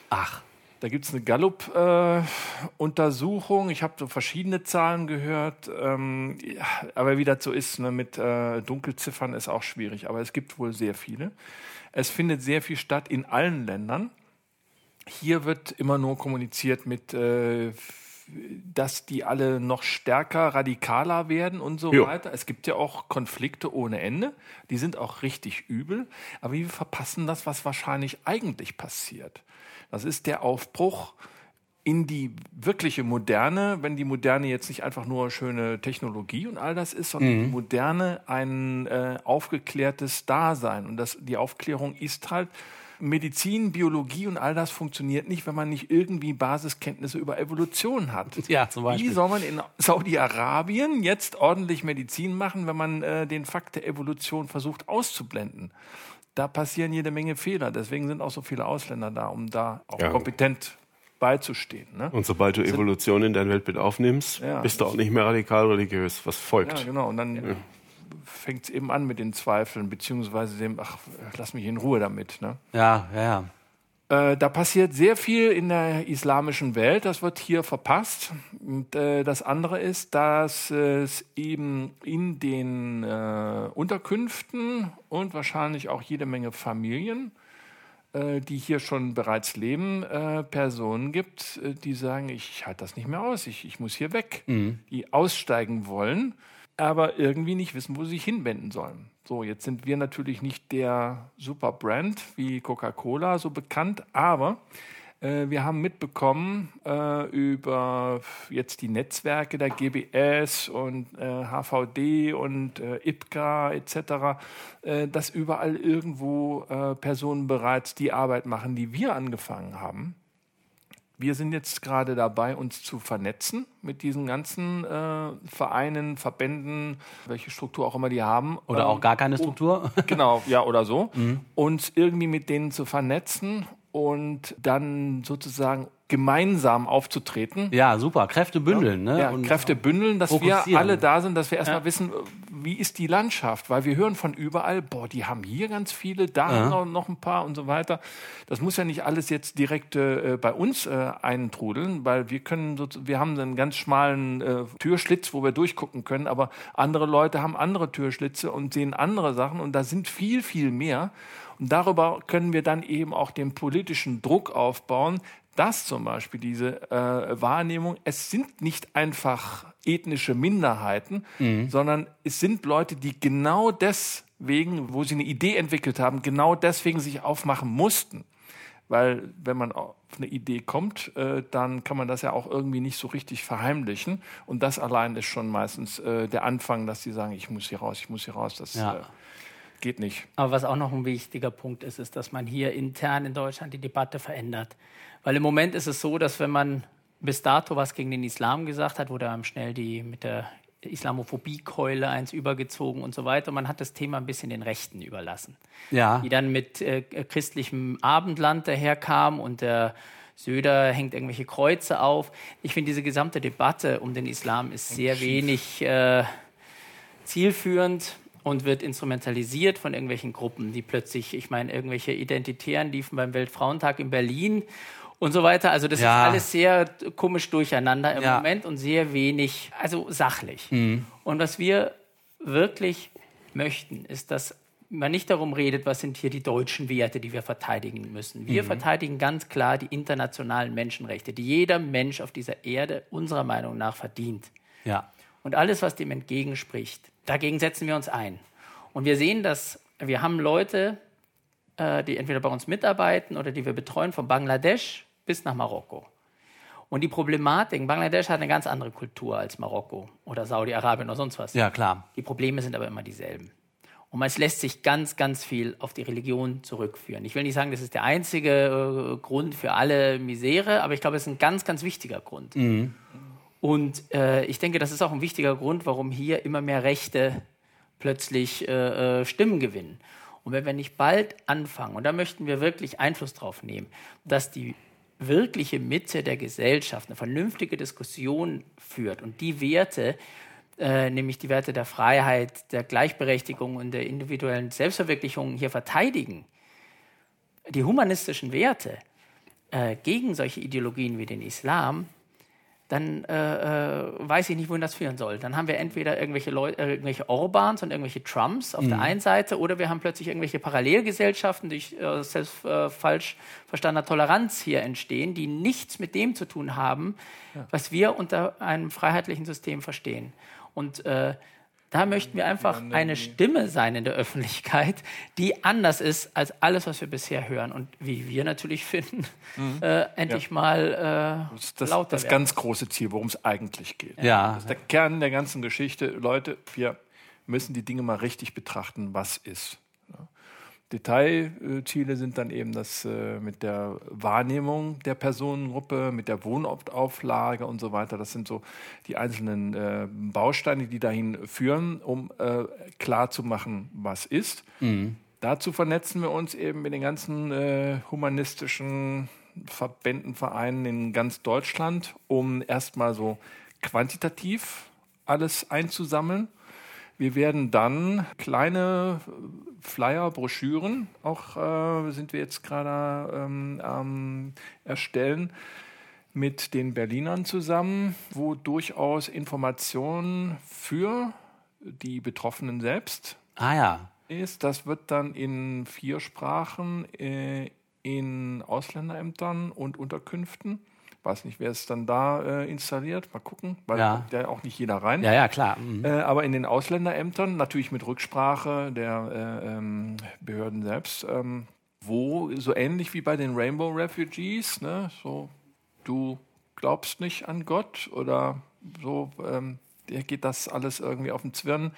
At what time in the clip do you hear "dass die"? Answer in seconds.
18.75-19.23, 186.87-187.13, 284.25-284.75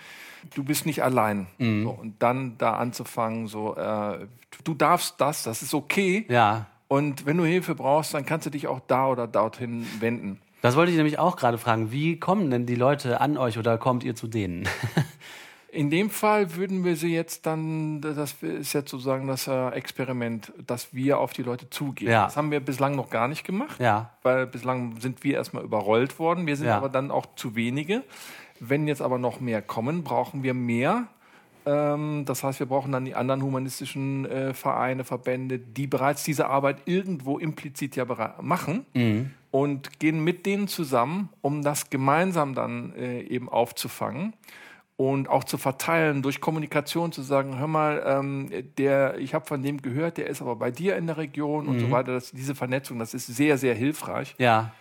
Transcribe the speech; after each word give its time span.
Du 0.55 0.63
bist 0.63 0.85
nicht 0.85 1.03
allein. 1.03 1.47
So, 1.59 1.65
und 1.99 2.17
dann 2.23 2.59
da 2.59 2.75
anzufangen, 2.75 3.47
so, 3.49 3.75
äh, 3.77 4.27
du 4.65 4.75
darfst 4.75 5.19
das, 5.23 5.43
das 5.45 5.63
ist 5.63 5.73
okay. 5.73 6.27
Ja. 6.29 6.67
Und 6.95 7.27
wenn 7.27 7.37
du 7.37 7.45
Hilfe 7.45 7.75
brauchst, 7.75 8.15
dann 8.15 8.25
kannst 8.25 8.47
du 8.47 8.51
dich 8.51 8.67
auch 8.69 8.81
da 8.87 9.09
oder 9.09 9.27
dorthin 9.27 9.85
wenden. 10.01 10.41
Das 10.63 10.77
wollte 10.77 10.91
ich 10.93 10.97
nämlich 10.97 11.19
auch 11.19 11.37
gerade 11.37 11.59
fragen. 11.59 11.91
Wie 11.93 12.19
kommen 12.21 12.51
denn 12.51 12.67
die 12.67 12.75
Leute 12.77 13.21
an 13.21 13.37
euch 13.37 13.59
oder 13.59 13.79
kommt 13.79 14.05
ihr 14.05 14.15
zu 14.15 14.29
denen? 14.29 14.69
In 15.73 15.91
dem 15.91 16.09
Fall 16.09 16.55
würden 16.55 16.85
wir 16.85 16.95
sie 16.95 17.13
jetzt 17.13 17.47
dann, 17.47 18.01
das 18.01 18.35
ist 18.43 18.73
jetzt 18.75 18.91
sozusagen 18.91 19.27
das 19.27 19.49
äh, 19.49 19.69
Experiment, 19.71 20.53
dass 20.65 20.95
wir 20.95 21.19
auf 21.19 21.33
die 21.33 21.43
Leute 21.43 21.69
zugehen. 21.69 22.13
Ja. 22.13 22.27
Das 22.27 22.37
haben 22.37 22.53
wir 22.53 22.61
bislang 22.61 22.95
noch 22.95 23.11
gar 23.11 23.27
nicht 23.27 23.43
gemacht, 23.45 23.81
Ja. 23.81 24.11
weil 24.23 24.47
bislang 24.47 25.01
sind 25.01 25.25
wir 25.25 25.35
erstmal 25.35 25.65
überrollt 25.65 26.21
worden. 26.21 26.47
Wir 26.47 26.55
sind 26.57 26.69
Ja. 26.69 26.77
aber 26.77 26.89
dann 26.91 27.11
auch 27.11 27.27
zu 27.35 27.57
wenige. 27.57 28.05
Wenn 28.61 28.87
jetzt 28.87 29.03
aber 29.03 29.19
noch 29.19 29.41
mehr 29.41 29.63
kommen, 29.63 30.05
brauchen 30.05 30.45
wir 30.45 30.55
mehr. 30.55 31.09
Ähm, 31.67 32.25
das 32.27 32.43
heißt, 32.43 32.61
wir 32.61 32.67
brauchen 32.67 32.93
dann 32.93 33.05
die 33.05 33.15
anderen 33.15 33.43
humanistischen 33.43 34.27
äh, 34.27 34.55
Vereine, 34.55 35.05
Verbände, 35.05 35.59
die 35.59 35.87
bereits 35.87 36.25
diese 36.25 36.47
Arbeit 36.47 36.79
irgendwo 36.87 37.39
implizit 37.39 37.97
ja 37.97 38.05
machen 38.41 38.87
und 39.51 40.01
gehen 40.01 40.23
mit 40.23 40.47
denen 40.47 40.69
zusammen, 40.69 41.29
um 41.41 41.63
das 41.63 41.91
gemeinsam 41.91 42.55
dann 42.55 42.93
äh, 42.97 43.21
eben 43.23 43.49
aufzufangen 43.49 44.35
und 44.97 45.29
auch 45.29 45.45
zu 45.45 45.59
verteilen 45.59 46.23
durch 46.23 46.41
Kommunikation 46.41 47.11
zu 47.11 47.23
sagen, 47.23 47.59
hör 47.59 47.67
mal, 47.67 48.03
ähm, 48.07 48.51
der, 48.79 49.19
ich 49.19 49.35
habe 49.35 49.45
von 49.45 49.63
dem 49.63 49.83
gehört, 49.83 50.19
der 50.19 50.29
ist 50.29 50.41
aber 50.41 50.57
bei 50.57 50.71
dir 50.71 50.97
in 50.97 51.07
der 51.07 51.17
Region 51.17 51.67
und 51.67 51.81
so 51.81 51.91
weiter. 51.91 52.13
Das, 52.13 52.31
diese 52.31 52.55
Vernetzung, 52.55 52.99
das 52.99 53.13
ist 53.13 53.27
sehr, 53.27 53.59
sehr 53.59 53.75
hilfreich. 53.75 54.35
Ja. 54.39 54.73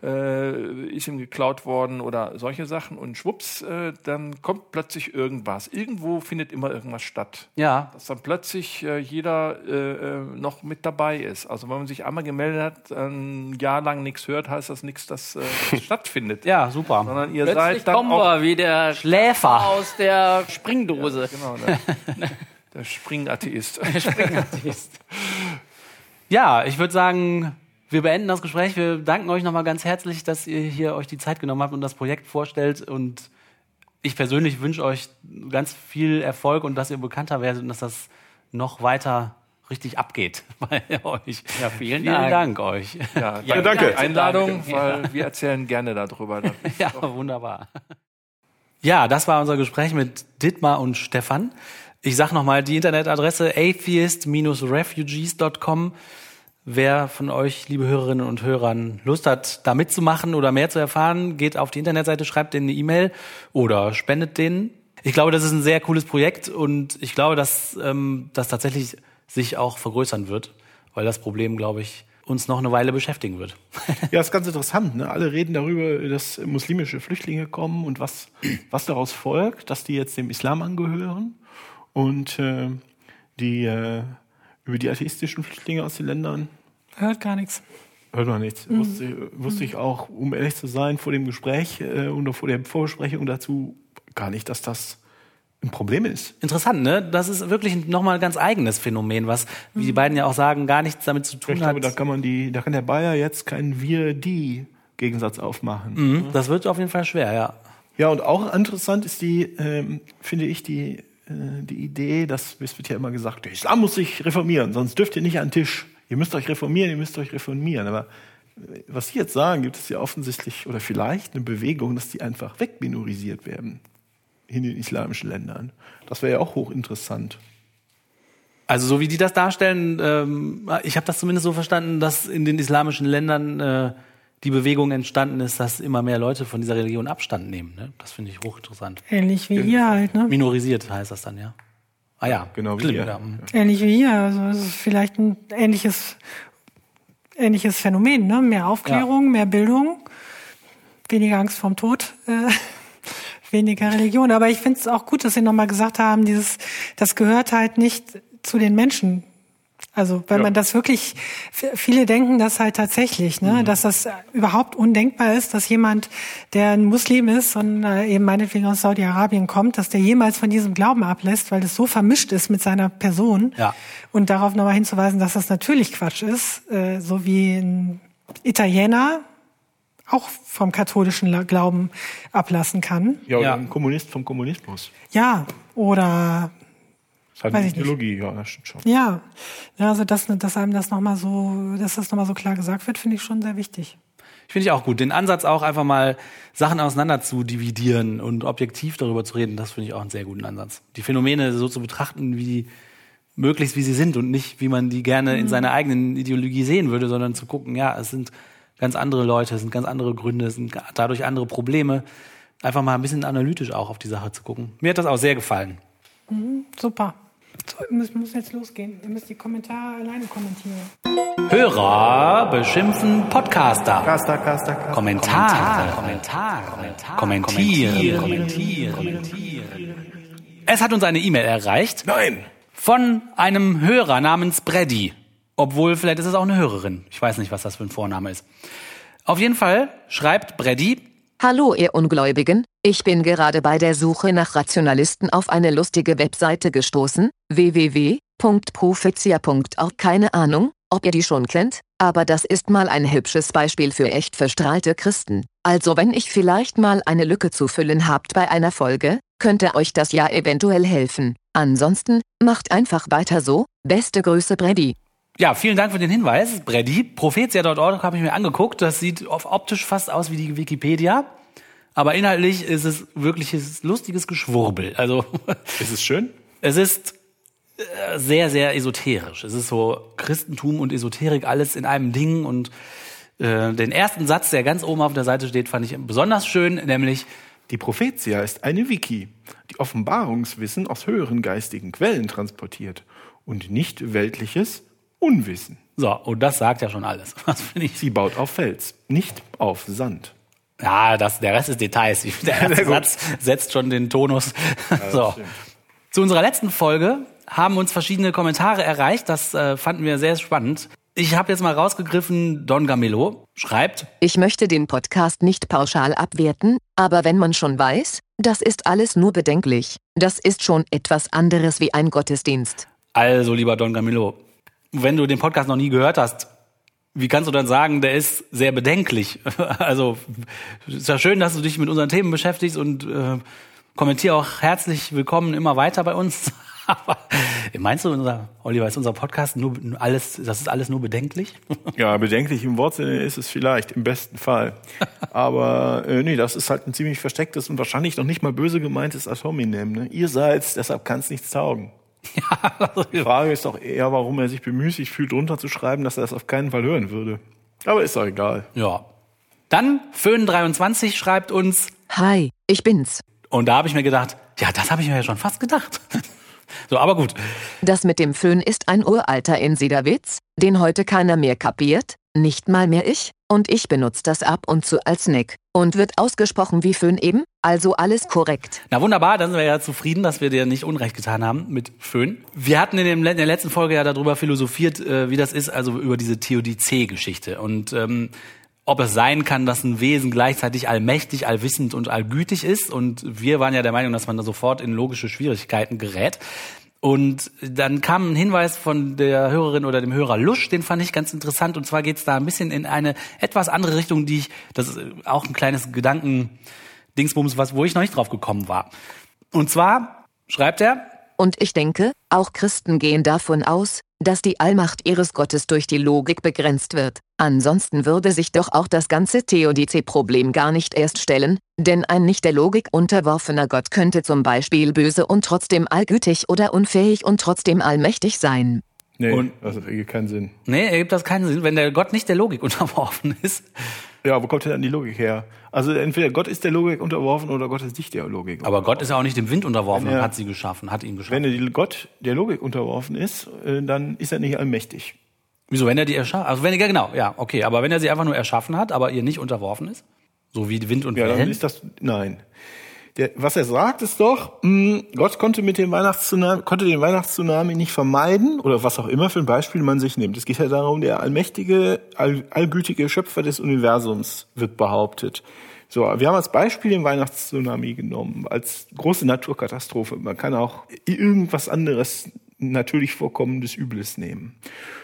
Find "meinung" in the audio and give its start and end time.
393.93-394.15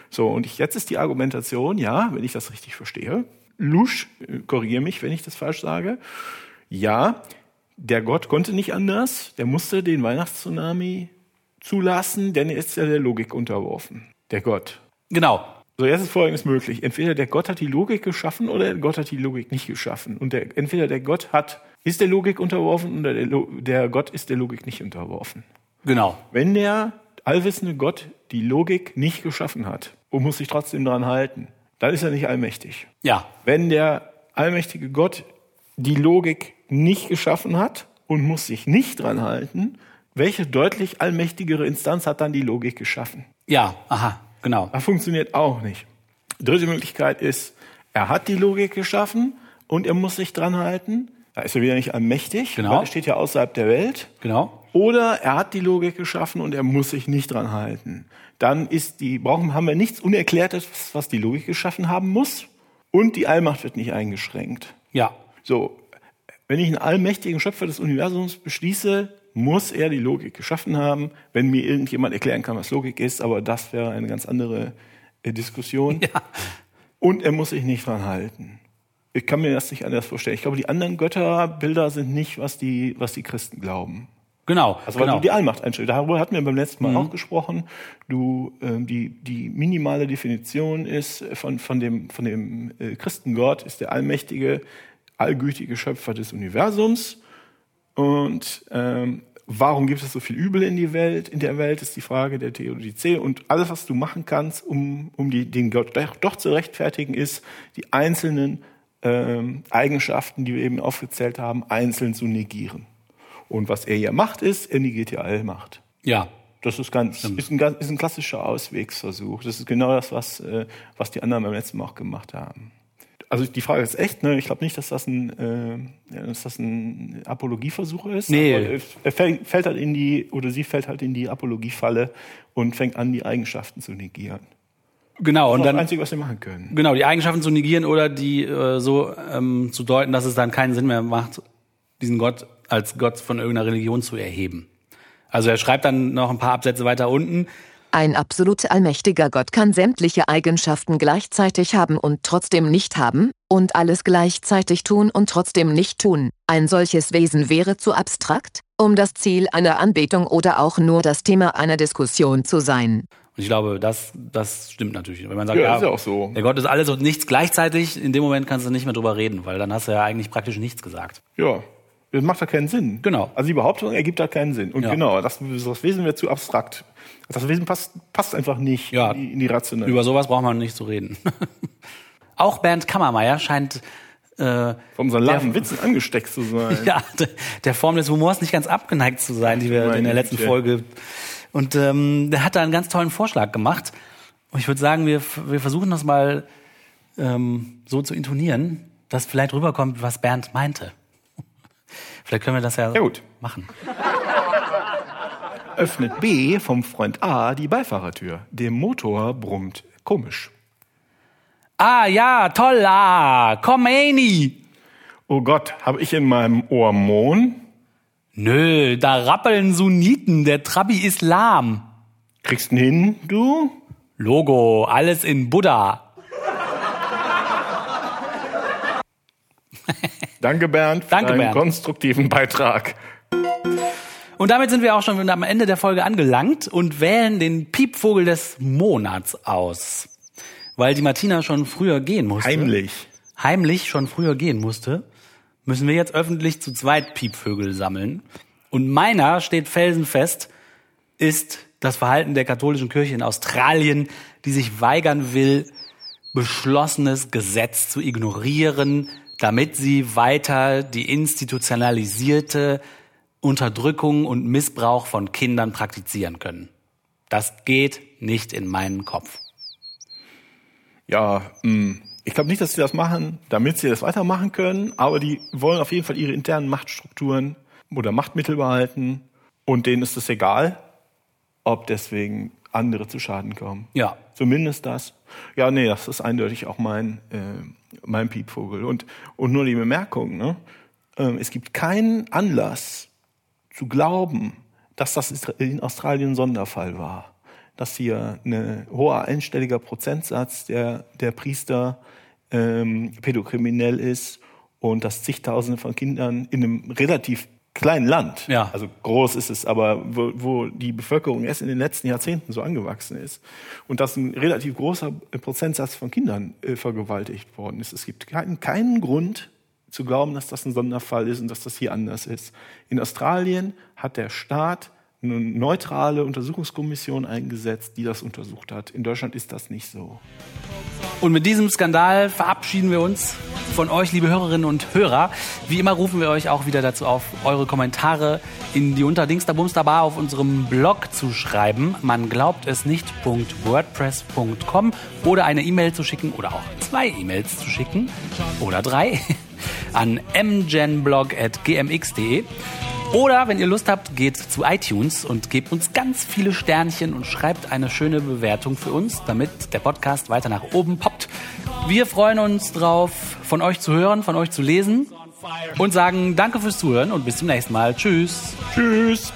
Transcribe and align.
So, 0.09 0.27
und 0.27 0.45
ich, 0.45 0.57
jetzt 0.57 0.75
ist 0.75 0.89
die 0.89 0.97
Argumentation, 0.97 1.77
ja, 1.77 2.11
wenn 2.13 2.23
ich 2.23 2.31
das 2.31 2.51
richtig 2.51 2.75
verstehe, 2.75 3.25
Lusch, 3.57 4.07
äh, 4.25 4.39
korrigiere 4.39 4.81
mich, 4.81 5.01
wenn 5.01 5.11
ich 5.11 5.23
das 5.23 5.35
falsch 5.35 5.61
sage, 5.61 5.97
ja, 6.69 7.21
der 7.77 8.01
Gott 8.01 8.29
konnte 8.29 8.53
nicht 8.53 8.73
anders, 8.73 9.33
der 9.35 9.45
musste 9.45 9.83
den 9.83 10.03
Weihnachtstsunami 10.03 11.09
zulassen, 11.59 12.33
denn 12.33 12.49
er 12.49 12.57
ist 12.57 12.77
ja 12.77 12.85
der 12.85 12.99
Logik 12.99 13.33
unterworfen. 13.33 14.05
Der 14.31 14.41
Gott. 14.41 14.79
genau. 15.09 15.45
So, 15.77 15.85
jetzt 15.85 16.03
ist 16.03 16.11
Folgendes 16.11 16.45
möglich. 16.45 16.83
Entweder 16.83 17.15
der 17.15 17.27
Gott 17.27 17.49
hat 17.49 17.59
die 17.59 17.67
Logik 17.67 18.01
geschaffen 18.01 18.47
oder 18.47 18.63
der 18.63 18.75
Gott 18.75 18.97
hat 18.97 19.11
die 19.11 19.17
Logik 19.17 19.51
nicht 19.51 19.67
geschaffen. 19.67 20.15
Und 20.15 20.31
der, 20.31 20.57
entweder 20.57 20.87
der 20.87 21.01
Gott 21.01 21.33
hat, 21.33 21.61
ist 21.83 21.99
der 21.99 22.07
Logik 22.07 22.39
unterworfen 22.39 22.99
oder 22.99 23.13
der, 23.13 23.27
der 23.59 23.89
Gott 23.89 24.09
ist 24.09 24.29
der 24.29 24.37
Logik 24.37 24.65
nicht 24.65 24.81
unterworfen. 24.81 25.43
Genau. 25.83 26.17
Wenn 26.31 26.53
der 26.53 26.93
allwissende 27.25 27.75
Gott 27.75 28.07
die 28.31 28.41
Logik 28.41 28.95
nicht 28.95 29.21
geschaffen 29.21 29.65
hat 29.65 29.93
und 30.11 30.23
muss 30.23 30.37
sich 30.37 30.47
trotzdem 30.47 30.85
daran 30.85 31.05
halten, 31.05 31.49
dann 31.79 31.93
ist 31.93 32.03
er 32.03 32.11
nicht 32.11 32.29
allmächtig. 32.29 32.87
Ja, 33.03 33.27
Wenn 33.43 33.67
der 33.67 34.13
allmächtige 34.33 34.89
Gott 34.89 35.25
die 35.77 35.95
Logik 35.95 36.53
nicht 36.69 37.09
geschaffen 37.09 37.57
hat 37.57 37.87
und 38.07 38.21
muss 38.21 38.47
sich 38.47 38.67
nicht 38.67 38.99
dran 39.01 39.21
halten, 39.21 39.77
welche 40.13 40.45
deutlich 40.45 41.01
allmächtigere 41.01 41.65
Instanz 41.67 42.07
hat 42.07 42.21
dann 42.21 42.33
die 42.33 42.41
Logik 42.41 42.77
geschaffen? 42.77 43.25
ja, 43.47 43.75
aha, 43.89 44.19
genau. 44.41 44.69
Das 44.71 44.83
funktioniert 44.83 45.33
auch 45.33 45.61
nicht. 45.61 45.85
Dritte 46.39 46.65
Möglichkeit 46.67 47.21
ist, 47.21 47.53
er 47.93 48.09
hat 48.09 48.27
die 48.27 48.35
Logik 48.35 48.73
geschaffen 48.73 49.33
und 49.67 49.85
er 49.87 49.93
muss 49.93 50.15
sich 50.15 50.33
dran 50.33 50.55
halten. 50.55 51.11
Da 51.33 51.41
ist 51.41 51.55
er 51.55 51.61
wieder 51.61 51.75
nicht 51.75 51.93
allmächtig, 51.93 52.55
Genau. 52.55 52.71
weil 52.71 52.79
er 52.79 52.85
steht 52.85 53.05
ja 53.05 53.15
außerhalb 53.15 53.53
der 53.53 53.67
Welt. 53.67 54.07
Genau. 54.21 54.63
Oder 54.73 55.21
er 55.21 55.35
hat 55.35 55.53
die 55.53 55.59
Logik 55.59 55.95
geschaffen 55.97 56.41
und 56.41 56.55
er 56.55 56.63
muss 56.63 56.89
sich 56.91 57.07
nicht 57.07 57.31
dran 57.31 57.51
halten. 57.51 58.05
Dann 58.39 58.67
ist 58.67 58.99
die, 59.01 59.19
brauchen, 59.19 59.53
haben 59.53 59.67
wir 59.67 59.75
nichts 59.75 59.99
Unerklärtes, 60.01 60.67
was 60.93 61.07
die 61.07 61.17
Logik 61.17 61.45
geschaffen 61.45 61.87
haben 61.89 62.09
muss. 62.09 62.47
Und 62.91 63.15
die 63.15 63.27
Allmacht 63.27 63.63
wird 63.63 63.77
nicht 63.77 63.93
eingeschränkt. 63.93 64.73
Ja, 64.91 65.13
So, 65.45 65.77
wenn 66.47 66.59
ich 66.59 66.65
einen 66.65 66.79
allmächtigen 66.79 67.39
Schöpfer 67.39 67.67
des 67.67 67.79
Universums 67.79 68.35
beschließe, 68.35 69.13
muss 69.35 69.71
er 69.71 69.89
die 69.89 69.99
Logik 69.99 70.33
geschaffen 70.33 70.75
haben. 70.75 71.11
Wenn 71.33 71.51
mir 71.51 71.63
irgendjemand 71.63 72.13
erklären 72.15 72.41
kann, 72.41 72.57
was 72.57 72.71
Logik 72.71 72.99
ist, 72.99 73.21
aber 73.21 73.43
das 73.43 73.71
wäre 73.71 73.91
eine 73.91 74.07
ganz 74.07 74.25
andere 74.25 74.73
äh, 75.23 75.31
Diskussion. 75.31 76.01
Ja. 76.13 76.21
Und 76.97 77.21
er 77.21 77.31
muss 77.31 77.51
sich 77.51 77.63
nicht 77.63 77.85
dran 77.85 78.03
halten. 78.03 78.59
Ich 79.13 79.27
kann 79.27 79.39
mir 79.39 79.53
das 79.53 79.69
nicht 79.69 79.85
anders 79.85 80.07
vorstellen. 80.07 80.33
Ich 80.33 80.41
glaube, 80.41 80.57
die 80.57 80.67
anderen 80.67 80.97
Götterbilder 80.97 81.91
sind 81.91 82.11
nicht, 82.11 82.39
was 82.39 82.57
die, 82.57 82.95
was 82.97 83.13
die 83.13 83.21
Christen 83.21 83.61
glauben. 83.61 84.07
genau. 84.47 84.79
Also 84.87 84.99
weil 84.99 85.05
genau. 85.05 85.17
du 85.17 85.21
die 85.21 85.29
Allmacht 85.29 85.63
einstellst. 85.63 85.89
Darüber 85.89 86.19
hatten 86.19 86.33
wir 86.33 86.41
beim 86.41 86.55
letzten 86.55 86.83
Mal 86.83 86.95
auch 86.95 87.11
gesprochen. 87.11 87.65
Du 88.07 88.53
ähm, 88.61 88.87
die 88.87 89.09
die 89.09 89.49
minimale 89.49 90.07
Definition 90.07 90.87
ist 90.87 91.23
von 91.33 91.59
von 91.59 91.79
dem 91.79 92.09
von 92.09 92.25
dem 92.25 92.71
äh, 92.79 92.95
Christengott 92.95 93.61
ist 93.63 93.81
der 93.81 93.91
allmächtige, 93.91 94.61
allgütige 95.17 95.77
Schöpfer 95.77 96.13
des 96.13 96.33
Universums. 96.33 97.21
Und 97.95 98.65
ähm, 98.71 99.23
warum 99.47 99.87
gibt 99.87 100.01
es 100.03 100.11
so 100.11 100.19
viel 100.19 100.35
Übel 100.35 100.63
in 100.63 100.75
die 100.75 100.93
Welt? 100.93 101.29
In 101.29 101.39
der 101.39 101.57
Welt 101.57 101.81
ist 101.81 101.95
die 101.95 102.01
Frage 102.01 102.39
der 102.39 102.53
Theodizee 102.53 103.17
und 103.17 103.45
alles, 103.47 103.69
was 103.69 103.85
du 103.85 103.93
machen 103.93 104.25
kannst, 104.25 104.65
um 104.65 105.11
um 105.15 105.31
die 105.31 105.49
den 105.49 105.71
Gott 105.71 105.95
doch, 106.21 106.35
zu 106.35 106.51
rechtfertigen, 106.51 107.13
ist 107.13 107.43
die 107.75 107.91
einzelnen 107.93 108.63
ähm, 109.01 109.63
Eigenschaften, 109.69 110.45
die 110.45 110.55
wir 110.55 110.63
eben 110.63 110.79
aufgezählt 110.79 111.39
haben, 111.39 111.63
einzeln 111.69 112.13
zu 112.13 112.25
negieren. 112.25 112.87
Und 113.47 113.69
was 113.69 113.85
er 113.85 113.97
ja 113.97 114.11
macht, 114.11 114.41
ist, 114.41 114.71
er 114.71 114.79
negiert 114.79 115.11
ja 115.11 115.19
Allmacht. 115.19 115.81
Ja, 116.03 116.27
Das 116.65 116.79
ist, 116.79 116.91
ganz, 116.91 117.23
ist, 117.23 117.51
ein, 117.51 117.59
ist 117.59 117.91
ein 117.91 117.97
klassischer 117.97 118.43
Auswegsversuch. 118.43 119.43
Das 119.43 119.59
ist 119.59 119.67
genau 119.67 119.93
das, 119.95 120.11
was, 120.11 120.39
äh, 120.39 120.65
was 120.97 121.11
die 121.11 121.21
anderen 121.21 121.43
beim 121.43 121.53
letzten 121.53 121.77
Mal 121.77 121.85
auch 121.85 121.93
gemacht 121.93 122.33
haben. 122.33 122.71
Also 123.29 123.45
die 123.45 123.61
Frage 123.61 123.81
ist 123.81 123.97
echt, 123.97 124.23
ne? 124.23 124.37
ich 124.37 124.45
glaube 124.45 124.63
nicht, 124.63 124.77
dass 124.77 124.89
das 124.89 125.07
ein, 125.07 125.89
äh, 126.11 126.25
dass 126.27 126.43
das 126.43 126.59
ein 126.59 127.23
Apologieversuch 127.25 128.05
ist. 128.07 128.29
Nee. 128.29 128.79
Er 129.03 129.11
fällt, 129.11 129.65
halt 129.65 129.77
in 129.77 129.93
die, 129.93 130.29
oder 130.31 130.51
sie 130.51 130.63
fällt 130.63 130.87
halt 130.87 131.01
in 131.01 131.13
die 131.13 131.29
Apologiefalle 131.29 132.11
und 132.53 132.75
fängt 132.75 132.95
an, 132.95 133.11
die 133.11 133.25
Eigenschaften 133.25 133.81
zu 133.81 133.93
negieren. 133.93 134.41
genau. 135.19 135.53
Und 135.53 135.59
das 135.59 135.65
ist 135.65 135.65
dann 135.65 135.75
das 135.75 135.81
Einzige, 135.81 136.01
was 136.01 136.09
sie 136.11 136.17
machen 136.17 136.39
können. 136.39 136.71
Genau, 136.75 136.93
die 136.93 137.05
Eigenschaften 137.05 137.41
zu 137.41 137.49
negieren 137.49 137.85
oder 137.85 138.09
die 138.09 138.43
äh, 138.43 138.79
so 138.79 139.13
ähm, 139.31 139.71
zu 139.71 139.83
deuten, 139.83 140.11
dass 140.11 140.25
es 140.25 140.35
dann 140.35 140.51
keinen 140.51 140.73
Sinn 140.73 140.85
mehr 140.85 141.01
macht, 141.01 141.41
diesen 142.01 142.17
Gott 142.17 142.45
als 142.69 142.97
Gott 142.97 143.19
von 143.19 143.39
irgendeiner 143.39 143.67
Religion 143.67 144.01
zu 144.01 144.15
erheben. 144.15 144.67
Also 145.29 145.49
er 145.49 145.57
schreibt 145.57 145.85
dann 145.85 146.13
noch 146.13 146.29
ein 146.29 146.37
paar 146.37 146.53
Absätze 146.53 146.85
weiter 146.85 147.09
unten. 147.09 147.47
Ein 147.91 148.15
absolut 148.15 148.69
allmächtiger 148.69 149.29
Gott 149.29 149.53
kann 149.53 149.71
sämtliche 149.71 150.27
Eigenschaften 150.27 150.97
gleichzeitig 150.97 151.75
haben 151.75 151.97
und 151.97 152.23
trotzdem 152.23 152.69
nicht 152.69 152.97
haben, 152.97 153.31
und 153.47 153.75
alles 153.75 154.03
gleichzeitig 154.03 154.83
tun 154.83 155.09
und 155.09 155.29
trotzdem 155.29 155.73
nicht 155.73 155.99
tun. 155.99 156.29
Ein 156.47 156.67
solches 156.67 157.13
Wesen 157.13 157.49
wäre 157.49 157.77
zu 157.77 157.93
abstrakt, 157.93 158.59
um 158.77 158.95
das 158.95 159.13
Ziel 159.13 159.47
einer 159.53 159.79
Anbetung 159.79 160.27
oder 160.27 160.59
auch 160.59 160.77
nur 160.77 161.01
das 161.01 161.23
Thema 161.23 161.55
einer 161.55 161.77
Diskussion 161.77 162.43
zu 162.43 162.59
sein. 162.59 163.05
Und 163.37 163.41
ich 163.41 163.47
glaube, 163.47 163.79
das, 163.79 164.11
das 164.13 164.71
stimmt 164.71 164.93
natürlich. 164.93 165.27
Wenn 165.27 165.35
man 165.35 165.47
sagt, 165.47 165.59
Ja, 165.59 165.65
ja, 165.65 165.75
ist 165.75 165.81
ja 165.81 165.89
auch 165.89 165.99
so. 165.99 166.31
der 166.33 166.43
Gott 166.43 166.57
ist 166.57 166.65
alles 166.65 166.89
und 166.89 167.01
nichts 167.01 167.27
gleichzeitig, 167.27 168.01
in 168.01 168.13
dem 168.13 168.23
Moment 168.23 168.47
kannst 168.47 168.65
du 168.65 168.71
nicht 168.71 168.85
mehr 168.85 168.93
drüber 168.93 169.15
reden, 169.17 169.45
weil 169.45 169.59
dann 169.59 169.71
hast 169.73 169.87
du 169.87 169.93
ja 169.93 170.03
eigentlich 170.03 170.31
praktisch 170.31 170.57
nichts 170.57 170.81
gesagt. 170.81 171.21
Ja, 171.37 171.61
das 172.15 172.23
macht 172.23 172.41
da 172.41 172.45
keinen 172.45 172.67
Sinn. 172.67 173.01
Genau. 173.01 173.31
Also 173.35 173.47
die 173.47 173.53
Behauptung 173.53 173.93
ergibt 173.93 174.19
da 174.19 174.27
keinen 174.27 174.53
Sinn. 174.53 174.71
Und 174.71 174.83
Ja. 174.83 174.91
genau, 174.91 175.21
das, 175.21 175.39
das 175.39 175.83
Wesen 175.83 176.05
wird 176.05 176.17
zu 176.17 176.29
abstrakt. 176.29 176.83
Das 177.29 177.47
Wesen 177.47 177.65
passt, 177.65 177.91
passt 178.13 178.33
einfach 178.35 178.57
nicht 178.57 178.91
Ja. 178.91 179.11
in, 179.11 179.21
die, 179.21 179.33
in 179.33 179.39
die 179.39 179.47
rationelle. 179.47 179.89
Über 179.91 180.03
sowas 180.03 180.27
braucht 180.27 180.43
man 180.43 180.57
nicht 180.57 180.75
zu 180.75 180.83
reden. 180.85 181.17
Auch 182.35 182.57
Bernd 182.59 182.87
Kammermeier 182.87 183.39
scheint 183.39 183.81
äh, 184.37 184.73
Von 184.95 185.05
unseren 185.07 185.23
lahmen 185.23 185.53
Witzen 185.53 185.79
angesteckt 185.79 186.27
zu 186.27 186.41
sein. 186.43 186.77
ja, 186.85 187.01
de- 187.19 187.29
der 187.63 187.73
Form 187.73 187.95
des 187.95 188.09
Humors 188.09 188.41
nicht 188.41 188.51
ganz 188.51 188.67
abgeneigt 188.67 189.21
zu 189.21 189.33
sein, 189.33 189.59
die 189.61 189.69
wir 189.69 189.85
Meine 189.85 189.97
in 189.99 190.03
der 190.03 190.13
letzten 190.13 190.35
Güte. 190.35 190.47
Folge. 190.47 190.83
Und 191.53 191.75
ähm, 191.75 192.31
der 192.31 192.43
hat 192.43 192.55
da 192.57 192.61
einen 192.61 192.73
ganz 192.73 192.89
tollen 192.89 193.09
Vorschlag 193.09 193.51
gemacht. 193.53 193.93
Und 194.51 194.59
ich 194.59 194.67
würde 194.67 194.81
sagen, 194.81 195.05
wir, 195.05 195.21
wir 195.47 195.59
versuchen 195.61 195.89
das 195.89 196.03
mal 196.03 196.47
ähm, 197.17 197.81
so 197.87 198.01
zu 198.01 198.13
intonieren, 198.13 198.91
dass 199.07 199.25
vielleicht 199.25 199.53
rüberkommt, 199.53 200.01
was 200.01 200.19
Bernd 200.19 200.53
meinte. 200.53 200.91
Vielleicht 202.25 202.43
können 202.43 202.57
wir 202.57 202.61
das 202.61 202.75
ja, 202.75 202.91
Ja, 202.91 202.99
gut. 202.99 203.21
machen. 203.39 203.67
Öffnet 205.77 206.19
B 206.19 206.59
vom 206.59 206.83
Freund 206.83 207.21
A 207.21 207.53
die 207.53 207.67
Beifahrertür. 207.67 208.39
Der 208.49 208.71
Motor 208.71 209.33
brummt 209.35 209.83
komisch. 210.03 210.49
Ah 211.77 212.07
ja, 212.07 212.49
toll, 212.49 212.83
ah, 212.87 213.57
komm, 213.61 213.85
Eni. 213.85 214.63
Oh 215.27 215.41
Gott, 215.41 215.73
habe 215.81 216.01
ich 216.01 216.13
in 216.13 216.25
meinem 216.25 216.63
Ohr 216.69 216.93
Mohn? 216.93 217.55
Nö, 218.33 218.97
da 218.97 219.23
rappeln 219.23 219.73
Sunniten, 219.73 220.45
der 220.45 220.63
Trabi 220.63 220.97
Islam. 221.05 221.83
Kriegst 222.43 222.71
ihn 222.71 222.77
hin, 222.77 223.15
du? 223.27 223.69
Logo, 224.17 224.85
alles 224.85 225.23
in 225.23 225.49
Buddha. 225.49 226.04
Danke, 230.41 230.67
Bernd, 230.67 231.03
für 231.03 231.09
Danke, 231.11 231.27
deinen 231.27 231.37
Bernd. 231.39 231.53
konstruktiven 231.53 232.29
Beitrag. 232.29 232.95
Und 234.37 234.51
damit 234.51 234.69
sind 234.69 234.81
wir 234.81 234.95
auch 234.95 235.01
schon 235.01 235.29
am 235.29 235.43
Ende 235.43 235.65
der 235.65 235.77
Folge 235.77 236.03
angelangt 236.03 236.67
und 236.67 236.99
wählen 236.99 237.39
den 237.39 237.71
Piepvogel 237.71 238.25
des 238.25 238.57
Monats 238.59 239.45
aus. 239.45 240.09
Weil 240.75 240.93
die 240.93 241.01
Martina 241.01 241.41
schon 241.41 241.65
früher 241.65 242.01
gehen 242.01 242.27
musste. 242.27 242.49
Heimlich. 242.49 243.07
Heimlich 243.41 243.89
schon 243.89 244.07
früher 244.07 244.35
gehen 244.35 244.59
musste, 244.59 245.03
müssen 245.65 245.87
wir 245.87 245.95
jetzt 245.95 246.13
öffentlich 246.13 246.61
zu 246.61 246.73
zweit 246.73 247.15
Piepvögel 247.15 247.73
sammeln. 247.73 248.23
Und 248.69 248.89
meiner 248.89 249.41
steht 249.41 249.67
felsenfest, 249.67 250.49
ist 251.17 251.59
das 251.79 251.97
Verhalten 251.97 252.33
der 252.33 252.45
katholischen 252.45 252.89
Kirche 252.89 253.13
in 253.13 253.21
Australien, 253.21 254.09
die 254.43 254.51
sich 254.51 254.81
weigern 254.81 255.33
will, 255.33 255.69
beschlossenes 256.33 257.31
Gesetz 257.31 257.89
zu 257.89 258.01
ignorieren, 258.01 259.09
damit 259.39 259.75
sie 259.75 260.15
weiter 260.15 260.83
die 260.83 261.11
institutionalisierte 261.11 262.81
Unterdrückung 263.41 264.25
und 264.25 264.45
Missbrauch 264.45 265.05
von 265.05 265.31
Kindern 265.31 265.71
praktizieren 265.71 266.39
können. 266.39 266.69
Das 267.29 267.65
geht 267.65 268.21
nicht 268.21 268.53
in 268.53 268.67
meinen 268.67 269.05
Kopf. 269.05 269.39
Ja, 271.07 271.51
mh. 271.63 271.97
ich 272.23 272.33
glaube 272.33 272.49
nicht, 272.49 272.61
dass 272.61 272.73
sie 272.73 272.81
das 272.81 272.93
machen, 272.93 273.39
damit 273.49 273.77
sie 273.77 273.89
das 273.89 274.01
weitermachen 274.01 274.51
können, 274.51 274.93
aber 274.97 275.19
die 275.19 275.39
wollen 275.51 275.79
auf 275.79 275.91
jeden 275.91 276.03
Fall 276.03 276.17
ihre 276.17 276.33
internen 276.33 276.67
Machtstrukturen 276.67 277.55
oder 277.95 278.11
Machtmittel 278.11 278.55
behalten 278.55 279.21
und 279.65 279.85
denen 279.85 280.01
ist 280.01 280.17
es 280.17 280.29
egal, 280.29 280.79
ob 281.63 281.87
deswegen 281.87 282.51
andere 282.75 283.07
zu 283.07 283.19
Schaden 283.19 283.55
kommen. 283.55 283.87
Ja. 283.93 284.17
Zumindest 284.33 284.85
das. 284.85 285.13
Ja, 285.55 285.71
nee, 285.71 285.87
das 285.87 286.07
ist 286.07 286.21
eindeutig 286.21 286.65
auch 286.67 286.77
mein, 286.77 287.19
äh, 287.31 287.97
mein 288.05 288.29
Piepvogel. 288.29 288.83
Und, 288.83 289.05
und 289.37 289.51
nur 289.51 289.65
die 289.65 289.75
Bemerkung, 289.75 290.37
ne? 290.37 290.57
ähm, 291.17 291.37
es 291.39 291.49
gibt 291.49 291.73
keinen 291.73 292.31
Anlass 292.31 293.09
zu 293.73 293.87
glauben, 293.87 294.53
dass 294.95 295.13
das 295.13 295.31
in 295.57 295.79
Australien 295.79 296.31
ein 296.31 296.35
Sonderfall 296.35 296.97
war. 296.97 297.35
Dass 297.77 297.95
hier 297.95 298.39
ein 298.45 298.87
hoher 298.89 299.25
einstelliger 299.25 299.79
Prozentsatz 299.79 300.65
der, 300.65 301.05
der 301.19 301.31
Priester 301.31 301.99
ähm, 302.51 303.11
pädokriminell 303.21 303.99
ist 303.99 304.39
und 304.79 305.03
dass 305.03 305.23
zigtausende 305.23 305.77
von 305.77 305.95
Kindern 305.95 306.47
in 306.51 306.63
einem 306.63 306.91
relativ 306.91 307.47
kleinen 307.75 308.07
Land, 308.07 308.47
Ja. 308.47 308.71
also 308.73 308.87
groß 309.03 309.35
ist 309.35 309.51
es, 309.51 309.65
aber 309.65 310.01
wo, 310.07 310.31
wo 310.33 310.65
die 310.67 310.91
Bevölkerung 310.91 311.43
erst 311.43 311.61
in 311.61 311.67
den 311.67 311.77
letzten 311.77 312.07
Jahrzehnten 312.07 312.51
so 312.51 312.63
angewachsen 312.63 313.17
ist 313.17 313.43
und 313.87 313.99
dass 313.99 314.15
ein 314.17 314.33
relativ 314.33 314.75
großer 314.75 315.11
Prozentsatz 315.41 315.93
von 315.93 316.09
Kindern 316.09 316.55
äh, 316.61 316.75
vergewaltigt 316.75 317.55
worden 317.57 317.79
ist. 317.81 317.93
Es 317.93 318.05
gibt 318.05 318.25
keinen, 318.25 318.59
keinen 318.59 319.01
Grund 319.01 319.51
zu 319.91 320.03
glauben, 320.05 320.33
dass 320.33 320.47
das 320.47 320.65
ein 320.65 320.73
Sonderfall 320.73 321.27
ist 321.27 321.39
und 321.41 321.49
dass 321.49 321.61
das 321.63 321.77
hier 321.77 321.91
anders 321.93 322.25
ist. 322.25 322.53
In 322.89 322.99
Australien 322.99 323.73
hat 323.95 324.17
der 324.17 324.29
Staat 324.29 324.91
eine 325.25 325.39
neutrale 325.39 326.23
Untersuchungskommission 326.23 327.25
eingesetzt, 327.25 327.97
die 327.97 328.03
das 328.03 328.21
untersucht 328.21 328.71
hat. 328.71 328.91
In 328.91 329.03
Deutschland 329.03 329.35
ist 329.35 329.51
das 329.51 329.69
nicht 329.69 329.91
so. 329.91 330.19
Und 331.21 331.31
mit 331.31 331.45
diesem 331.45 331.69
Skandal 331.69 332.29
verabschieden 332.29 332.91
wir 332.91 332.99
uns 333.01 333.35
von 333.73 333.89
euch, 333.89 334.11
liebe 334.11 334.27
Hörerinnen 334.27 334.65
und 334.65 334.93
Hörer. 334.93 335.31
Wie 335.67 335.79
immer 335.79 335.91
rufen 335.91 336.19
wir 336.19 336.29
euch 336.29 336.49
auch 336.49 336.65
wieder 336.65 336.81
dazu 336.81 337.05
auf, 337.05 337.23
eure 337.43 337.65
Kommentare 337.65 338.41
in 338.73 338.95
die 338.95 339.03
Unterdingsterbumsterbar 339.03 340.03
auf 340.03 340.17
unserem 340.17 340.65
Blog 340.65 341.13
zu 341.13 341.31
schreiben. 341.31 341.95
Man 342.01 342.29
glaubt 342.29 342.67
es 342.67 342.85
nicht.wordpress.com 342.85 344.91
oder 345.23 345.45
eine 345.45 345.63
E-Mail 345.63 345.93
zu 345.93 346.03
schicken 346.03 346.33
oder 346.37 346.53
auch 346.53 346.61
zwei 346.79 347.09
E-Mails 347.09 347.57
zu 347.57 347.69
schicken 347.69 348.09
oder 348.59 348.81
drei 348.81 349.21
an 349.93 350.19
mgenblog.gmx.de. 350.33 352.43
Oder 353.13 353.47
wenn 353.47 353.59
ihr 353.59 353.67
Lust 353.67 353.87
habt, 353.87 354.15
geht 354.15 354.37
zu 354.37 354.63
iTunes 354.63 355.23
und 355.23 355.49
gebt 355.49 355.71
uns 355.71 355.93
ganz 355.93 356.25
viele 356.25 356.51
Sternchen 356.51 357.13
und 357.13 357.25
schreibt 357.25 357.71
eine 357.71 357.89
schöne 357.89 358.19
Bewertung 358.19 358.75
für 358.75 358.91
uns, 358.91 359.21
damit 359.25 359.73
der 359.73 359.79
Podcast 359.79 360.29
weiter 360.29 360.49
nach 360.49 360.73
oben 360.73 360.97
poppt. 360.97 361.29
Wir 361.87 362.05
freuen 362.05 362.39
uns 362.39 362.73
drauf, 362.73 363.11
von 363.43 363.61
euch 363.61 363.79
zu 363.79 363.93
hören, 363.93 364.23
von 364.23 364.35
euch 364.35 364.51
zu 364.51 364.61
lesen 364.61 365.07
und 365.77 365.93
sagen 365.93 366.35
Danke 366.35 366.59
fürs 366.59 366.79
Zuhören 366.79 367.11
und 367.11 367.25
bis 367.25 367.37
zum 367.37 367.47
nächsten 367.47 367.73
Mal. 367.73 367.95
Tschüss. 367.95 368.53
Tschüss. 368.73 369.31